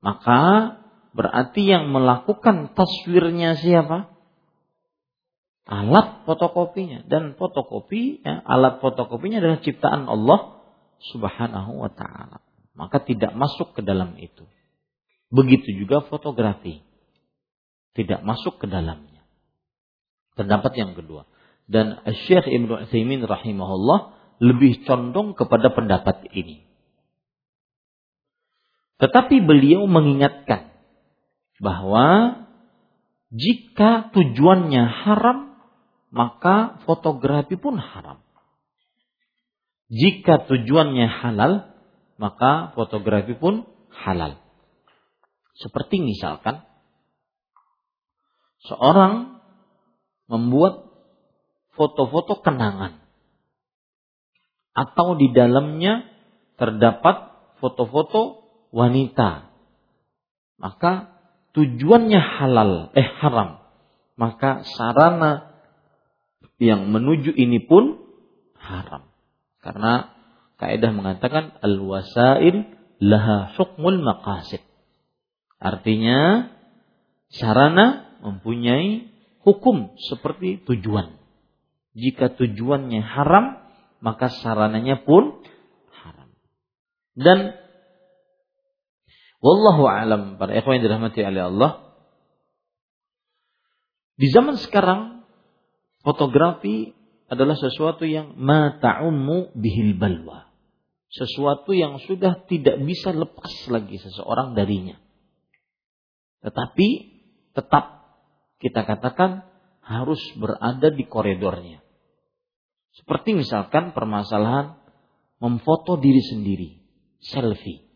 maka 0.00 0.40
berarti 1.12 1.68
yang 1.68 1.92
melakukan 1.92 2.72
taswirnya 2.76 3.56
siapa? 3.56 4.10
alat 5.70 6.26
fotokopinya 6.26 7.06
dan 7.06 7.38
fotokopi 7.38 8.26
ya, 8.26 8.42
alat 8.42 8.82
fotokopinya 8.82 9.38
adalah 9.38 9.62
ciptaan 9.62 10.10
Allah 10.10 10.58
Subhanahu 11.14 11.80
wa 11.80 11.90
taala. 11.94 12.42
Maka 12.74 13.00
tidak 13.06 13.32
masuk 13.38 13.78
ke 13.78 13.80
dalam 13.86 14.18
itu. 14.18 14.44
Begitu 15.30 15.86
juga 15.86 16.02
fotografi. 16.10 16.82
Tidak 17.94 18.26
masuk 18.26 18.58
ke 18.58 18.66
dalamnya. 18.66 19.22
Pendapat 20.34 20.74
yang 20.74 20.92
kedua. 20.98 21.24
Dan 21.70 22.02
Syekh 22.26 22.50
Ibnu 22.50 22.86
Utsaimin 22.88 23.22
rahimahullah 23.22 24.18
lebih 24.42 24.82
condong 24.84 25.38
kepada 25.38 25.70
pendapat 25.70 26.26
ini. 26.34 26.66
Tetapi 29.00 29.40
beliau 29.40 29.88
mengingatkan 29.88 30.68
bahwa 31.60 32.40
jika 33.32 34.12
tujuannya 34.12 34.84
haram 34.84 35.50
maka 36.10 36.82
fotografi 36.84 37.54
pun 37.54 37.78
haram. 37.78 38.18
Jika 39.90 40.46
tujuannya 40.46 41.06
halal, 41.06 41.70
maka 42.18 42.74
fotografi 42.74 43.34
pun 43.34 43.66
halal. 43.90 44.38
Seperti 45.58 45.98
misalkan 46.02 46.62
seorang 48.66 49.40
membuat 50.30 50.86
foto-foto 51.74 52.38
kenangan 52.44 53.02
atau 54.76 55.18
di 55.18 55.32
dalamnya 55.34 56.06
terdapat 56.54 57.34
foto-foto 57.58 58.39
wanita. 58.74 59.50
Maka 60.58 61.14
tujuannya 61.54 62.20
halal, 62.20 62.72
eh 62.94 63.08
haram. 63.20 63.62
Maka 64.18 64.62
sarana 64.66 65.50
yang 66.60 66.92
menuju 66.92 67.32
ini 67.32 67.64
pun 67.64 67.98
haram. 68.60 69.08
Karena 69.64 70.12
kaidah 70.60 70.92
mengatakan 70.92 71.56
al-wasail 71.64 72.68
laha 73.00 73.56
hukmul 73.56 74.00
maqasid. 74.04 74.60
Artinya 75.56 76.52
sarana 77.32 78.16
mempunyai 78.20 79.08
hukum 79.40 79.96
seperti 79.96 80.60
tujuan. 80.68 81.16
Jika 81.96 82.36
tujuannya 82.36 83.00
haram, 83.02 83.60
maka 84.04 84.28
sarananya 84.28 85.00
pun 85.02 85.40
haram. 85.96 86.28
Dan 87.16 87.56
wallahu 89.40 89.88
alam 89.88 90.36
para 90.36 90.56
ikhwan 90.56 90.78
yang 90.78 90.84
dirahmati 90.88 91.20
oleh 91.24 91.42
Allah 91.48 91.70
di 94.20 94.28
zaman 94.28 94.60
sekarang 94.60 95.20
Fotografi 96.00 96.96
adalah 97.28 97.54
sesuatu 97.60 98.08
yang 98.08 98.32
mata'ummu 98.40 99.52
bihil 99.52 100.00
balwa. 100.00 100.48
Sesuatu 101.12 101.76
yang 101.76 102.00
sudah 102.00 102.46
tidak 102.48 102.80
bisa 102.86 103.12
lepas 103.12 103.52
lagi 103.68 104.00
seseorang 104.00 104.56
darinya. 104.56 104.96
Tetapi 106.40 106.88
tetap 107.52 107.84
kita 108.62 108.86
katakan 108.86 109.44
harus 109.84 110.22
berada 110.38 110.88
di 110.88 111.04
koridornya. 111.04 111.84
Seperti 112.96 113.36
misalkan 113.36 113.92
permasalahan 113.92 114.80
memfoto 115.42 116.00
diri 116.00 116.22
sendiri, 116.24 116.70
selfie. 117.20 117.89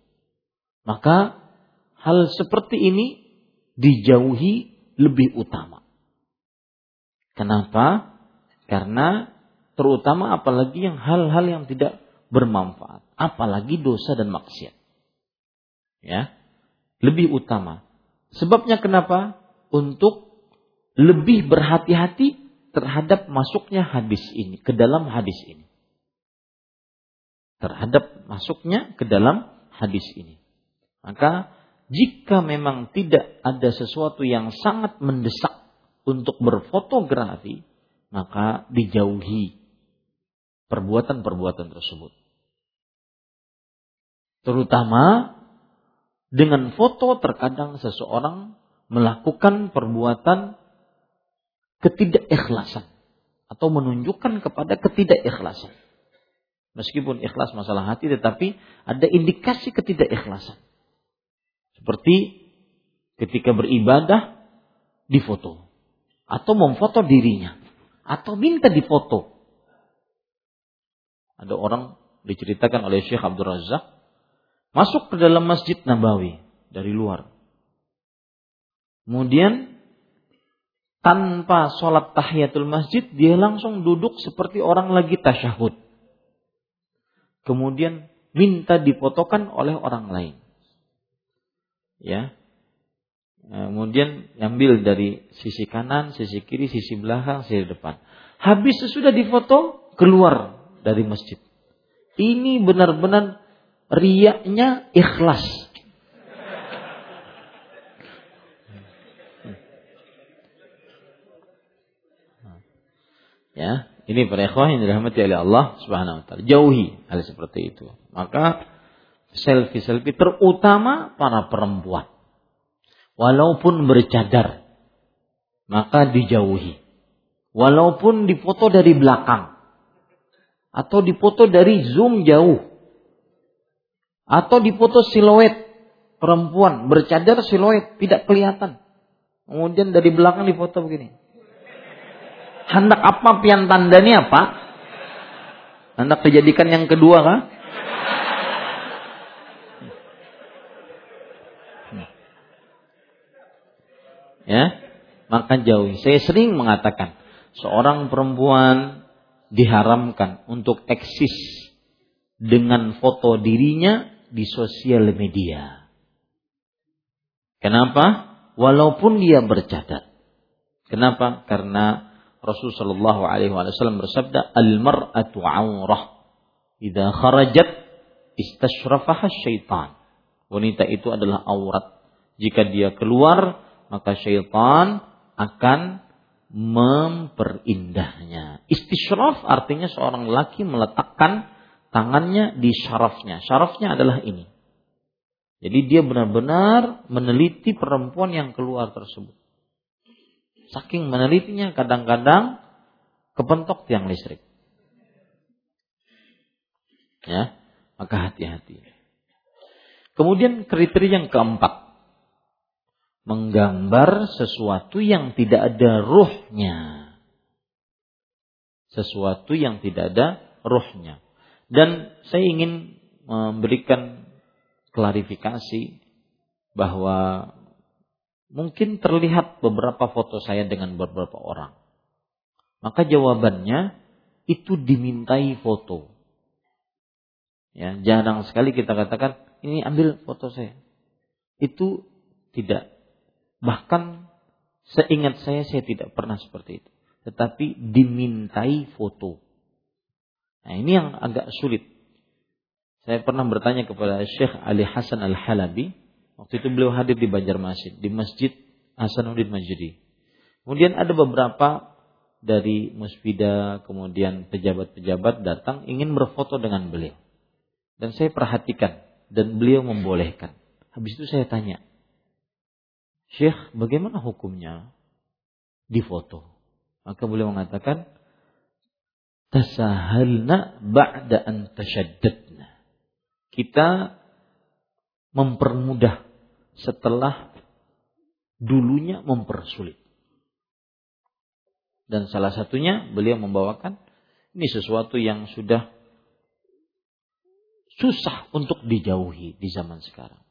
Maka 0.85 1.40
hal 1.97 2.28
seperti 2.36 2.77
ini 2.77 3.24
dijauhi 3.74 4.77
lebih 5.01 5.35
utama. 5.35 5.82
Kenapa? 7.35 8.15
Karena 8.70 9.32
terutama 9.74 10.39
apalagi 10.39 10.86
yang 10.86 11.01
hal-hal 11.01 11.44
yang 11.44 11.65
tidak 11.66 11.98
bermanfaat, 12.31 13.02
apalagi 13.19 13.81
dosa 13.81 14.15
dan 14.15 14.31
maksiat. 14.31 14.74
Ya. 16.05 16.31
Lebih 17.01 17.32
utama. 17.32 17.82
Sebabnya 18.36 18.78
kenapa? 18.78 19.40
Untuk 19.74 20.31
lebih 20.94 21.51
berhati-hati 21.51 22.39
terhadap 22.70 23.27
masuknya 23.27 23.82
hadis 23.82 24.23
ini 24.36 24.62
ke 24.62 24.70
dalam 24.70 25.11
hadis 25.11 25.35
ini. 25.48 25.66
Terhadap 27.59 28.28
masuknya 28.31 28.94
ke 28.94 29.09
dalam 29.09 29.48
hadis 29.74 30.05
ini. 30.15 30.44
Maka 31.05 31.52
jika 31.93 32.40
memang 32.40 32.89
tidak 32.97 33.44
ada 33.44 33.68
sesuatu 33.68 34.24
yang 34.24 34.48
sangat 34.51 34.98
mendesak 35.05 35.68
untuk 36.09 36.40
berfotografi, 36.40 37.60
maka 38.09 38.64
dijauhi 38.72 39.60
perbuatan-perbuatan 40.72 41.68
tersebut. 41.76 42.12
Terutama 44.44 45.36
dengan 46.32 46.72
foto 46.76 47.20
terkadang 47.20 47.78
seseorang 47.78 48.56
melakukan 48.89 49.72
perbuatan 49.72 50.56
ketidakikhlasan 51.85 52.85
atau 53.48 53.68
menunjukkan 53.68 54.40
kepada 54.40 54.81
ketidakikhlasan. 54.81 55.72
Meskipun 56.74 57.22
ikhlas 57.22 57.55
masalah 57.55 57.86
hati 57.86 58.10
tetapi 58.10 58.59
ada 58.82 59.06
indikasi 59.06 59.70
ketidakikhlasan. 59.70 60.59
Seperti 61.85 62.48
ketika 63.20 63.52
beribadah 63.52 64.40
difoto 65.05 65.69
atau 66.24 66.52
memfoto 66.56 67.05
dirinya 67.05 67.61
atau 68.09 68.40
minta 68.40 68.73
difoto. 68.73 69.36
Ada 71.36 71.52
orang 71.52 72.01
diceritakan 72.24 72.89
oleh 72.89 73.05
Syekh 73.05 73.20
Abdul 73.20 73.44
Razak 73.44 73.85
masuk 74.73 75.12
ke 75.12 75.20
dalam 75.20 75.44
Masjid 75.44 75.77
Nabawi 75.85 76.40
dari 76.73 76.89
luar. 76.97 77.28
Kemudian 79.05 79.77
tanpa 81.05 81.69
sholat 81.77 82.16
tahiyatul 82.16 82.65
masjid 82.65 83.05
dia 83.12 83.36
langsung 83.36 83.85
duduk 83.85 84.16
seperti 84.24 84.65
orang 84.65 84.89
lagi 84.89 85.20
tasyahud. 85.20 85.77
Kemudian 87.44 88.09
minta 88.32 88.81
dipotokan 88.81 89.52
oleh 89.52 89.77
orang 89.77 90.09
lain. 90.09 90.44
Ya. 92.05 92.36
Kemudian 93.44 94.28
ambil 94.36 94.85
dari 94.85 95.24
sisi 95.40 95.64
kanan, 95.64 96.12
sisi 96.12 96.44
kiri, 96.44 96.68
sisi 96.68 97.01
belakang, 97.01 97.44
sisi 97.48 97.64
depan. 97.64 98.01
Habis 98.40 98.76
sesudah 98.89 99.12
difoto, 99.12 99.89
keluar 99.97 100.60
dari 100.85 101.05
masjid. 101.05 101.40
Ini 102.20 102.60
benar-benar 102.60 103.40
riaknya 103.89 104.89
ikhlas. 104.93 105.44
Ya, 113.55 113.86
ini 114.10 114.26
para 114.26 114.51
ikhwah 114.51 114.66
yang 114.66 114.82
dirahmati 114.82 115.31
oleh 115.31 115.39
Allah 115.39 115.78
Subhanahu 115.86 116.16
wa 116.20 116.24
taala. 116.26 116.43
Jauhi 116.43 117.06
hal 117.06 117.22
seperti 117.22 117.70
itu. 117.70 117.86
Maka 118.10 118.73
selfie-selfie 119.35 120.15
terutama 120.15 121.12
para 121.19 121.51
perempuan. 121.51 122.06
Walaupun 123.15 123.86
bercadar, 123.86 124.66
maka 125.70 126.11
dijauhi. 126.11 126.82
Walaupun 127.55 128.27
difoto 128.27 128.66
dari 128.66 128.98
belakang 128.98 129.55
atau 130.74 130.98
difoto 131.06 131.47
dari 131.47 131.86
zoom 131.86 132.27
jauh 132.27 132.66
atau 134.27 134.59
dipoto 134.59 135.06
siluet 135.06 135.55
perempuan 136.19 136.90
bercadar 136.90 137.39
siluet 137.47 137.94
tidak 138.02 138.27
kelihatan. 138.27 138.82
Kemudian 139.47 139.94
dari 139.94 140.11
belakang 140.11 140.51
difoto 140.51 140.82
begini. 140.82 141.15
Hendak 142.66 142.98
apa 142.98 143.39
pian 143.39 143.70
tandanya 143.70 144.27
apa? 144.27 144.43
Hendak 145.94 146.27
dijadikan 146.27 146.66
yang 146.66 146.85
kedua 146.90 147.23
kah? 147.23 147.53
Ya, 154.45 154.77
maka 155.33 155.61
jauhi. 155.61 156.01
Saya 156.05 156.21
sering 156.21 156.57
mengatakan, 156.57 157.16
seorang 157.57 158.12
perempuan 158.12 159.09
diharamkan 159.49 160.45
untuk 160.51 160.85
eksis 160.91 161.65
dengan 162.37 162.99
foto 162.99 163.39
dirinya 163.41 164.11
di 164.35 164.45
sosial 164.45 165.15
media. 165.15 165.89
Kenapa? 167.62 168.35
Walaupun 168.61 169.23
dia 169.23 169.41
bercadar. 169.41 170.12
Kenapa? 170.91 171.49
Karena 171.49 172.12
Rasulullah 172.45 172.77
Shallallahu 172.77 173.23
Alaihi 173.25 173.51
Wasallam 173.51 174.05
bersabda, 174.05 174.53
"Al-mar'atu 174.53 175.41
aurah, 175.41 176.21
idza 176.77 177.09
kharajat 177.09 177.69
istashrafaha 178.37 179.27
syaitan." 179.33 179.97
Wanita 180.53 180.85
itu 180.85 181.09
adalah 181.09 181.41
aurat. 181.49 182.05
Jika 182.37 182.69
dia 182.69 182.93
keluar, 182.93 183.64
maka 183.93 184.16
syaitan 184.19 185.05
akan 185.35 186.01
memperindah,nya 186.55 188.62
Istishraf 188.70 189.43
artinya 189.43 189.90
seorang 189.90 190.31
laki 190.31 190.62
meletakkan 190.62 191.51
tangannya 191.90 192.59
di 192.59 192.70
syarafnya. 192.74 193.43
Syarafnya 193.43 193.94
adalah 193.94 194.23
ini. 194.23 194.47
Jadi 195.65 195.78
dia 195.89 196.05
benar-benar 196.05 197.09
meneliti 197.09 197.73
perempuan 197.73 198.35
yang 198.35 198.52
keluar 198.52 198.93
tersebut. 198.93 199.32
Saking 200.74 201.09
menelitinya 201.09 201.73
kadang-kadang 201.73 202.61
kepentok 203.39 203.89
tiang 203.89 204.11
listrik. 204.11 204.43
Ya, 207.24 207.56
maka 207.97 208.28
hati-hati. 208.28 208.85
Kemudian 210.15 210.69
kriteria 210.69 211.24
yang 211.24 211.28
keempat. 211.32 211.84
Menggambar 213.24 214.28
sesuatu 214.36 215.01
yang 215.01 215.32
tidak 215.32 215.74
ada 215.74 216.05
ruhnya. 216.05 216.76
Sesuatu 218.92 219.56
yang 219.56 219.80
tidak 219.80 220.12
ada 220.12 220.44
ruhnya. 220.60 221.24
Dan 221.72 222.12
saya 222.28 222.44
ingin 222.44 223.01
memberikan 223.24 224.28
klarifikasi 224.92 226.05
bahwa 226.76 227.51
mungkin 228.52 229.02
terlihat 229.02 229.59
beberapa 229.59 230.12
foto 230.14 230.38
saya 230.38 230.68
dengan 230.68 230.94
beberapa 230.94 231.34
orang. 231.34 231.74
Maka 232.84 233.09
jawabannya 233.09 233.96
itu 234.44 234.76
dimintai 234.76 235.59
foto. 235.64 236.12
Ya, 237.74 237.98
jarang 238.06 238.46
sekali 238.46 238.70
kita 238.70 238.94
katakan 238.94 239.40
ini 239.66 239.82
ambil 239.82 240.22
foto 240.22 240.55
saya. 240.55 240.78
Itu 241.59 242.06
tidak. 242.55 242.94
Bahkan 243.62 244.31
seingat 244.94 245.43
saya 245.43 245.62
saya 245.66 245.82
tidak 245.85 246.16
pernah 246.16 246.40
seperti 246.40 246.82
itu. 246.82 246.90
Tetapi 247.28 247.93
dimintai 247.93 248.90
foto. 248.98 249.40
Nah 250.64 250.74
ini 250.81 250.97
yang 250.97 251.12
agak 251.16 251.52
sulit. 251.60 251.85
Saya 253.05 253.20
pernah 253.20 253.44
bertanya 253.44 253.85
kepada 253.85 254.24
Syekh 254.24 254.52
Ali 254.64 254.85
Hasan 254.85 255.20
Al-Halabi. 255.20 255.93
Waktu 256.40 256.55
itu 256.59 256.68
beliau 256.72 256.90
hadir 256.90 257.14
di 257.14 257.28
Banjarmasin, 257.28 258.01
di 258.01 258.09
Masjid 258.09 258.51
Hasanuddin 258.97 259.52
Majdi. 259.52 260.01
Kemudian 260.64 260.97
ada 260.97 261.12
beberapa 261.12 261.94
dari 262.44 262.93
musbida, 262.93 263.85
kemudian 263.89 264.48
pejabat-pejabat 264.52 265.44
datang 265.44 265.89
ingin 265.89 266.12
berfoto 266.12 266.60
dengan 266.60 266.93
beliau. 266.93 267.16
Dan 268.01 268.12
saya 268.12 268.32
perhatikan 268.32 269.05
dan 269.32 269.56
beliau 269.56 269.81
membolehkan. 269.81 270.52
Habis 270.93 271.16
itu 271.16 271.24
saya 271.28 271.48
tanya, 271.48 271.81
Syekh 273.32 273.72
bagaimana 273.72 274.20
hukumnya 274.20 274.92
difoto? 275.88 276.44
Maka 277.05 277.24
beliau 277.28 277.52
mengatakan, 277.52 278.09
tasahalna 279.52 280.80
ba'da 280.80 281.38
an 281.44 281.70
tashaddadna. 281.76 282.80
Kita 283.52 284.18
mempermudah 285.34 286.26
setelah 286.74 287.55
dulunya 288.59 289.22
mempersulit. 289.22 289.98
Dan 292.10 292.28
salah 292.28 292.52
satunya 292.52 293.09
beliau 293.12 293.40
membawakan 293.40 293.96
ini 294.55 294.66
sesuatu 294.70 295.18
yang 295.18 295.51
sudah 295.51 295.90
susah 297.98 298.51
untuk 298.51 298.82
dijauhi 298.86 299.55
di 299.59 299.68
zaman 299.70 300.02
sekarang. 300.02 300.42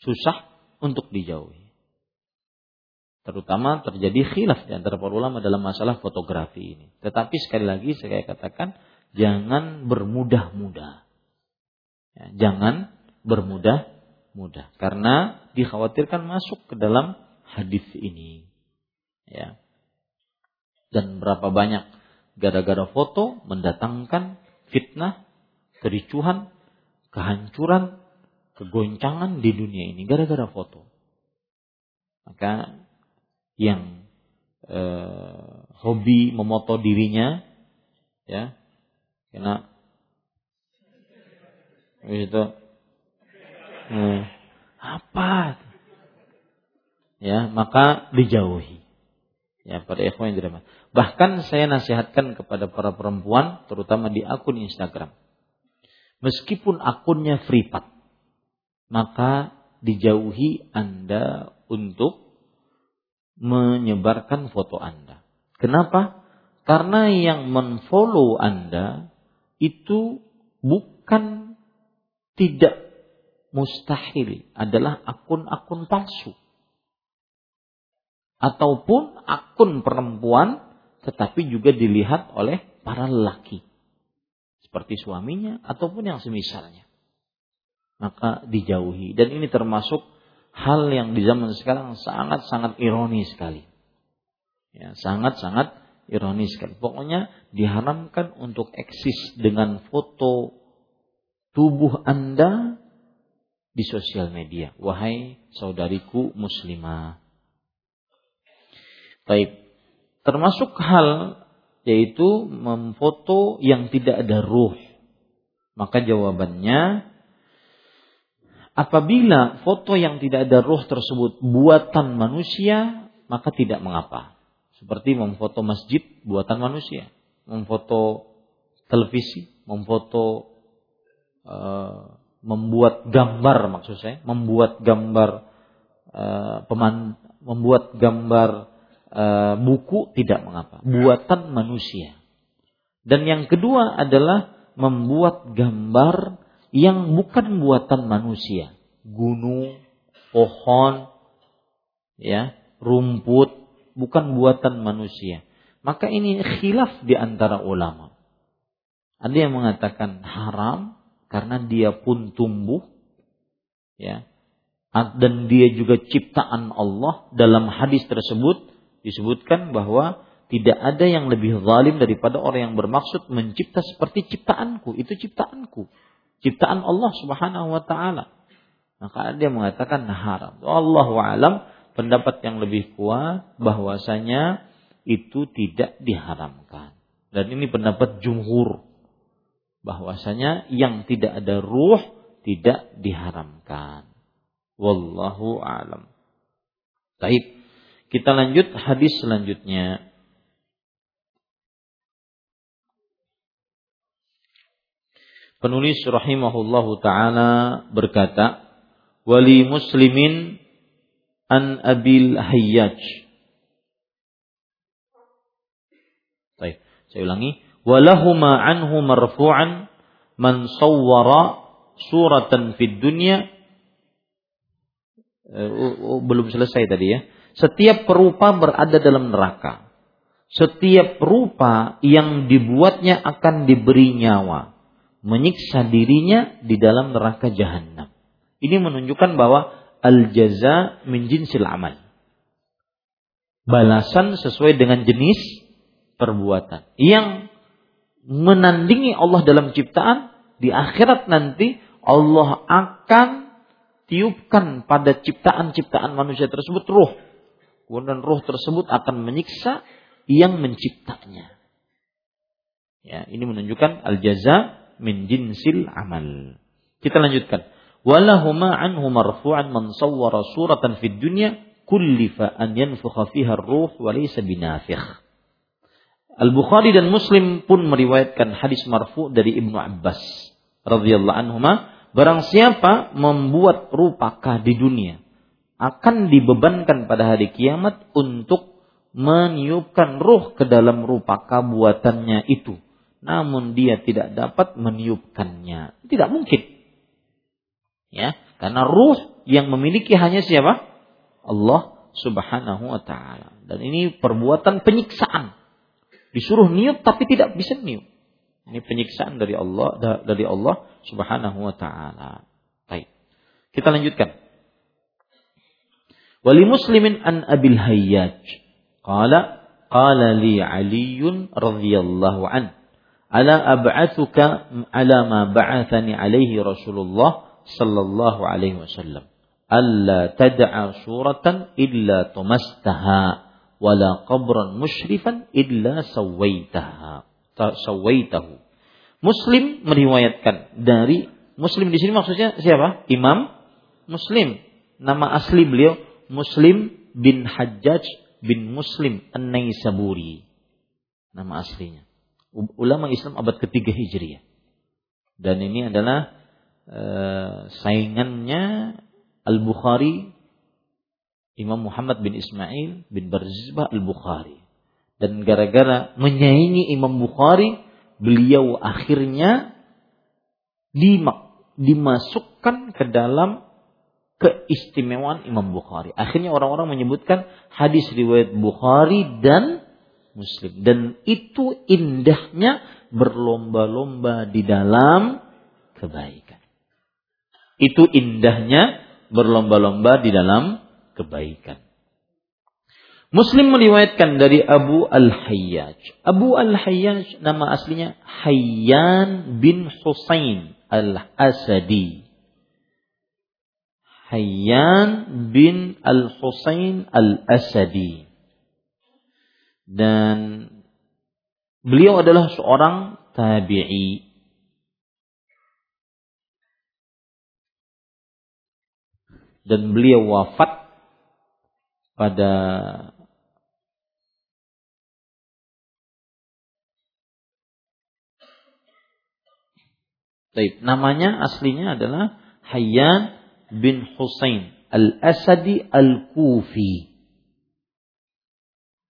Susah 0.00 0.48
untuk 0.84 1.08
dijauhi. 1.08 1.63
Terutama 3.24 3.80
terjadi 3.80 4.20
khilaf 4.36 4.68
di 4.68 4.76
antara 4.76 5.00
para 5.00 5.08
ulama 5.08 5.40
dalam 5.40 5.64
masalah 5.64 5.96
fotografi 6.04 6.76
ini. 6.76 6.92
Tetapi 7.00 7.36
sekali 7.40 7.64
lagi 7.64 7.96
saya 7.96 8.20
katakan 8.20 8.76
jangan 9.16 9.88
bermudah-mudah. 9.88 11.08
Ya, 12.14 12.26
jangan 12.36 12.92
bermudah-mudah 13.24 14.76
karena 14.76 15.40
dikhawatirkan 15.56 16.20
masuk 16.28 16.68
ke 16.68 16.74
dalam 16.76 17.16
hadis 17.48 17.84
ini. 17.96 18.44
Ya. 19.24 19.56
Dan 20.92 21.24
berapa 21.24 21.48
banyak 21.48 21.88
gara-gara 22.36 22.84
foto 22.92 23.40
mendatangkan 23.48 24.36
fitnah, 24.68 25.24
kericuhan, 25.80 26.52
kehancuran, 27.08 28.04
kegoncangan 28.60 29.40
di 29.40 29.50
dunia 29.56 29.96
ini 29.96 30.04
gara-gara 30.04 30.44
foto. 30.44 30.86
Maka 32.28 32.83
yang 33.54 34.06
eh, 34.66 35.54
hobi 35.80 36.32
memoto 36.34 36.80
dirinya 36.80 37.42
ya. 38.26 38.56
Kena 39.34 39.66
itu 42.04 42.42
eh, 43.90 44.22
apa? 44.78 45.58
Ya 47.18 47.48
maka 47.48 48.12
dijauhi. 48.12 48.84
Ya 49.64 49.80
pada 49.80 50.04
ikhwan 50.04 50.32
yang 50.32 50.44
dirahmati. 50.44 50.68
Bahkan 50.92 51.48
saya 51.48 51.64
nasihatkan 51.64 52.36
kepada 52.36 52.68
para 52.68 52.92
perempuan 52.92 53.64
terutama 53.64 54.12
di 54.12 54.20
akun 54.20 54.60
Instagram. 54.60 55.08
Meskipun 56.20 56.84
akunnya 56.84 57.40
privat 57.48 57.88
maka 58.92 59.56
dijauhi 59.80 60.72
Anda 60.72 61.56
untuk 61.68 62.23
menyebarkan 63.38 64.50
foto 64.50 64.78
Anda. 64.78 65.22
Kenapa? 65.58 66.24
Karena 66.64 67.12
yang 67.12 67.52
menfollow 67.52 68.40
Anda 68.40 69.12
itu 69.60 70.24
bukan 70.64 71.56
tidak 72.34 72.74
mustahil 73.54 74.48
adalah 74.56 74.98
akun-akun 75.04 75.86
palsu. 75.86 76.32
Ataupun 78.42 79.24
akun 79.24 79.86
perempuan 79.86 80.64
tetapi 81.04 81.46
juga 81.52 81.70
dilihat 81.70 82.32
oleh 82.32 82.64
para 82.82 83.06
lelaki. 83.06 83.62
Seperti 84.64 84.98
suaminya 84.98 85.62
ataupun 85.62 86.02
yang 86.08 86.18
semisalnya 86.18 86.84
maka 87.98 88.42
dijauhi. 88.44 89.14
Dan 89.14 89.32
ini 89.34 89.46
termasuk 89.48 90.02
hal 90.54 90.86
yang 90.88 91.18
di 91.18 91.26
zaman 91.26 91.50
sekarang 91.58 91.98
sangat-sangat 91.98 92.78
ironis 92.78 93.34
sekali. 93.34 93.66
Ya, 94.70 94.94
sangat-sangat 94.94 95.74
ironis 96.06 96.54
sekali. 96.54 96.78
Pokoknya 96.78 97.30
diharamkan 97.50 98.38
untuk 98.38 98.70
eksis 98.70 99.34
dengan 99.38 99.82
foto 99.90 100.62
tubuh 101.54 102.06
Anda 102.06 102.78
di 103.74 103.82
sosial 103.82 104.30
media. 104.30 104.70
Wahai 104.78 105.42
saudariku 105.58 106.30
muslimah. 106.38 107.18
Baik. 109.26 109.66
Termasuk 110.24 110.72
hal 110.78 111.42
yaitu 111.84 112.48
memfoto 112.48 113.60
yang 113.60 113.92
tidak 113.92 114.24
ada 114.24 114.40
ruh. 114.40 114.72
Maka 115.74 116.00
jawabannya 116.00 117.12
Apabila 118.74 119.62
foto 119.62 119.94
yang 119.94 120.18
tidak 120.18 120.50
ada 120.50 120.58
roh 120.58 120.82
tersebut 120.82 121.38
buatan 121.38 122.18
manusia, 122.18 123.06
maka 123.30 123.54
tidak 123.54 123.78
mengapa. 123.78 124.34
Seperti 124.82 125.14
memfoto 125.14 125.62
masjid 125.62 126.02
buatan 126.26 126.58
manusia, 126.58 127.06
memfoto 127.46 128.34
televisi, 128.90 129.46
memfoto 129.62 130.58
uh, 131.46 132.18
membuat 132.42 133.08
gambar 133.08 133.78
maksud 133.78 133.96
saya, 134.02 134.18
membuat 134.26 134.82
gambar 134.82 135.30
uh, 136.10 136.58
peman, 136.66 137.14
membuat 137.40 137.94
gambar 137.94 138.50
uh, 139.14 139.54
buku 139.62 140.12
tidak 140.18 140.42
mengapa, 140.42 140.82
buatan 140.82 141.54
manusia. 141.54 142.18
Dan 143.06 143.22
yang 143.22 143.46
kedua 143.46 143.96
adalah 143.96 144.50
membuat 144.74 145.54
gambar 145.54 146.43
yang 146.74 147.14
bukan 147.14 147.62
buatan 147.62 148.10
manusia, 148.10 148.74
gunung, 149.06 149.78
pohon, 150.34 151.06
ya, 152.18 152.58
rumput, 152.82 153.54
bukan 153.94 154.34
buatan 154.34 154.82
manusia. 154.82 155.46
Maka 155.86 156.10
ini 156.10 156.42
khilaf 156.42 157.06
di 157.06 157.14
antara 157.14 157.62
ulama. 157.62 158.18
Ada 159.22 159.46
yang 159.46 159.54
mengatakan 159.54 160.26
haram 160.26 160.98
karena 161.30 161.62
dia 161.62 161.94
pun 161.94 162.34
tumbuh, 162.34 162.82
ya, 163.94 164.26
dan 164.90 165.46
dia 165.46 165.70
juga 165.78 166.02
ciptaan 166.02 166.74
Allah. 166.74 167.30
Dalam 167.38 167.70
hadis 167.70 168.02
tersebut 168.10 168.66
disebutkan 169.06 169.70
bahwa 169.70 170.26
tidak 170.50 170.74
ada 170.74 171.06
yang 171.06 171.30
lebih 171.30 171.62
zalim 171.62 172.02
daripada 172.02 172.42
orang 172.42 172.74
yang 172.74 172.74
bermaksud 172.74 173.30
mencipta 173.30 173.78
seperti 173.78 174.26
ciptaanku. 174.26 174.98
Itu 174.98 175.14
ciptaanku 175.14 175.86
ciptaan 176.44 176.84
Allah 176.84 177.10
Subhanahu 177.16 177.72
wa 177.72 177.82
taala. 177.82 178.30
Maka 179.00 179.34
dia 179.40 179.48
mengatakan 179.48 180.06
haram. 180.06 180.60
Allah 180.60 181.08
alam 181.24 181.54
pendapat 181.96 182.44
yang 182.44 182.60
lebih 182.60 182.94
kuat 182.94 183.56
bahwasanya 183.58 184.68
itu 185.08 185.48
tidak 185.50 185.98
diharamkan. 186.04 186.94
Dan 187.34 187.50
ini 187.50 187.66
pendapat 187.66 188.22
jumhur 188.22 188.86
bahwasanya 189.84 190.70
yang 190.70 191.04
tidak 191.04 191.42
ada 191.42 191.58
ruh 191.60 192.00
tidak 192.44 192.92
diharamkan. 193.00 194.08
Wallahu 194.76 195.64
alam. 195.64 196.06
Baik. 197.18 197.64
Kita 198.12 198.30
lanjut 198.36 198.70
hadis 198.78 199.10
selanjutnya. 199.18 200.13
Penulis 205.64 205.96
rahimahullahu 206.04 207.00
taala 207.00 207.88
berkata, 207.88 208.68
"Wali 209.24 209.64
muslimin 209.64 210.60
an 211.48 211.80
Abil 211.80 212.36
Hayyaj." 212.36 213.00
Baik, 216.60 216.84
saya 217.08 217.24
ulangi. 217.24 217.64
Walahuma 217.80 218.60
anhu 218.60 219.08
marfu'an 219.08 219.88
man 220.36 220.68
sawwara 220.68 221.64
suratan 222.12 222.76
fid 222.76 223.00
dunya 223.00 223.48
uh, 225.48 226.20
belum 226.20 226.52
selesai 226.52 226.92
tadi 226.92 227.06
ya. 227.08 227.24
Setiap 227.56 228.04
perupa 228.04 228.52
berada 228.52 229.00
dalam 229.00 229.32
neraka. 229.32 229.88
Setiap 230.52 231.16
perupa 231.16 231.96
yang 232.04 232.52
dibuatnya 232.52 233.16
akan 233.16 233.64
diberi 233.64 234.12
nyawa 234.12 234.73
menyiksa 235.24 235.88
dirinya 235.88 236.60
di 236.60 236.76
dalam 236.76 237.16
neraka 237.16 237.48
jahanam. 237.48 238.12
Ini 238.60 238.76
menunjukkan 238.76 239.40
bahwa 239.40 239.72
al-jaza 240.04 241.00
min 241.08 241.32
jinsil 241.32 241.64
amal. 241.64 241.96
Balasan 243.64 244.36
sesuai 244.36 244.76
dengan 244.76 245.08
jenis 245.08 245.64
perbuatan. 246.20 246.84
Yang 247.00 247.48
menandingi 248.28 249.16
Allah 249.16 249.40
dalam 249.48 249.72
ciptaan 249.72 250.28
di 250.60 250.68
akhirat 250.68 251.32
nanti 251.32 251.80
Allah 252.04 252.60
akan 252.68 253.28
tiupkan 254.04 254.84
pada 254.84 255.16
ciptaan-ciptaan 255.24 256.12
manusia 256.12 256.52
tersebut 256.52 256.84
ruh. 256.84 257.16
Kemudian 257.88 258.20
ruh 258.20 258.44
tersebut 258.44 258.84
akan 258.92 259.24
menyiksa 259.24 259.80
yang 260.28 260.60
menciptanya. 260.60 261.56
Ya, 263.04 263.24
ini 263.28 263.44
menunjukkan 263.44 264.04
al-jaza 264.04 264.83
min 265.00 265.30
jinsil 265.30 265.88
amal. 265.90 266.58
Kita 267.00 267.20
lanjutkan. 267.20 267.68
Walahuma 268.04 268.74
anhu 268.76 269.08
marfu'an 269.08 269.72
man 269.72 269.92
sawwara 269.96 270.44
suratan 270.52 271.00
fid 271.00 271.20
dunya 271.20 271.56
kullifa 271.88 272.48
an 272.48 272.76
yanfukha 272.76 273.32
fiha 273.32 273.56
ruh 273.56 273.92
wa 273.96 274.10
laysa 274.12 274.44
binafikh. 274.44 275.24
Al-Bukhari 276.34 276.90
dan 276.90 277.14
Muslim 277.14 277.62
pun 277.62 277.86
meriwayatkan 277.86 278.58
hadis 278.58 278.82
marfu 278.90 279.30
dari 279.30 279.54
Ibnu 279.54 279.78
Abbas 279.78 280.18
radhiyallahu 280.82 281.38
anhuma 281.46 281.94
barang 282.10 282.50
siapa 282.50 283.14
membuat 283.14 283.94
rupakah 283.94 284.66
di 284.66 284.74
dunia 284.74 285.22
akan 285.78 286.34
dibebankan 286.34 287.06
pada 287.06 287.34
hari 287.34 287.54
kiamat 287.54 288.10
untuk 288.18 288.74
meniupkan 289.14 290.18
ruh 290.18 290.58
ke 290.58 290.66
dalam 290.66 291.06
rupaka 291.06 291.62
buatannya 291.62 292.50
itu 292.50 292.82
namun 293.24 293.72
dia 293.72 293.96
tidak 294.04 294.36
dapat 294.36 294.76
meniupkannya. 294.76 295.96
Tidak 296.04 296.28
mungkin. 296.28 296.60
Ya, 298.12 298.36
karena 298.60 298.84
ruh 298.84 299.42
yang 299.48 299.72
memiliki 299.72 300.12
hanya 300.12 300.44
siapa? 300.44 300.84
Allah 301.40 302.12
Subhanahu 302.14 302.84
wa 302.84 303.00
taala. 303.00 303.56
Dan 303.64 303.80
ini 303.80 304.12
perbuatan 304.12 304.84
penyiksaan. 304.84 305.56
Disuruh 306.36 306.68
niup 306.68 307.00
tapi 307.00 307.24
tidak 307.24 307.56
bisa 307.56 307.74
niup. 307.80 308.04
Ini 308.68 308.80
penyiksaan 308.84 309.40
dari 309.40 309.56
Allah 309.56 310.20
dari 310.22 310.44
Allah 310.44 310.84
Subhanahu 311.08 311.58
wa 311.64 311.74
taala. 311.74 312.44
Baik. 312.86 313.08
Kita 313.72 313.88
lanjutkan. 313.88 314.36
Wali 316.44 316.62
muslimin 316.68 317.24
an 317.24 317.40
Abil 317.48 317.80
Hayyaj 317.80 318.36
qala 319.00 319.64
qala 319.88 320.36
li 320.36 320.60
Ali 320.60 321.24
radhiyallahu 321.50 322.44
an 322.44 322.83
ala 323.34 323.58
ab'athuka 323.74 324.70
ala 324.94 325.16
ma 325.26 325.40
ba'athani 325.50 326.14
alaihi 326.14 326.62
Rasulullah 326.62 327.50
sallallahu 327.66 328.46
alaihi 328.46 328.78
wasallam 328.78 329.26
alla 329.66 330.30
tad'a 330.38 331.02
suratan 331.02 331.74
illa 331.74 332.30
tumastaha 332.30 333.50
wala 333.82 334.22
qabran 334.30 334.78
musyrifan 334.78 335.50
illa 335.50 336.06
sawaitaha 336.06 337.26
Muslim 339.24 339.64
meriwayatkan 339.88 340.84
dari 340.84 341.32
Muslim 341.56 341.88
di 341.94 341.98
sini 342.02 342.12
maksudnya 342.12 342.58
siapa? 342.60 343.08
Imam 343.08 343.48
Muslim. 344.04 344.60
Nama 345.00 345.40
asli 345.40 345.64
beliau 345.64 345.96
Muslim 346.28 346.92
bin 347.16 347.48
Hajjaj 347.48 348.04
bin 348.44 348.74
Muslim 348.74 349.24
An-Naisaburi. 349.32 350.44
Nama 351.32 351.64
aslinya. 351.64 352.04
Ulama 352.54 353.10
Islam 353.10 353.34
abad 353.34 353.58
ketiga 353.58 353.90
Hijriah. 353.90 354.42
Dan 355.34 355.58
ini 355.58 355.90
adalah 355.90 356.30
uh, 356.86 357.66
saingannya 357.82 358.94
Al-Bukhari 359.42 360.30
Imam 361.54 361.86
Muhammad 361.86 362.22
bin 362.22 362.34
Ismail 362.34 363.06
bin 363.10 363.30
Barzibah 363.30 363.90
Al-Bukhari. 363.90 364.58
Dan 365.22 365.46
gara-gara 365.46 366.10
menyaingi 366.18 366.90
Imam 366.90 367.22
Bukhari, 367.22 367.78
beliau 368.18 368.74
akhirnya 368.82 369.78
dimasukkan 371.78 372.94
ke 372.94 373.04
dalam 373.14 373.62
keistimewaan 374.42 375.46
Imam 375.46 375.70
Bukhari. 375.70 376.10
Akhirnya 376.18 376.50
orang-orang 376.50 376.98
menyebutkan 376.98 377.46
hadis 377.70 378.06
riwayat 378.10 378.50
Bukhari 378.58 379.38
dan 379.42 379.83
Muslim. 380.34 380.82
Dan 380.82 380.98
itu 381.24 381.86
indahnya 381.86 382.82
berlomba-lomba 383.14 384.50
di 384.50 384.66
dalam 384.66 385.38
kebaikan. 385.98 386.60
Itu 387.78 388.06
indahnya 388.10 389.02
berlomba-lomba 389.30 390.22
di 390.22 390.30
dalam 390.34 390.82
kebaikan. 391.14 391.82
Muslim 393.34 393.74
meriwayatkan 393.74 394.38
dari 394.38 394.62
Abu 394.62 395.10
Al-Hayyaj. 395.10 396.22
Abu 396.22 396.54
Al-Hayyaj 396.54 397.42
nama 397.42 397.74
aslinya 397.74 398.14
Hayyan 398.22 399.58
bin 399.58 399.90
Husain 399.90 400.78
Al-Asadi. 400.86 402.30
Hayyan 404.30 405.10
bin 405.50 405.98
Al-Husain 406.06 407.10
Al-Asadi. 407.10 408.23
Dan 409.84 410.68
beliau 411.84 412.24
adalah 412.24 412.48
seorang 412.52 413.20
tabi'i. 413.36 414.32
Dan 419.64 419.96
beliau 419.96 420.28
wafat 420.28 420.92
pada 422.20 422.52
Taib. 430.54 430.78
Namanya 430.86 431.42
aslinya 431.50 431.98
adalah 431.98 432.38
Hayyan 432.70 433.34
bin 433.74 434.06
Husain 434.14 434.70
Al-Asadi 434.94 435.82
Al-Kufi. 435.90 437.13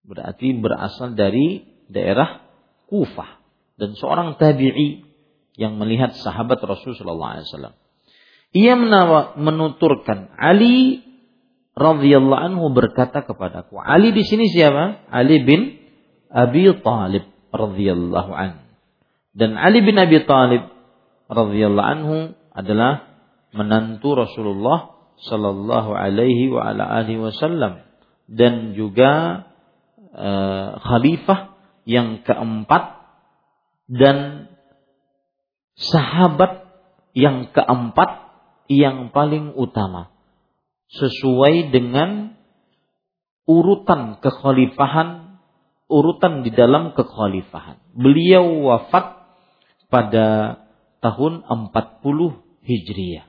Berarti 0.05 0.53
berasal 0.61 1.17
dari 1.17 1.65
daerah 1.89 2.45
Kufah 2.85 3.41
dan 3.81 3.97
seorang 3.97 4.37
tabi'i 4.37 5.03
yang 5.57 5.81
melihat 5.81 6.13
sahabat 6.15 6.61
Rasulullah 6.61 7.41
SAW. 7.41 7.75
Ia 8.55 8.75
menuturkan 9.35 10.31
Ali 10.39 11.03
radhiyallahu 11.75 12.39
anhu 12.39 12.71
berkata 12.71 13.27
kepadaku. 13.27 13.81
Ali 13.83 14.15
di 14.15 14.23
sini 14.23 14.47
siapa? 14.47 15.11
Ali 15.11 15.43
bin 15.43 15.81
Abi 16.31 16.71
Talib 16.79 17.25
radhiyallahu 17.51 18.31
anhu. 18.31 18.63
Dan 19.35 19.59
Ali 19.59 19.83
bin 19.83 19.99
Abi 19.99 20.23
Talib 20.23 20.71
radhiyallahu 21.27 21.89
anhu 21.99 22.17
adalah 22.55 23.11
menantu 23.51 24.15
Rasulullah 24.15 24.95
sallallahu 25.19 25.95
alaihi 25.95 26.51
wa 26.51 26.75
ala 26.75 26.85
alihi 27.03 27.23
wasallam 27.23 27.83
dan 28.31 28.75
juga 28.75 29.43
e, 30.15 30.31
khalifah 30.79 31.59
yang 31.85 32.23
keempat 32.23 33.05
dan 33.91 34.49
sahabat 35.77 36.71
yang 37.13 37.51
keempat 37.51 38.11
yang 38.71 39.11
paling 39.13 39.53
utama. 39.59 40.15
Sesuai 40.95 41.75
dengan 41.75 42.39
urutan 43.45 44.23
kekhalifahan 44.23 45.25
urutan 45.89 46.43
di 46.45 46.51
dalam 46.51 46.97
kekhalifahan. 46.97 47.81
Beliau 47.93 48.67
wafat 48.67 49.25
pada 49.93 50.59
tahun 51.05 51.45
40 51.45 52.65
Hijriah. 52.65 53.27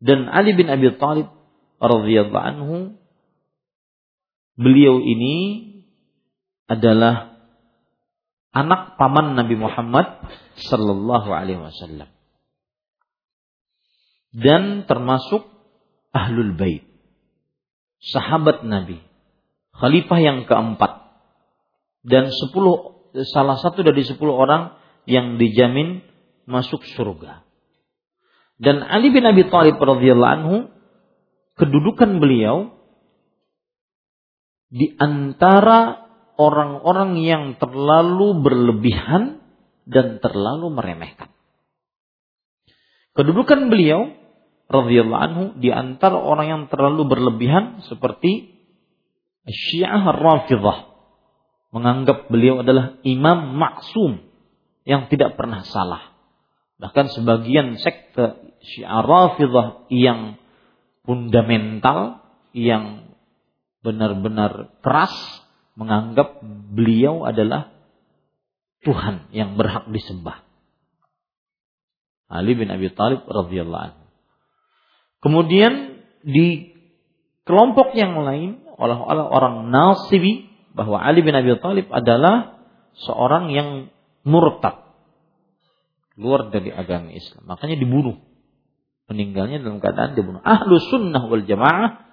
Dan 0.00 0.28
Ali 0.28 0.56
bin 0.56 0.68
Abi 0.68 0.92
Thalib 0.96 1.28
radhiyallahu 1.80 2.46
anhu 2.46 2.76
beliau 4.60 5.00
ini 5.00 5.36
adalah 6.68 7.40
anak 8.52 9.00
paman 9.00 9.32
Nabi 9.32 9.56
Muhammad 9.56 10.20
sallallahu 10.60 11.32
alaihi 11.32 11.64
wasallam. 11.64 12.12
Dan 14.30 14.86
termasuk 14.86 15.48
ahlul 16.14 16.54
bait 16.54 16.86
sahabat 18.04 18.62
Nabi 18.62 19.00
khalifah 19.74 20.18
yang 20.20 20.38
keempat. 20.44 21.08
Dan 22.04 22.30
sepuluh 22.32 23.10
salah 23.32 23.58
satu 23.58 23.82
dari 23.82 24.06
sepuluh 24.06 24.38
orang 24.38 24.76
yang 25.08 25.40
dijamin 25.40 26.04
masuk 26.46 26.84
surga. 26.94 27.42
Dan 28.60 28.84
Ali 28.84 29.08
bin 29.08 29.24
Abi 29.24 29.48
Thalib 29.48 29.80
radhiyallahu 29.80 30.34
anhu 30.36 30.56
kedudukan 31.56 32.20
beliau 32.20 32.79
di 34.70 34.94
antara 34.96 36.08
orang-orang 36.38 37.20
yang 37.20 37.44
terlalu 37.58 38.40
berlebihan 38.40 39.42
dan 39.84 40.22
terlalu 40.22 40.70
meremehkan. 40.72 41.28
Kedudukan 43.12 43.68
beliau 43.68 44.14
radhiyallahu 44.70 45.22
anhu 45.26 45.44
di 45.58 45.74
antara 45.74 46.16
orang 46.16 46.46
yang 46.46 46.62
terlalu 46.70 47.10
berlebihan 47.10 47.82
seperti 47.90 48.54
Syiah 49.50 50.14
Rafidhah 50.14 50.90
menganggap 51.74 52.30
beliau 52.30 52.62
adalah 52.62 52.98
imam 53.02 53.58
maksum 53.58 54.22
yang 54.86 55.10
tidak 55.10 55.34
pernah 55.34 55.66
salah. 55.66 56.14
Bahkan 56.80 57.12
sebagian 57.12 57.76
sekte 57.76 58.56
Syiah 58.64 59.04
Rafidah 59.04 59.90
yang 59.92 60.40
fundamental 61.04 62.24
yang 62.56 63.09
benar-benar 63.80 64.76
keras 64.84 65.12
menganggap 65.76 66.40
beliau 66.72 67.24
adalah 67.24 67.72
Tuhan 68.84 69.32
yang 69.32 69.56
berhak 69.60 69.88
disembah. 69.92 70.44
Ali 72.30 72.54
bin 72.54 72.70
Abi 72.70 72.92
Thalib 72.94 73.26
radhiyallahu 73.26 73.84
anhu. 73.90 74.04
Kemudian 75.20 76.00
di 76.24 76.72
kelompok 77.44 77.92
yang 77.92 78.16
lain 78.22 78.64
oleh 78.80 78.96
orang 79.10 79.68
Nasibi 79.68 80.48
bahwa 80.72 81.02
Ali 81.02 81.20
bin 81.20 81.36
Abi 81.36 81.52
Thalib 81.60 81.90
adalah 81.92 82.62
seorang 82.96 83.52
yang 83.52 83.68
murtad 84.24 84.80
keluar 86.16 86.48
dari 86.52 86.72
agama 86.72 87.12
Islam. 87.12 87.48
Makanya 87.48 87.76
dibunuh 87.80 88.16
meninggalnya 89.10 89.60
dalam 89.60 89.82
keadaan 89.82 90.14
dibunuh. 90.14 90.40
Ahlu 90.40 90.78
sunnah 90.78 91.26
wal 91.26 91.44
jamaah 91.44 92.09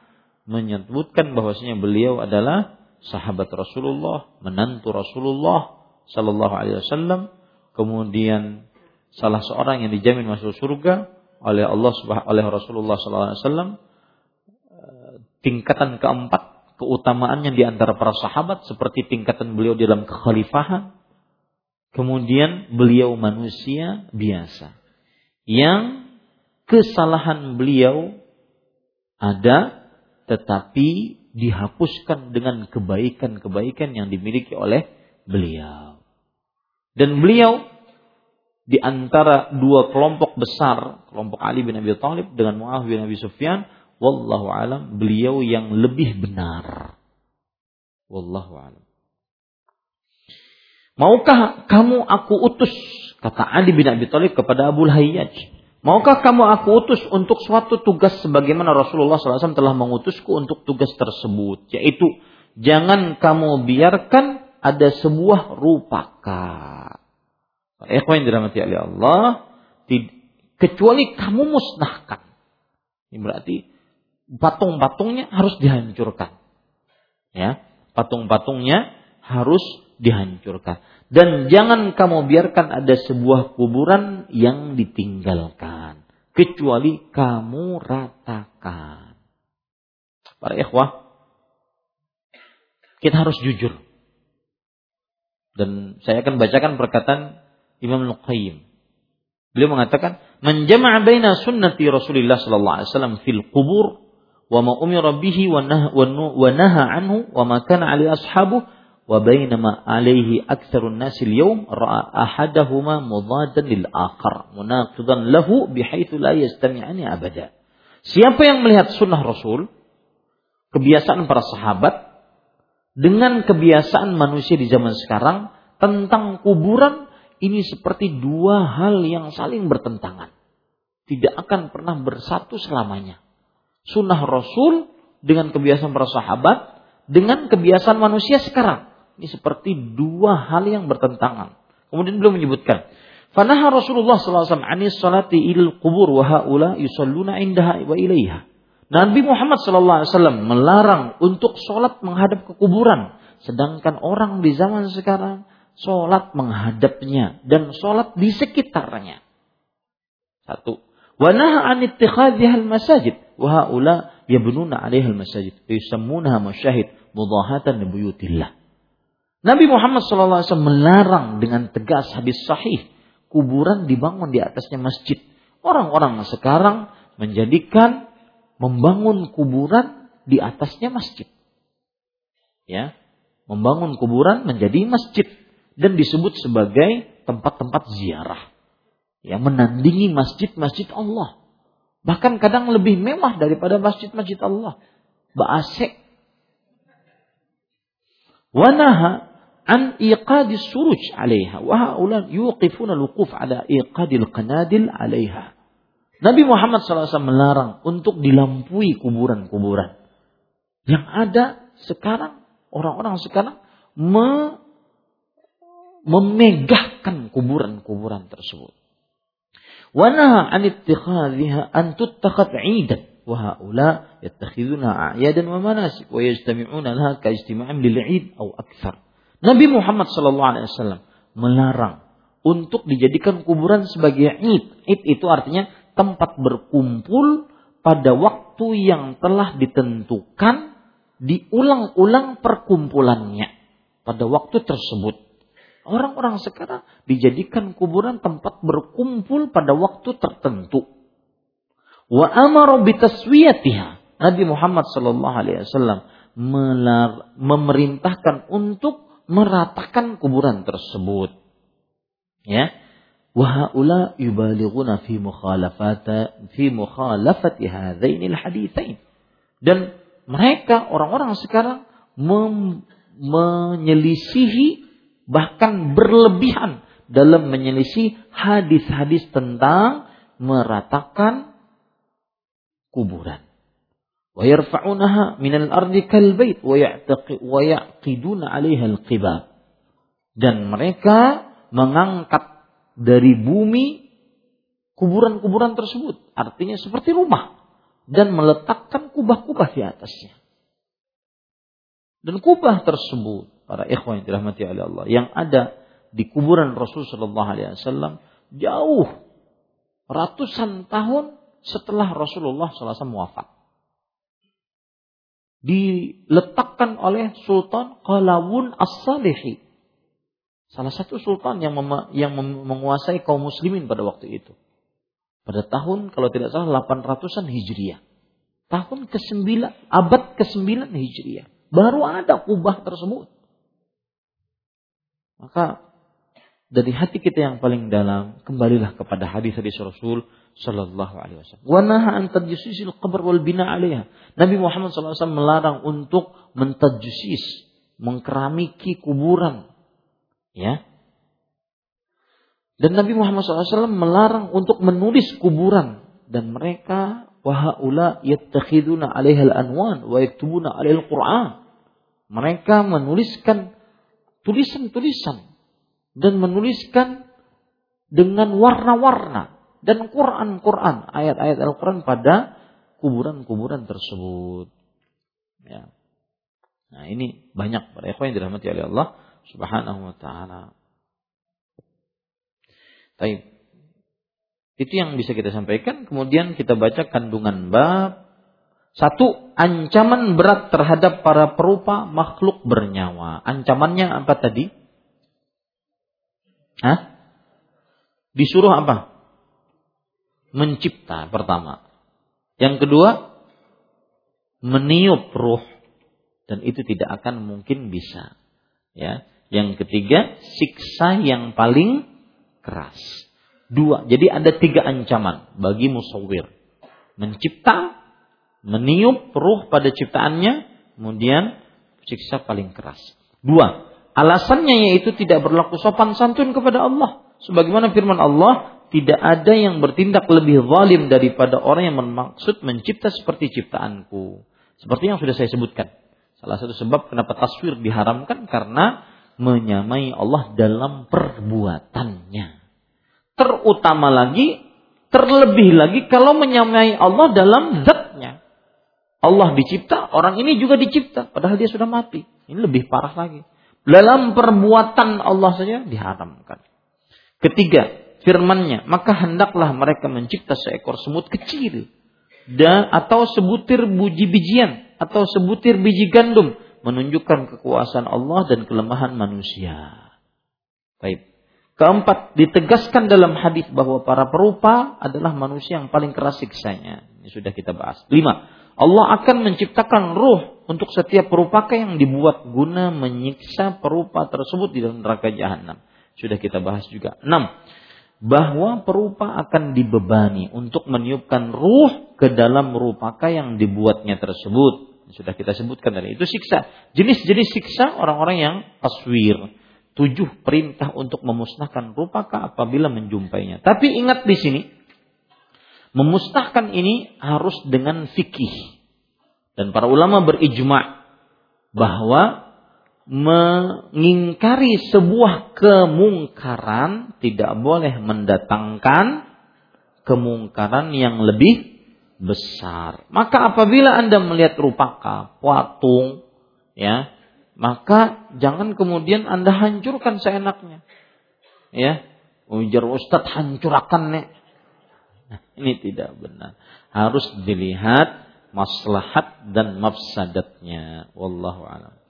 menyebutkan 0.48 1.36
bahwasanya 1.36 1.78
beliau 1.78 2.24
adalah 2.24 2.80
sahabat 3.04 3.52
Rasulullah, 3.52 4.32
menantu 4.42 4.96
Rasulullah 4.96 5.76
Sallallahu 6.08 6.54
Alaihi 6.56 6.80
Wasallam, 6.82 7.30
kemudian 7.76 8.66
salah 9.14 9.44
seorang 9.44 9.84
yang 9.84 9.92
dijamin 9.92 10.26
masuk 10.26 10.56
surga 10.56 11.12
oleh 11.44 11.68
Allah 11.68 11.94
Subhanahu 12.00 12.28
oleh 12.32 12.44
Rasulullah 12.48 12.96
Sallallahu 12.98 13.28
Alaihi 13.28 13.42
Wasallam. 13.44 13.70
Eh, 14.72 15.14
tingkatan 15.44 16.00
keempat 16.00 16.44
keutamaannya 16.80 17.52
di 17.52 17.64
antara 17.68 18.00
para 18.00 18.16
sahabat 18.16 18.64
seperti 18.66 19.06
tingkatan 19.06 19.60
beliau 19.60 19.76
dalam 19.76 20.08
kekhalifahan. 20.08 20.96
Kemudian 21.92 22.78
beliau 22.78 23.18
manusia 23.18 24.06
biasa 24.14 24.78
yang 25.48 26.06
kesalahan 26.70 27.56
beliau 27.56 28.20
ada 29.18 29.77
tetapi 30.28 30.90
dihapuskan 31.32 32.36
dengan 32.36 32.68
kebaikan-kebaikan 32.68 33.96
yang 33.96 34.12
dimiliki 34.12 34.52
oleh 34.54 34.86
beliau. 35.24 36.04
Dan 36.98 37.24
beliau 37.24 37.64
di 38.68 38.82
antara 38.84 39.56
dua 39.56 39.96
kelompok 39.96 40.36
besar, 40.36 41.08
kelompok 41.08 41.40
Ali 41.40 41.64
bin 41.64 41.80
Abi 41.80 41.96
Thalib 41.96 42.36
dengan 42.36 42.60
Muawiyah 42.60 42.90
bin 42.90 43.00
Abi 43.08 43.16
Sufyan, 43.16 43.64
wallahu 44.04 44.52
alam 44.52 45.00
beliau 45.00 45.40
yang 45.40 45.72
lebih 45.72 46.20
benar. 46.20 46.98
Wallahu 48.12 48.54
alam. 48.60 48.84
Maukah 50.98 51.70
kamu 51.70 52.02
aku 52.04 52.34
utus 52.52 52.74
kata 53.22 53.46
Ali 53.46 53.72
bin 53.72 53.88
Abi 53.88 54.10
Thalib 54.12 54.34
kepada 54.36 54.74
Abu 54.74 54.90
Hayyaj 54.90 55.57
Maukah 55.88 56.20
kamu 56.20 56.44
aku 56.60 56.84
utus 56.84 57.00
untuk 57.16 57.40
suatu 57.48 57.80
tugas 57.80 58.20
sebagaimana 58.20 58.76
Rasulullah 58.76 59.16
SAW 59.16 59.56
telah 59.56 59.72
mengutusku 59.72 60.28
untuk 60.36 60.68
tugas 60.68 60.92
tersebut, 61.00 61.72
yaitu 61.72 62.20
jangan 62.60 63.16
kamu 63.16 63.64
biarkan 63.64 64.52
ada 64.60 64.92
sebuah 65.00 65.56
rupaka. 65.56 66.44
Ikhwan 67.88 68.28
dirahmati 68.28 68.60
oleh 68.68 68.84
Allah, 68.84 69.48
kecuali 70.60 71.16
kamu 71.16 71.56
musnahkan. 71.56 72.20
Ini 73.16 73.24
berarti 73.24 73.56
patung-patungnya 74.28 75.32
harus 75.32 75.56
dihancurkan. 75.64 76.36
Ya, 77.32 77.64
patung-patungnya 77.96 78.92
harus 79.24 79.64
dihancurkan. 79.98 80.82
Dan 81.08 81.48
jangan 81.48 81.96
kamu 81.96 82.28
biarkan 82.28 82.68
ada 82.84 82.96
sebuah 82.96 83.56
kuburan 83.56 84.30
yang 84.30 84.76
ditinggalkan. 84.76 86.04
Kecuali 86.36 87.02
kamu 87.10 87.82
ratakan. 87.82 89.18
Para 90.38 90.54
ikhwah, 90.54 91.08
kita 93.02 93.26
harus 93.26 93.38
jujur. 93.42 93.82
Dan 95.58 95.98
saya 96.06 96.22
akan 96.22 96.38
bacakan 96.38 96.78
perkataan 96.78 97.42
Imam 97.82 98.06
Al-Qayyim. 98.06 98.62
Beliau 99.58 99.74
mengatakan, 99.74 100.22
"Menjama'a 100.46 101.02
baina 101.02 101.34
sunnati 101.42 101.90
Rasulullah 101.90 102.38
sallallahu 102.38 102.76
alaihi 102.78 102.90
wasallam 102.94 103.16
fil 103.26 103.42
qubur 103.50 104.06
wa 104.54 104.62
ma 104.62 104.78
bihi 105.18 105.50
wa 105.50 105.66
naha 105.66 106.84
anhu 106.86 107.26
wa 107.34 107.44
ma 107.44 107.58
kana 107.66 107.98
ali 107.98 108.06
ashabuhu 108.06 108.70
wa 109.08 109.24
bainama 109.24 109.88
alaihi 109.88 110.44
aktsarun 110.44 111.00
nasil 111.00 111.32
yawm 111.32 111.64
ra'a 111.64 112.12
ahadahuma 112.12 113.00
mudadan 113.00 113.64
lil 113.64 113.88
akhar 113.88 114.52
munaqidan 114.52 115.32
lahu 115.32 115.72
bihaitsu 115.72 116.20
la 116.20 116.36
yastami'ani 116.36 117.08
abada. 117.08 117.56
Siapa 118.04 118.40
yang 118.44 118.68
melihat 118.68 118.92
sunnah 119.00 119.24
Rasul, 119.24 119.72
kebiasaan 120.76 121.26
para 121.32 121.40
sahabat 121.40 121.96
dengan 123.00 123.48
kebiasaan 123.48 124.20
manusia 124.20 124.60
di 124.60 124.68
zaman 124.68 124.92
sekarang 124.96 125.56
tentang 125.80 126.44
kuburan 126.44 127.08
ini 127.40 127.64
seperti 127.64 128.20
dua 128.20 128.66
hal 128.66 129.06
yang 129.08 129.32
saling 129.32 129.72
bertentangan. 129.72 130.36
Tidak 131.08 131.32
akan 131.48 131.72
pernah 131.72 131.96
bersatu 132.04 132.60
selamanya. 132.60 133.24
Sunnah 133.88 134.20
Rasul 134.28 134.92
dengan 135.24 135.56
kebiasaan 135.56 135.96
para 135.96 136.10
sahabat 136.12 136.58
dengan 137.08 137.48
kebiasaan 137.48 137.96
manusia 137.96 138.44
sekarang. 138.44 138.97
Ini 139.18 139.28
seperti 139.28 139.74
dua 139.98 140.38
hal 140.50 140.70
yang 140.70 140.86
bertentangan. 140.86 141.58
Kemudian 141.90 142.22
beliau 142.22 142.38
menyebutkan, 142.38 142.86
Fanaha 143.34 143.70
Rasulullah 143.70 144.18
SAW 144.18 144.62
anis 144.62 144.98
salati 144.98 145.38
il 145.38 145.78
kubur 145.82 146.10
wa 146.10 146.24
haula 146.26 146.78
yusalluna 146.78 147.42
indaha 147.42 147.82
wa 147.86 147.98
ilaiha. 147.98 148.46
Nabi 148.88 149.20
Muhammad 149.20 149.60
SAW 149.60 150.48
melarang 150.48 151.20
untuk 151.20 151.60
sholat 151.60 152.00
menghadap 152.00 152.48
ke 152.48 152.54
kuburan. 152.56 153.20
Sedangkan 153.44 154.00
orang 154.00 154.40
di 154.42 154.56
zaman 154.56 154.90
sekarang 154.90 155.46
sholat 155.78 156.34
menghadapnya 156.34 157.44
dan 157.46 157.76
sholat 157.76 158.16
di 158.18 158.32
sekitarnya. 158.32 159.22
Satu. 160.48 160.80
Wa 161.20 161.34
naha 161.36 161.76
an 161.76 161.84
ittikhadhiha 161.84 162.64
masajid 162.64 163.20
wa 163.36 163.50
haula 163.50 164.18
yabnuna 164.32 164.82
'alaiha 164.82 165.14
al-masajid 165.14 165.54
yusammunaha 165.68 166.40
masyahid 166.40 166.94
mudahatan 167.14 167.84
li 167.84 167.86
buyutillah. 167.92 168.56
Nabi 169.48 169.64
Muhammad 169.64 170.04
SAW 170.04 170.44
melarang 170.60 171.40
dengan 171.40 171.72
tegas 171.72 172.12
hadis 172.12 172.36
sahih 172.44 172.84
kuburan 173.32 173.88
dibangun 173.88 174.28
di 174.28 174.44
atasnya 174.44 174.76
masjid. 174.76 175.24
Orang-orang 175.64 176.20
sekarang 176.28 176.92
menjadikan 177.16 178.12
membangun 178.60 179.32
kuburan 179.32 180.12
di 180.28 180.44
atasnya 180.44 180.92
masjid. 180.92 181.32
Ya, 182.68 182.92
membangun 183.48 183.96
kuburan 183.96 184.44
menjadi 184.44 184.84
masjid 184.84 185.24
dan 185.80 185.96
disebut 185.96 186.36
sebagai 186.44 187.08
tempat-tempat 187.24 187.88
ziarah. 187.96 188.52
Ya, 189.24 189.40
menandingi 189.40 190.12
masjid-masjid 190.12 190.92
Allah. 190.92 191.40
Bahkan 192.04 192.44
kadang 192.44 192.68
lebih 192.68 193.00
mewah 193.00 193.40
daripada 193.40 193.80
masjid-masjid 193.80 194.40
Allah. 194.44 194.80
Ba'asek. 195.32 195.96
Wanaha 198.52 199.27
an 199.68 200.00
iqadis 200.00 200.64
suruj 200.72 201.12
'alaiha 201.12 201.60
wa 201.60 201.76
haula 201.76 202.32
yuqifuna 202.32 202.96
al-wuquf 202.96 203.30
ala 203.36 203.68
iqadil 203.68 204.32
qanadil 204.32 204.88
'alaiha. 204.88 205.54
Nabi 206.24 206.42
Muhammad 206.48 206.82
SAW 206.82 207.22
melarang 207.22 207.84
untuk 207.86 208.24
dilampui 208.24 208.98
kuburan-kuburan. 208.98 210.02
Yang 210.88 211.06
ada 211.06 211.46
sekarang, 211.86 212.42
orang-orang 212.74 213.22
sekarang 213.22 213.62
me, 213.94 214.58
memegahkan 216.08 217.30
kuburan-kuburan 217.30 218.32
tersebut. 218.32 218.74
Wa 219.94 220.08
naha 220.10 220.48
an 220.48 220.62
ittikhadhiha 220.64 221.62
an 221.76 222.00
tuttakhad 222.00 222.56
'idan 222.56 223.02
wa 223.28 223.36
haula 223.36 224.20
yattakhiduna 224.24 224.88
a'yadan 225.14 225.46
wa 225.52 225.60
manasik 225.60 226.08
wa 226.08 226.24
yajtami'una 226.24 226.96
laha 226.96 227.20
ka 227.20 227.36
ijtima'in 227.36 227.84
lil 227.84 228.00
'id 228.00 228.26
aw 228.40 228.48
akthar. 228.56 229.04
Nabi 229.38 229.66
Muhammad 229.70 230.10
SAW 230.10 231.06
melarang 231.38 232.02
untuk 232.42 232.88
dijadikan 232.90 233.46
kuburan 233.46 233.86
sebagai 233.86 234.34
id. 234.34 234.88
Id 234.88 235.02
itu 235.06 235.26
artinya 235.30 235.70
tempat 235.94 236.40
berkumpul 236.42 237.52
pada 237.86 238.18
waktu 238.18 238.66
yang 238.88 239.22
telah 239.22 239.60
ditentukan 239.60 240.78
diulang-ulang 241.22 242.42
perkumpulannya 242.42 243.48
pada 244.06 244.24
waktu 244.26 244.64
tersebut. 244.64 245.16
Orang-orang 245.88 246.40
sekarang 246.44 246.84
dijadikan 247.08 247.72
kuburan 247.72 248.20
tempat 248.20 248.60
berkumpul 248.60 249.56
pada 249.56 249.72
waktu 249.72 250.20
tertentu. 250.20 250.84
Wa 252.12 252.28
amara. 252.32 252.80
Nabi 254.18 254.44
Muhammad 254.50 254.86
sallallahu 254.92 255.36
alaihi 255.36 255.64
wasallam 255.64 256.00
memerintahkan 257.38 258.52
untuk 258.52 259.07
meratakan 259.28 260.18
kuburan 260.18 260.64
tersebut. 260.64 261.36
Ya. 262.48 262.72
Wahaula 263.38 264.18
yubalighuna 264.18 265.06
fi 265.06 265.22
mukhalafata 265.22 266.50
fi 266.58 266.74
mukhalafati 266.74 267.70
hadainil 267.70 268.34
haditsain. 268.34 268.98
Dan 269.62 269.94
mereka 270.26 270.90
orang-orang 270.90 271.38
sekarang 271.38 271.86
mem, 272.18 272.82
menyelisihi 273.22 274.90
bahkan 275.30 275.94
berlebihan 275.94 276.82
dalam 277.08 277.48
menyelisih 277.48 278.20
hadis-hadis 278.36 279.28
tentang 279.32 280.12
meratakan 280.38 281.56
kuburan. 282.92 283.47
ويرفعونها 284.38 285.42
من 285.42 285.54
الأرض 285.56 285.94
كالبيت 285.98 286.08
kal 286.14 286.28
bait 286.38 286.60
wa 286.62 286.78
ya'taqi 286.78 287.42
dan 290.38 290.56
mereka 290.70 291.50
mengangkat 291.74 292.62
dari 292.94 293.34
bumi 293.34 294.14
kuburan-kuburan 294.94 295.74
tersebut. 295.74 296.34
Artinya 296.38 296.78
seperti 296.78 297.14
rumah. 297.18 297.58
Dan 298.06 298.32
meletakkan 298.38 299.12
kubah-kubah 299.12 299.74
di 299.74 299.82
atasnya. 299.84 300.32
Dan 302.22 302.40
kubah 302.40 302.86
tersebut 302.86 303.50
para 303.68 303.84
ikhwan 303.90 304.22
yang 304.22 304.26
dirahmati 304.26 304.64
oleh 304.64 304.84
Allah 304.88 305.06
yang 305.12 305.28
ada 305.28 305.76
di 306.16 306.24
kuburan 306.32 306.72
Rasul 306.74 307.04
Shallallahu 307.04 307.50
alaihi 307.52 307.76
wasallam 307.76 308.24
jauh 308.56 309.28
ratusan 310.08 310.88
tahun 310.88 311.36
setelah 311.68 312.16
Rasulullah 312.16 312.72
SAW 312.72 312.96
wafat 313.12 313.57
diletakkan 315.66 316.98
oleh 317.02 317.34
Sultan 317.46 318.02
Qalawun 318.06 318.74
As-Salihi. 318.78 319.64
Salah 320.68 320.92
satu 320.92 321.16
sultan 321.24 321.64
yang 321.64 321.80
mem 321.80 322.12
yang 322.12 322.36
menguasai 322.38 323.24
kaum 323.24 323.48
muslimin 323.48 323.88
pada 323.88 324.04
waktu 324.04 324.44
itu. 324.44 324.52
Pada 325.48 325.64
tahun 325.64 326.12
kalau 326.12 326.28
tidak 326.28 326.52
salah 326.52 326.84
800-an 326.84 327.48
Hijriah. 327.48 328.04
Tahun 328.68 329.08
ke-9, 329.08 329.48
abad 329.88 330.24
ke-9 330.36 330.92
Hijriah. 330.92 331.48
Baru 331.72 332.04
ada 332.04 332.44
kubah 332.44 332.84
tersebut. 332.84 333.32
Maka 335.40 335.88
dari 336.68 336.92
hati 336.92 337.24
kita 337.24 337.40
yang 337.40 337.56
paling 337.64 337.88
dalam, 337.88 338.44
kembalilah 338.44 338.92
kepada 339.00 339.24
hadis-hadis 339.24 339.72
Rasul 339.80 340.28
Sallallahu 340.58 341.16
Alaihi 341.22 341.38
Wasallam. 341.46 341.66
Wanaha 341.70 342.10
an 342.18 342.24
tajsisil 342.34 342.98
qabr 342.98 343.22
wal 343.22 343.46
bina 343.46 343.70
alaiha. 343.78 344.10
Nabi 344.34 344.58
Muhammad 344.58 344.90
SAW 344.90 345.14
melarang 345.30 345.86
untuk 345.86 346.34
mentajsis, 346.58 347.70
mengkeramiki 348.02 348.98
kuburan. 348.98 349.70
Ya. 350.58 350.82
Dan 352.82 352.98
Nabi 352.98 353.14
Muhammad 353.14 353.46
SAW 353.46 353.86
melarang 353.86 354.50
untuk 354.50 354.82
menulis 354.82 355.38
kuburan 355.38 356.02
dan 356.26 356.50
mereka 356.50 357.30
wahaula 357.46 358.26
yattakhiduna 358.26 359.14
'alaiha 359.14 359.54
al-anwan 359.54 360.10
wa 360.10 360.18
yaktubuna 360.18 360.74
'alaiha 360.74 361.06
al-Qur'an. 361.06 361.50
Mereka 362.34 362.82
menuliskan 362.82 363.78
tulisan-tulisan 364.42 365.54
dan 366.18 366.34
menuliskan 366.42 367.30
dengan 368.10 368.58
warna-warna 368.58 369.57
dan 369.86 370.10
Quran-Quran, 370.10 371.06
ayat-ayat 371.10 371.58
Al-Quran 371.62 372.02
pada 372.02 372.58
kuburan-kuburan 372.98 373.86
tersebut. 373.86 374.74
Ya. 375.66 375.94
Nah 376.88 377.04
ini 377.12 377.52
banyak 377.52 377.94
para 377.94 378.06
ikhwan 378.10 378.32
yang 378.32 378.36
dirahmati 378.42 378.68
oleh 378.72 378.86
Allah 378.90 379.08
Subhanahu 379.52 380.00
wa 380.12 380.16
taala. 380.18 380.62
Baik. 383.18 383.50
Itu 384.78 384.94
yang 384.94 385.18
bisa 385.18 385.34
kita 385.34 385.50
sampaikan. 385.50 386.06
Kemudian 386.06 386.54
kita 386.54 386.78
baca 386.78 387.10
kandungan 387.10 387.74
bab. 387.74 388.30
Satu, 388.94 389.54
ancaman 389.58 390.38
berat 390.38 390.74
terhadap 390.74 391.22
para 391.22 391.54
perupa 391.54 392.06
makhluk 392.06 392.66
bernyawa. 392.66 393.42
Ancamannya 393.42 394.10
apa 394.10 394.34
tadi? 394.38 394.70
Hah? 396.82 397.14
Disuruh 398.38 398.74
apa? 398.74 399.17
Mencipta 400.58 401.30
pertama. 401.30 401.86
Yang 402.58 402.90
kedua, 402.90 403.38
meniup 404.66 405.30
ruh 405.38 405.62
dan 406.50 406.66
itu 406.66 406.82
tidak 406.82 407.22
akan 407.22 407.46
mungkin 407.46 407.94
bisa. 407.94 408.34
Ya. 408.98 409.28
Yang 409.54 409.86
ketiga, 409.86 410.42
siksa 410.42 411.22
yang 411.22 411.54
paling 411.54 412.10
keras. 412.66 412.98
Dua. 413.70 414.04
Jadi 414.10 414.28
ada 414.28 414.52
tiga 414.58 414.84
ancaman 414.84 415.56
bagi 415.60 415.88
musawir. 415.88 416.50
Mencipta, 417.16 417.96
meniup 418.66 419.32
ruh 419.32 419.72
pada 419.72 419.92
ciptaannya, 419.92 420.54
kemudian 421.00 421.64
siksa 422.08 422.44
paling 422.44 422.76
keras. 422.76 423.00
Dua. 423.40 423.88
Alasannya 424.18 424.92
yaitu 424.92 425.14
tidak 425.14 425.46
berlaku 425.46 425.78
sopan 425.78 426.18
santun 426.18 426.52
kepada 426.52 426.90
Allah. 426.90 427.24
Sebagaimana 427.46 427.94
firman 427.94 428.18
Allah, 428.18 428.77
tidak 428.94 429.20
ada 429.20 429.54
yang 429.54 429.84
bertindak 429.84 430.26
lebih 430.32 430.64
zalim 430.66 431.12
daripada 431.12 431.60
orang 431.60 431.92
yang 431.92 431.98
bermaksud 432.00 432.64
mencipta 432.64 433.12
seperti 433.12 433.52
ciptaanku. 433.52 434.48
Seperti 434.80 435.04
yang 435.10 435.18
sudah 435.20 435.36
saya 435.36 435.50
sebutkan. 435.52 435.92
Salah 436.38 436.62
satu 436.62 436.74
sebab 436.78 437.10
kenapa 437.10 437.34
taswir 437.36 437.82
diharamkan 437.82 438.46
karena 438.46 439.04
menyamai 439.42 440.14
Allah 440.14 440.54
dalam 440.54 441.10
perbuatannya 441.10 442.58
terutama 443.38 444.10
lagi, 444.10 444.66
terlebih 445.14 445.78
lagi 445.78 446.00
kalau 446.10 446.34
menyamai 446.36 446.98
Allah 446.98 447.32
dalam 447.32 447.86
zatnya. 447.86 448.42
Allah 449.22 449.54
dicipta, 449.54 450.10
orang 450.14 450.38
ini 450.42 450.58
juga 450.62 450.78
dicipta, 450.78 451.30
padahal 451.30 451.58
dia 451.58 451.70
sudah 451.70 451.86
mati. 451.86 452.26
Ini 452.50 452.58
lebih 452.58 452.90
parah 452.90 453.14
lagi. 453.14 453.42
Dalam 453.88 454.36
perbuatan 454.36 455.24
Allah 455.24 455.52
saja 455.56 455.86
diharamkan. 455.86 456.60
Ketiga, 457.40 458.07
firmannya, 458.28 458.84
maka 458.92 459.16
hendaklah 459.16 459.72
mereka 459.72 460.12
mencipta 460.12 460.60
seekor 460.60 461.00
semut 461.00 461.32
kecil 461.32 461.88
dan 462.52 462.92
atau 462.92 463.24
sebutir 463.24 463.88
buji 463.88 464.28
bijian 464.28 465.00
atau 465.00 465.24
sebutir 465.24 465.80
biji 465.80 466.12
gandum 466.12 466.60
menunjukkan 466.84 467.56
kekuasaan 467.56 468.04
Allah 468.04 468.44
dan 468.52 468.68
kelemahan 468.68 469.16
manusia. 469.16 470.12
Baik. 471.00 471.24
Keempat, 471.78 472.34
ditegaskan 472.34 473.06
dalam 473.06 473.38
hadis 473.38 473.70
bahwa 473.70 474.02
para 474.02 474.26
perupa 474.34 474.98
adalah 474.98 475.32
manusia 475.38 475.78
yang 475.78 475.94
paling 475.94 476.10
keras 476.10 476.42
siksanya. 476.42 477.06
Ini 477.22 477.30
sudah 477.30 477.54
kita 477.54 477.78
bahas. 477.78 478.02
Lima, 478.10 478.50
Allah 478.74 479.22
akan 479.22 479.46
menciptakan 479.46 480.18
ruh 480.18 480.66
untuk 480.66 480.90
setiap 480.90 481.30
perupaka 481.30 481.78
yang 481.78 482.02
dibuat 482.02 482.50
guna 482.50 482.90
menyiksa 482.90 483.78
perupa 483.78 484.26
tersebut 484.26 484.74
di 484.74 484.80
dalam 484.82 485.06
neraka 485.06 485.30
jahanam. 485.30 485.78
Sudah 486.18 486.42
kita 486.42 486.66
bahas 486.66 486.82
juga. 486.90 487.14
Enam, 487.22 487.46
bahwa 488.18 488.82
perupa 488.82 489.38
akan 489.46 489.78
dibebani 489.78 490.50
untuk 490.50 490.90
meniupkan 490.90 491.54
ruh 491.54 492.18
ke 492.18 492.34
dalam 492.34 492.74
perupaka 492.74 493.30
yang 493.30 493.62
dibuatnya 493.62 494.18
tersebut. 494.18 494.98
Sudah 495.14 495.38
kita 495.38 495.56
sebutkan 495.56 495.96
tadi. 495.96 496.18
Itu 496.18 496.28
siksa. 496.28 496.68
Jenis-jenis 496.98 497.48
siksa 497.54 497.96
orang-orang 497.96 498.38
yang 498.42 498.56
taswir 498.84 499.38
tujuh 499.98 500.46
perintah 500.46 500.94
untuk 500.94 501.26
memusnahkan 501.26 501.98
rupaka 501.98 502.54
apabila 502.54 502.88
menjumpainya. 502.88 503.66
Tapi 503.66 503.98
ingat 503.98 504.30
di 504.30 504.36
sini, 504.38 504.62
memusnahkan 505.98 506.70
ini 506.70 507.18
harus 507.18 507.58
dengan 507.66 508.06
fikih. 508.06 508.78
Dan 509.58 509.74
para 509.74 509.90
ulama 509.90 510.22
berijma 510.22 511.02
bahwa 511.74 512.47
mengingkari 513.08 514.92
sebuah 514.92 515.56
kemungkaran 515.56 517.16
tidak 517.24 517.56
boleh 517.64 518.04
mendatangkan 518.04 519.24
kemungkaran 520.04 520.92
yang 520.92 521.24
lebih 521.24 521.80
besar. 522.20 523.08
Maka 523.08 523.56
apabila 523.56 523.96
Anda 523.96 524.20
melihat 524.20 524.60
rupaka, 524.60 525.40
patung, 525.40 526.28
ya, 526.76 527.16
maka 527.56 528.28
jangan 528.38 528.76
kemudian 528.76 529.24
Anda 529.24 529.56
hancurkan 529.56 530.20
seenaknya. 530.20 530.84
Ya, 531.72 532.04
ujar 532.52 532.84
Ustaz 532.88 533.24
hancurkan 533.32 534.12
nek. 534.12 534.28
Nah, 535.28 535.40
ini 535.60 535.80
tidak 535.80 536.16
benar. 536.20 536.56
Harus 536.92 537.24
dilihat 537.44 538.28
maslahat 538.56 539.52
dan 539.52 539.80
mafsadatnya. 539.80 541.12
Wallahu 541.16 541.68
a'lam. 541.68 542.07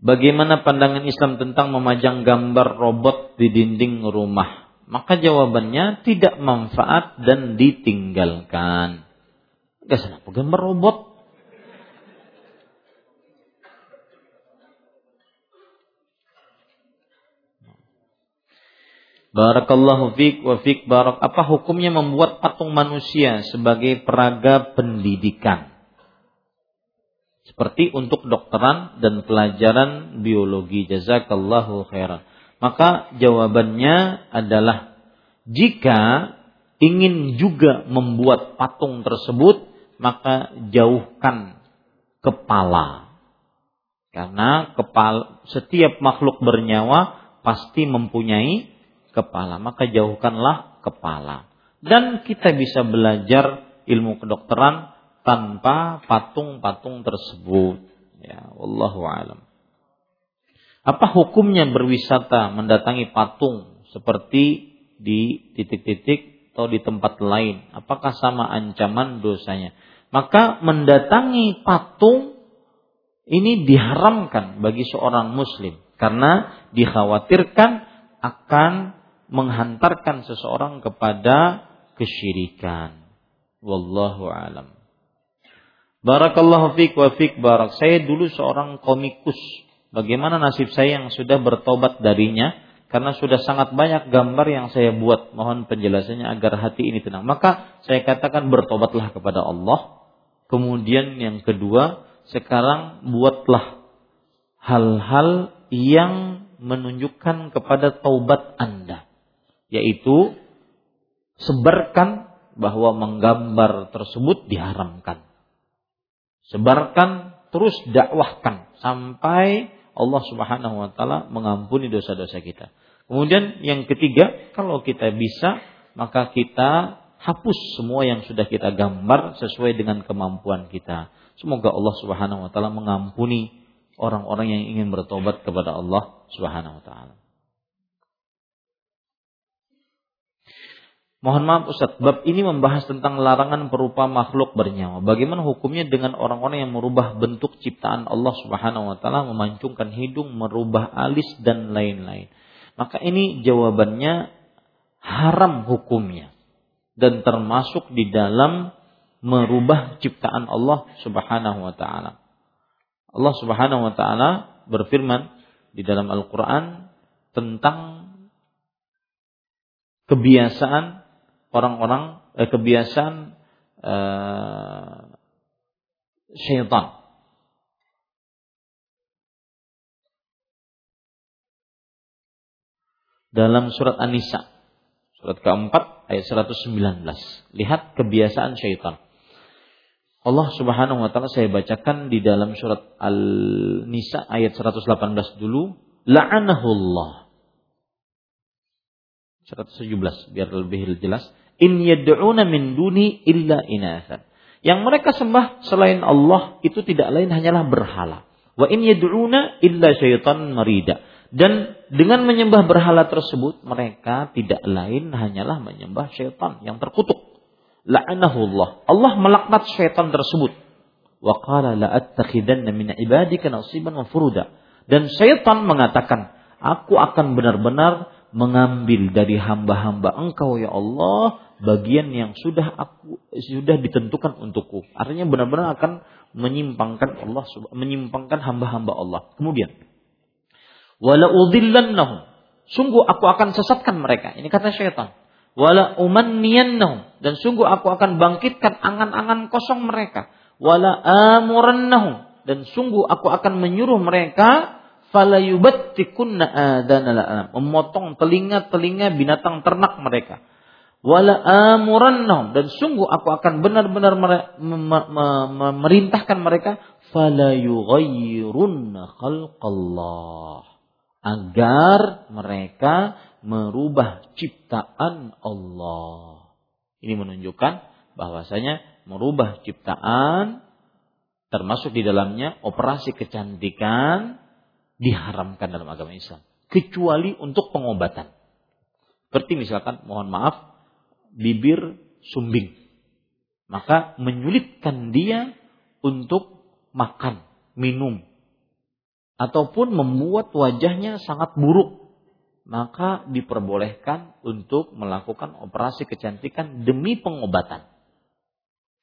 Bagaimana 0.00 0.64
pandangan 0.64 1.04
Islam 1.04 1.36
tentang 1.36 1.76
memajang 1.76 2.24
gambar 2.24 2.80
robot 2.80 3.36
di 3.36 3.52
dinding 3.52 4.00
rumah? 4.08 4.72
Maka 4.88 5.20
jawabannya 5.20 6.02
tidak 6.08 6.40
manfaat 6.40 7.20
dan 7.20 7.60
ditinggalkan. 7.60 9.04
Gak 9.84 9.98
sana 10.00 10.24
gambar 10.24 10.60
robot 10.60 10.96
Barakallahu 19.30 20.18
fiq 20.18 20.42
wa 20.42 20.58
fiq 20.58 20.90
barak. 20.90 21.22
Apa 21.22 21.46
hukumnya 21.46 21.94
membuat 21.94 22.42
patung 22.42 22.74
manusia 22.74 23.46
sebagai 23.46 24.02
peraga 24.02 24.74
pendidikan? 24.74 25.69
Seperti 27.50 27.90
untuk 27.90 28.24
dokteran 28.30 29.02
dan 29.02 29.26
pelajaran 29.26 30.22
biologi. 30.22 30.86
Jazakallahu 30.86 31.90
khairan. 31.90 32.22
Maka 32.62 33.16
jawabannya 33.18 34.28
adalah 34.30 34.94
jika 35.48 36.30
ingin 36.78 37.36
juga 37.40 37.82
membuat 37.90 38.54
patung 38.54 39.02
tersebut, 39.02 39.66
maka 39.98 40.54
jauhkan 40.70 41.58
kepala. 42.22 43.10
Karena 44.10 44.74
kepala 44.74 45.42
setiap 45.50 46.02
makhluk 46.02 46.42
bernyawa 46.42 47.18
pasti 47.46 47.86
mempunyai 47.86 48.68
kepala, 49.14 49.58
maka 49.62 49.86
jauhkanlah 49.86 50.82
kepala. 50.82 51.50
Dan 51.80 52.26
kita 52.26 52.52
bisa 52.54 52.84
belajar 52.84 53.70
ilmu 53.88 54.20
kedokteran 54.20 54.89
tanpa 55.22 56.00
patung-patung 56.04 57.04
tersebut. 57.04 57.84
Ya, 58.20 58.52
wallahu 58.52 59.04
alam. 59.04 59.40
Apa 60.80 61.12
hukumnya 61.12 61.68
berwisata 61.68 62.52
mendatangi 62.56 63.12
patung 63.12 63.84
seperti 63.92 64.72
di 64.96 65.52
titik-titik 65.56 66.52
atau 66.52 66.68
di 66.68 66.80
tempat 66.80 67.20
lain? 67.20 67.68
Apakah 67.76 68.16
sama 68.16 68.48
ancaman 68.48 69.20
dosanya? 69.20 69.76
Maka 70.10 70.58
mendatangi 70.64 71.62
patung 71.62 72.40
ini 73.28 73.62
diharamkan 73.68 74.58
bagi 74.58 74.82
seorang 74.88 75.36
muslim 75.36 75.78
karena 76.00 76.64
dikhawatirkan 76.72 77.70
akan 78.18 78.72
menghantarkan 79.30 80.26
seseorang 80.26 80.82
kepada 80.82 81.68
kesyirikan. 81.94 83.06
Wallahu 83.60 84.32
alam. 84.32 84.79
Barakallahu 86.00 86.80
fiik 86.80 86.96
wa 86.96 87.12
fiik 87.12 87.44
barak. 87.44 87.76
Saya 87.76 88.00
dulu 88.00 88.32
seorang 88.32 88.80
komikus. 88.80 89.36
Bagaimana 89.92 90.40
nasib 90.40 90.72
saya 90.72 90.96
yang 90.96 91.12
sudah 91.12 91.36
bertobat 91.44 92.00
darinya? 92.00 92.56
Karena 92.88 93.14
sudah 93.14 93.38
sangat 93.44 93.76
banyak 93.76 94.08
gambar 94.08 94.46
yang 94.48 94.66
saya 94.72 94.96
buat. 94.96 95.36
Mohon 95.36 95.68
penjelasannya 95.68 96.26
agar 96.26 96.56
hati 96.58 96.88
ini 96.88 97.04
tenang. 97.04 97.28
Maka 97.28 97.80
saya 97.84 98.00
katakan 98.02 98.48
bertobatlah 98.48 99.12
kepada 99.12 99.44
Allah. 99.44 100.00
Kemudian 100.50 101.20
yang 101.20 101.44
kedua, 101.44 102.08
sekarang 102.32 103.06
buatlah 103.06 103.84
hal-hal 104.58 105.54
yang 105.70 106.46
menunjukkan 106.58 107.54
kepada 107.54 108.00
taubat 108.02 108.58
Anda. 108.58 109.06
Yaitu 109.70 110.34
sebarkan 111.38 112.26
bahwa 112.58 112.90
menggambar 112.98 113.94
tersebut 113.94 114.50
diharamkan. 114.50 115.29
Sebarkan 116.50 117.38
terus 117.54 117.74
dakwahkan 117.90 118.74
sampai 118.82 119.70
Allah 119.94 120.22
Subhanahu 120.26 120.76
wa 120.82 120.88
taala 120.94 121.30
mengampuni 121.30 121.90
dosa-dosa 121.90 122.42
kita. 122.42 122.74
Kemudian 123.10 123.62
yang 123.66 123.90
ketiga, 123.90 124.54
kalau 124.54 124.86
kita 124.86 125.10
bisa, 125.14 125.62
maka 125.98 126.30
kita 126.30 127.02
hapus 127.20 127.58
semua 127.76 128.06
yang 128.06 128.22
sudah 128.24 128.46
kita 128.46 128.72
gambar 128.74 129.38
sesuai 129.42 129.76
dengan 129.76 130.06
kemampuan 130.06 130.70
kita. 130.70 131.10
Semoga 131.38 131.70
Allah 131.70 131.94
Subhanahu 132.02 132.40
wa 132.46 132.50
taala 132.50 132.70
mengampuni 132.70 133.50
orang-orang 134.00 134.50
yang 134.50 134.62
ingin 134.74 134.88
bertobat 134.94 135.42
kepada 135.44 135.76
Allah 135.76 136.24
Subhanahu 136.32 136.80
wa 136.80 136.84
taala. 136.86 137.14
Mohon 141.20 141.44
maaf 141.44 141.64
Ustaz, 141.68 142.00
bab 142.00 142.24
ini 142.24 142.40
membahas 142.40 142.88
tentang 142.88 143.20
larangan 143.20 143.68
perupa 143.68 144.08
makhluk 144.08 144.56
bernyawa. 144.56 145.04
Bagaimana 145.04 145.44
hukumnya 145.44 145.84
dengan 145.84 146.16
orang-orang 146.16 146.64
yang 146.64 146.72
merubah 146.72 147.20
bentuk 147.20 147.60
ciptaan 147.60 148.08
Allah 148.08 148.32
Subhanahu 148.40 148.88
wa 148.88 148.96
taala, 148.96 149.28
memancungkan 149.28 149.92
hidung, 149.92 150.32
merubah 150.32 150.88
alis 150.88 151.28
dan 151.44 151.76
lain-lain. 151.76 152.32
Maka 152.80 152.96
ini 153.04 153.44
jawabannya 153.44 154.32
haram 155.04 155.68
hukumnya 155.68 156.32
dan 156.96 157.20
termasuk 157.20 157.92
di 157.92 158.08
dalam 158.08 158.72
merubah 159.20 160.00
ciptaan 160.00 160.48
Allah 160.48 160.88
Subhanahu 161.04 161.68
wa 161.68 161.74
taala. 161.76 162.16
Allah 163.12 163.34
Subhanahu 163.36 163.82
wa 163.84 163.92
taala 163.92 164.28
berfirman 164.72 165.28
di 165.76 165.84
dalam 165.84 166.08
Al-Qur'an 166.08 166.88
tentang 167.36 168.08
kebiasaan 170.08 170.99
orang-orang 171.50 172.22
eh, 172.38 172.48
kebiasaan 172.48 173.14
eh, 173.82 174.98
syaitan 176.34 177.00
dalam 183.34 183.70
surat 183.74 183.98
An-Nisa. 183.98 184.50
Surat 185.22 185.38
keempat 185.42 186.10
ayat 186.10 186.24
119. 186.26 187.06
Lihat 187.54 187.80
kebiasaan 187.94 188.58
syaitan. 188.58 188.98
Allah 190.20 190.52
Subhanahu 190.52 191.00
wa 191.00 191.08
taala 191.08 191.32
saya 191.32 191.48
bacakan 191.48 192.12
di 192.12 192.20
dalam 192.20 192.52
surat 192.52 192.92
Al-Nisa 193.00 194.20
ayat 194.28 194.52
118 194.52 195.40
dulu. 195.40 195.80
La'anahullah. 196.04 197.32
117 199.48 200.36
biar 200.36 200.48
lebih 200.52 201.00
jelas. 201.00 201.24
In 201.60 201.84
yad'una 201.84 202.48
min 202.48 202.74
duni 202.74 203.20
illa 203.28 203.60
inatha. 203.68 204.24
Yang 204.64 204.80
mereka 204.84 205.10
sembah 205.12 205.64
selain 205.64 206.00
Allah 206.04 206.60
itu 206.64 206.80
tidak 206.84 207.12
lain 207.12 207.28
hanyalah 207.28 207.68
berhala. 207.68 208.24
Wa 208.56 208.68
in 208.68 208.80
yad'una 208.84 209.60
illa 209.60 209.88
syaitan 209.96 210.56
marida 210.56 211.00
dan 211.30 211.78
dengan 211.94 212.26
menyembah 212.26 212.66
berhala 212.66 213.06
tersebut 213.06 213.62
mereka 213.62 214.34
tidak 214.34 214.66
lain 214.66 215.14
hanyalah 215.14 215.62
menyembah 215.62 216.10
syaitan 216.18 216.58
yang 216.66 216.82
terkutuk. 216.82 217.38
La'anahullah. 217.86 218.84
Allah 218.90 219.12
melaknat 219.14 219.70
syaitan 219.78 220.10
tersebut. 220.10 220.52
Wa 221.22 221.38
qala 221.38 221.78
la'attakhidanna 221.78 222.74
min 222.74 222.90
ibadika 222.98 223.46
nasiban 223.46 223.94
wa 223.94 224.06
furuda. 224.10 224.50
Dan 224.90 225.06
syaitan 225.06 225.62
mengatakan, 225.70 226.34
aku 226.58 226.98
akan 226.98 227.38
benar-benar 227.38 228.10
mengambil 228.34 229.14
dari 229.14 229.38
hamba-hamba 229.38 230.10
engkau 230.10 230.58
ya 230.58 230.70
Allah 230.70 231.49
bagian 231.60 232.10
yang 232.10 232.32
sudah 232.36 232.72
aku 232.74 233.20
sudah 233.36 233.76
ditentukan 233.78 234.36
untukku. 234.40 234.84
Artinya 234.96 235.28
benar-benar 235.28 235.76
akan 235.76 236.00
menyimpangkan 236.32 237.20
Allah 237.20 237.44
menyimpangkan 237.72 238.40
hamba-hamba 238.40 238.92
Allah. 238.96 239.20
Kemudian 239.36 239.70
wala 240.98 241.28
udhillannahum. 241.28 242.28
Sungguh 242.70 243.02
aku 243.02 243.24
akan 243.26 243.50
sesatkan 243.50 243.98
mereka. 243.98 244.30
Ini 244.34 244.46
kata 244.46 244.70
syaitan. 244.70 245.12
Wala 245.58 245.98
umanniyannahum 245.98 247.18
dan 247.18 247.34
sungguh 247.34 247.66
aku 247.66 247.90
akan 247.90 248.22
bangkitkan 248.22 248.78
angan-angan 248.78 249.50
kosong 249.50 249.90
mereka. 249.90 250.30
Wala 250.62 251.02
amurannahum 251.02 252.30
dan 252.46 252.62
sungguh 252.70 253.04
aku 253.04 253.26
akan 253.26 253.58
menyuruh 253.58 253.98
mereka 253.98 254.80
fala 255.10 255.42
yubattikunna 255.42 256.46
adanal 256.86 257.50
memotong 257.58 258.14
telinga-telinga 258.14 259.18
binatang 259.18 259.66
ternak 259.66 259.98
mereka 259.98 260.38
wala 261.00 261.32
amurannahum 261.76 262.52
dan 262.52 262.68
sungguh 262.68 263.08
aku 263.08 263.28
akan 263.40 263.64
benar-benar 263.64 264.14
memerintahkan 265.56 266.38
mereka 266.40 266.76
fala 267.08 267.56
khalqallah 269.16 270.60
agar 271.20 272.00
mereka 272.32 273.16
merubah 273.40 274.24
ciptaan 274.36 275.36
Allah. 275.40 276.52
Ini 277.00 277.16
menunjukkan 277.16 277.72
bahwasanya 278.16 279.04
merubah 279.08 279.64
ciptaan 279.64 280.60
termasuk 281.48 281.96
di 281.96 282.04
dalamnya 282.04 282.60
operasi 282.60 283.16
kecantikan 283.16 284.38
diharamkan 285.00 285.72
dalam 285.72 285.88
agama 285.88 286.12
Islam 286.12 286.44
kecuali 286.68 287.34
untuk 287.40 287.72
pengobatan. 287.72 288.30
Seperti 289.28 289.58
misalkan 289.58 290.04
mohon 290.06 290.28
maaf 290.28 290.79
bibir 291.34 291.98
sumbing. 292.34 292.76
Maka 293.70 294.18
menyulitkan 294.18 295.14
dia 295.14 295.54
untuk 296.02 296.66
makan, 296.90 297.46
minum, 297.78 298.26
ataupun 299.38 299.94
membuat 299.94 300.50
wajahnya 300.52 301.22
sangat 301.22 301.54
buruk, 301.54 302.12
maka 302.66 303.24
diperbolehkan 303.30 304.36
untuk 304.42 304.92
melakukan 304.92 305.54
operasi 305.56 306.04
kecantikan 306.04 306.84
demi 306.84 307.16
pengobatan. 307.16 307.88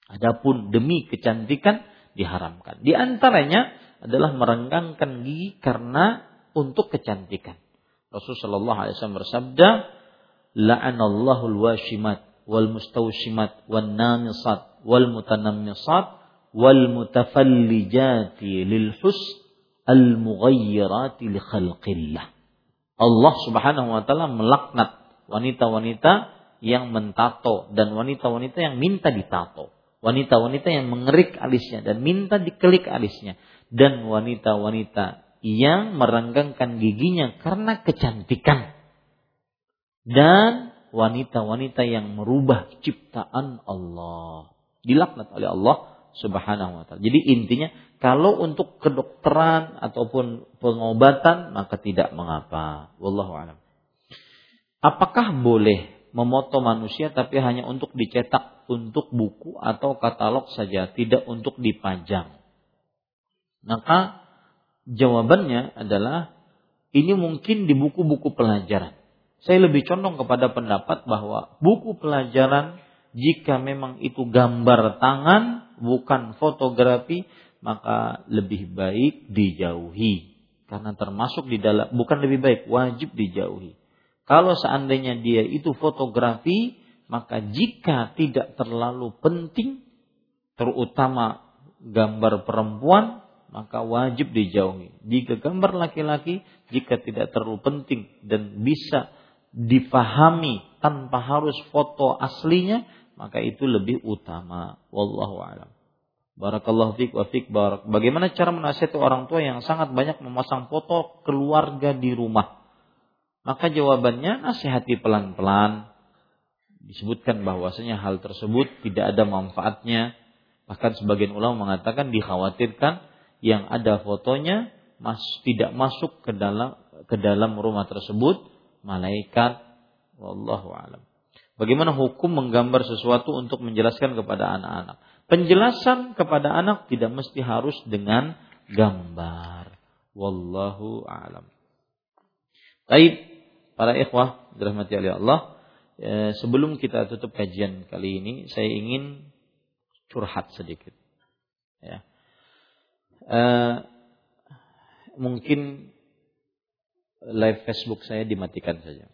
Adapun 0.08 0.72
demi 0.72 1.10
kecantikan 1.10 1.84
diharamkan. 2.16 2.80
Di 2.86 2.95
antaranya 2.95 3.76
adalah 3.99 4.36
merenggangkan 4.38 5.26
gigi 5.26 5.58
karena 5.60 6.22
untuk 6.54 6.94
kecantikan. 6.94 7.58
Rasulullah 8.08 8.88
SAW 8.94 9.20
bersabda, 9.20 9.68
"La'anallahu 10.58 11.54
al-washimat 11.54 12.26
wal 12.50 12.74
mustawshimat 12.74 13.70
wan 13.70 13.94
namisat 13.94 14.82
wal 14.82 15.06
mutanammisat 15.14 16.18
wal 16.58 16.82
mutafallijati 16.90 18.66
lil 18.66 18.98
husn 18.98 19.46
al-mughayyirati 19.88 21.30
li 21.30 21.40
khalqillah. 21.40 22.26
Allah 22.98 23.34
Subhanahu 23.46 23.88
wa 23.94 24.02
taala 24.04 24.28
melaknat 24.28 24.98
wanita-wanita 25.30 26.36
yang 26.66 26.90
mentato 26.90 27.70
dan 27.78 27.94
wanita-wanita 27.94 28.58
yang 28.58 28.76
minta 28.82 29.14
ditato. 29.14 29.72
Wanita-wanita 30.02 30.68
yang 30.70 30.94
mengerik 30.94 31.38
alisnya 31.42 31.82
dan 31.82 32.02
minta 32.06 32.38
dikelik 32.38 32.86
alisnya 32.86 33.38
dan 33.74 34.06
wanita-wanita 34.06 35.26
yang 35.42 35.98
merenggangkan 35.98 36.82
giginya 36.82 37.38
karena 37.42 37.82
kecantikan. 37.82 38.77
Dan 40.08 40.72
wanita-wanita 40.96 41.84
yang 41.84 42.16
merubah 42.16 42.72
ciptaan 42.80 43.60
Allah. 43.68 44.56
Dilaknat 44.88 45.28
oleh 45.36 45.52
Allah 45.52 45.76
Subhanahu 46.16 46.82
wa 46.82 46.84
taala. 46.88 47.04
Jadi 47.04 47.20
intinya 47.28 47.68
kalau 48.00 48.40
untuk 48.40 48.80
kedokteran 48.80 49.78
ataupun 49.84 50.48
pengobatan 50.64 51.52
maka 51.52 51.76
tidak 51.76 52.16
mengapa. 52.16 52.96
Wallahu 53.04 53.34
alam. 53.36 53.58
Apakah 54.80 55.36
boleh 55.44 55.92
memoto 56.16 56.64
manusia 56.64 57.12
tapi 57.12 57.44
hanya 57.44 57.68
untuk 57.68 57.92
dicetak 57.92 58.64
untuk 58.72 59.12
buku 59.12 59.60
atau 59.60 60.00
katalog 60.00 60.48
saja, 60.56 60.88
tidak 60.96 61.28
untuk 61.28 61.60
dipajang? 61.60 62.38
Maka 63.68 64.24
jawabannya 64.88 65.76
adalah 65.76 66.32
ini 66.96 67.12
mungkin 67.14 67.68
di 67.68 67.76
buku-buku 67.76 68.32
pelajaran. 68.32 68.96
Saya 69.46 69.70
lebih 69.70 69.86
condong 69.86 70.18
kepada 70.18 70.52
pendapat 70.52 71.06
bahwa 71.06 71.58
buku 71.62 71.98
pelajaran 72.02 72.82
Jika 73.18 73.58
memang 73.58 73.98
itu 74.04 74.30
gambar 74.30 75.02
tangan 75.02 75.74
bukan 75.82 76.38
fotografi, 76.38 77.26
maka 77.66 78.22
lebih 78.30 78.70
baik 78.70 79.34
dijauhi 79.34 80.38
karena 80.68 80.92
termasuk 81.00 81.48
di 81.48 81.58
dalam 81.64 81.96
bukan 81.96 82.20
lebih 82.20 82.40
baik 82.44 82.62
wajib 82.68 83.16
dijauhi. 83.16 83.80
Kalau 84.28 84.54
seandainya 84.60 85.24
dia 85.24 85.48
itu 85.48 85.72
fotografi, 85.80 86.76
maka 87.08 87.40
jika 87.40 88.12
tidak 88.20 88.60
terlalu 88.60 89.16
penting 89.24 89.88
terutama 90.60 91.48
gambar 91.80 92.44
perempuan 92.44 93.24
maka 93.48 93.80
wajib 93.80 94.36
dijauhi. 94.36 94.92
Jika 95.08 95.40
gambar 95.40 95.72
laki-laki 95.88 96.44
jika 96.68 97.00
tidak 97.00 97.32
terlalu 97.32 97.64
penting 97.64 98.12
dan 98.28 98.60
bisa 98.60 99.08
difahami 99.58 100.62
tanpa 100.78 101.18
harus 101.18 101.58
foto 101.74 102.14
aslinya 102.22 102.86
maka 103.18 103.42
itu 103.42 103.66
lebih 103.66 104.06
utama. 104.06 104.78
Wallahu 104.94 105.42
alam. 105.42 105.74
Barakallahu 106.38 106.94
fiik 107.02 107.18
wa 107.18 107.26
fiik 107.26 107.50
barak. 107.50 107.90
Bagaimana 107.90 108.30
cara 108.30 108.54
menasihati 108.54 108.94
orang 108.94 109.26
tua 109.26 109.42
yang 109.42 109.66
sangat 109.66 109.90
banyak 109.90 110.22
memasang 110.22 110.70
foto 110.70 111.26
keluarga 111.26 111.98
di 111.98 112.14
rumah? 112.14 112.62
Maka 113.42 113.74
jawabannya 113.74 114.46
nasihati 114.46 115.02
pelan-pelan. 115.02 115.90
Disebutkan 116.78 117.42
bahwasanya 117.42 117.98
hal 117.98 118.22
tersebut 118.22 118.70
tidak 118.86 119.18
ada 119.18 119.26
manfaatnya. 119.26 120.14
Bahkan 120.70 121.02
sebagian 121.02 121.34
ulama 121.34 121.66
mengatakan 121.66 122.14
dikhawatirkan 122.14 123.02
yang 123.42 123.66
ada 123.74 124.06
fotonya 124.06 124.70
mas, 125.02 125.22
tidak 125.42 125.74
masuk 125.74 126.22
ke 126.22 126.38
dalam 126.38 126.78
ke 127.10 127.18
dalam 127.18 127.58
rumah 127.58 127.90
tersebut 127.90 128.57
malaikat 128.88 129.60
wallahu 130.16 130.72
alam 130.72 131.04
Bagaimana 131.58 131.90
hukum 131.98 132.38
menggambar 132.38 132.86
sesuatu 132.86 133.34
untuk 133.34 133.66
menjelaskan 133.66 134.14
kepada 134.14 134.62
anak-anak? 134.62 135.02
Penjelasan 135.26 136.14
kepada 136.14 136.54
anak 136.54 136.86
tidak 136.86 137.10
mesti 137.10 137.42
harus 137.42 137.74
dengan 137.90 138.38
gambar. 138.70 139.74
Wallahu 140.14 141.10
a'lam. 141.10 141.50
Baik, 142.86 143.14
para 143.74 143.98
ikhwah 143.98 144.54
dirahmati 144.54 145.02
oleh 145.02 145.18
Allah, 145.18 145.40
eh, 145.98 146.32
sebelum 146.38 146.78
kita 146.78 147.10
tutup 147.10 147.34
kajian 147.34 147.90
kali 147.90 148.22
ini, 148.22 148.34
saya 148.54 148.70
ingin 148.70 149.34
curhat 150.14 150.54
sedikit. 150.54 150.94
Ya. 151.82 152.06
Eh, 153.26 153.76
mungkin 155.18 155.90
live 157.26 157.65
Facebook 157.65 158.06
saya 158.06 158.23
dimatikan 158.23 158.81
saja. 158.81 159.10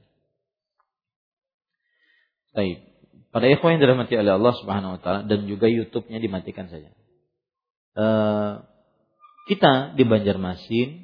Baik. 2.54 2.86
Pada 3.34 3.50
ikhwan 3.50 3.78
yang 3.78 3.82
dirahmati 3.82 4.14
oleh 4.14 4.38
Allah 4.38 4.54
Subhanahu 4.62 4.96
wa 4.98 5.00
taala 5.02 5.22
dan 5.26 5.50
juga 5.50 5.66
YouTube-nya 5.66 6.22
dimatikan 6.22 6.70
saja. 6.70 6.94
Uh, 7.98 8.62
kita 9.50 9.98
di 9.98 10.06
Banjarmasin 10.06 11.03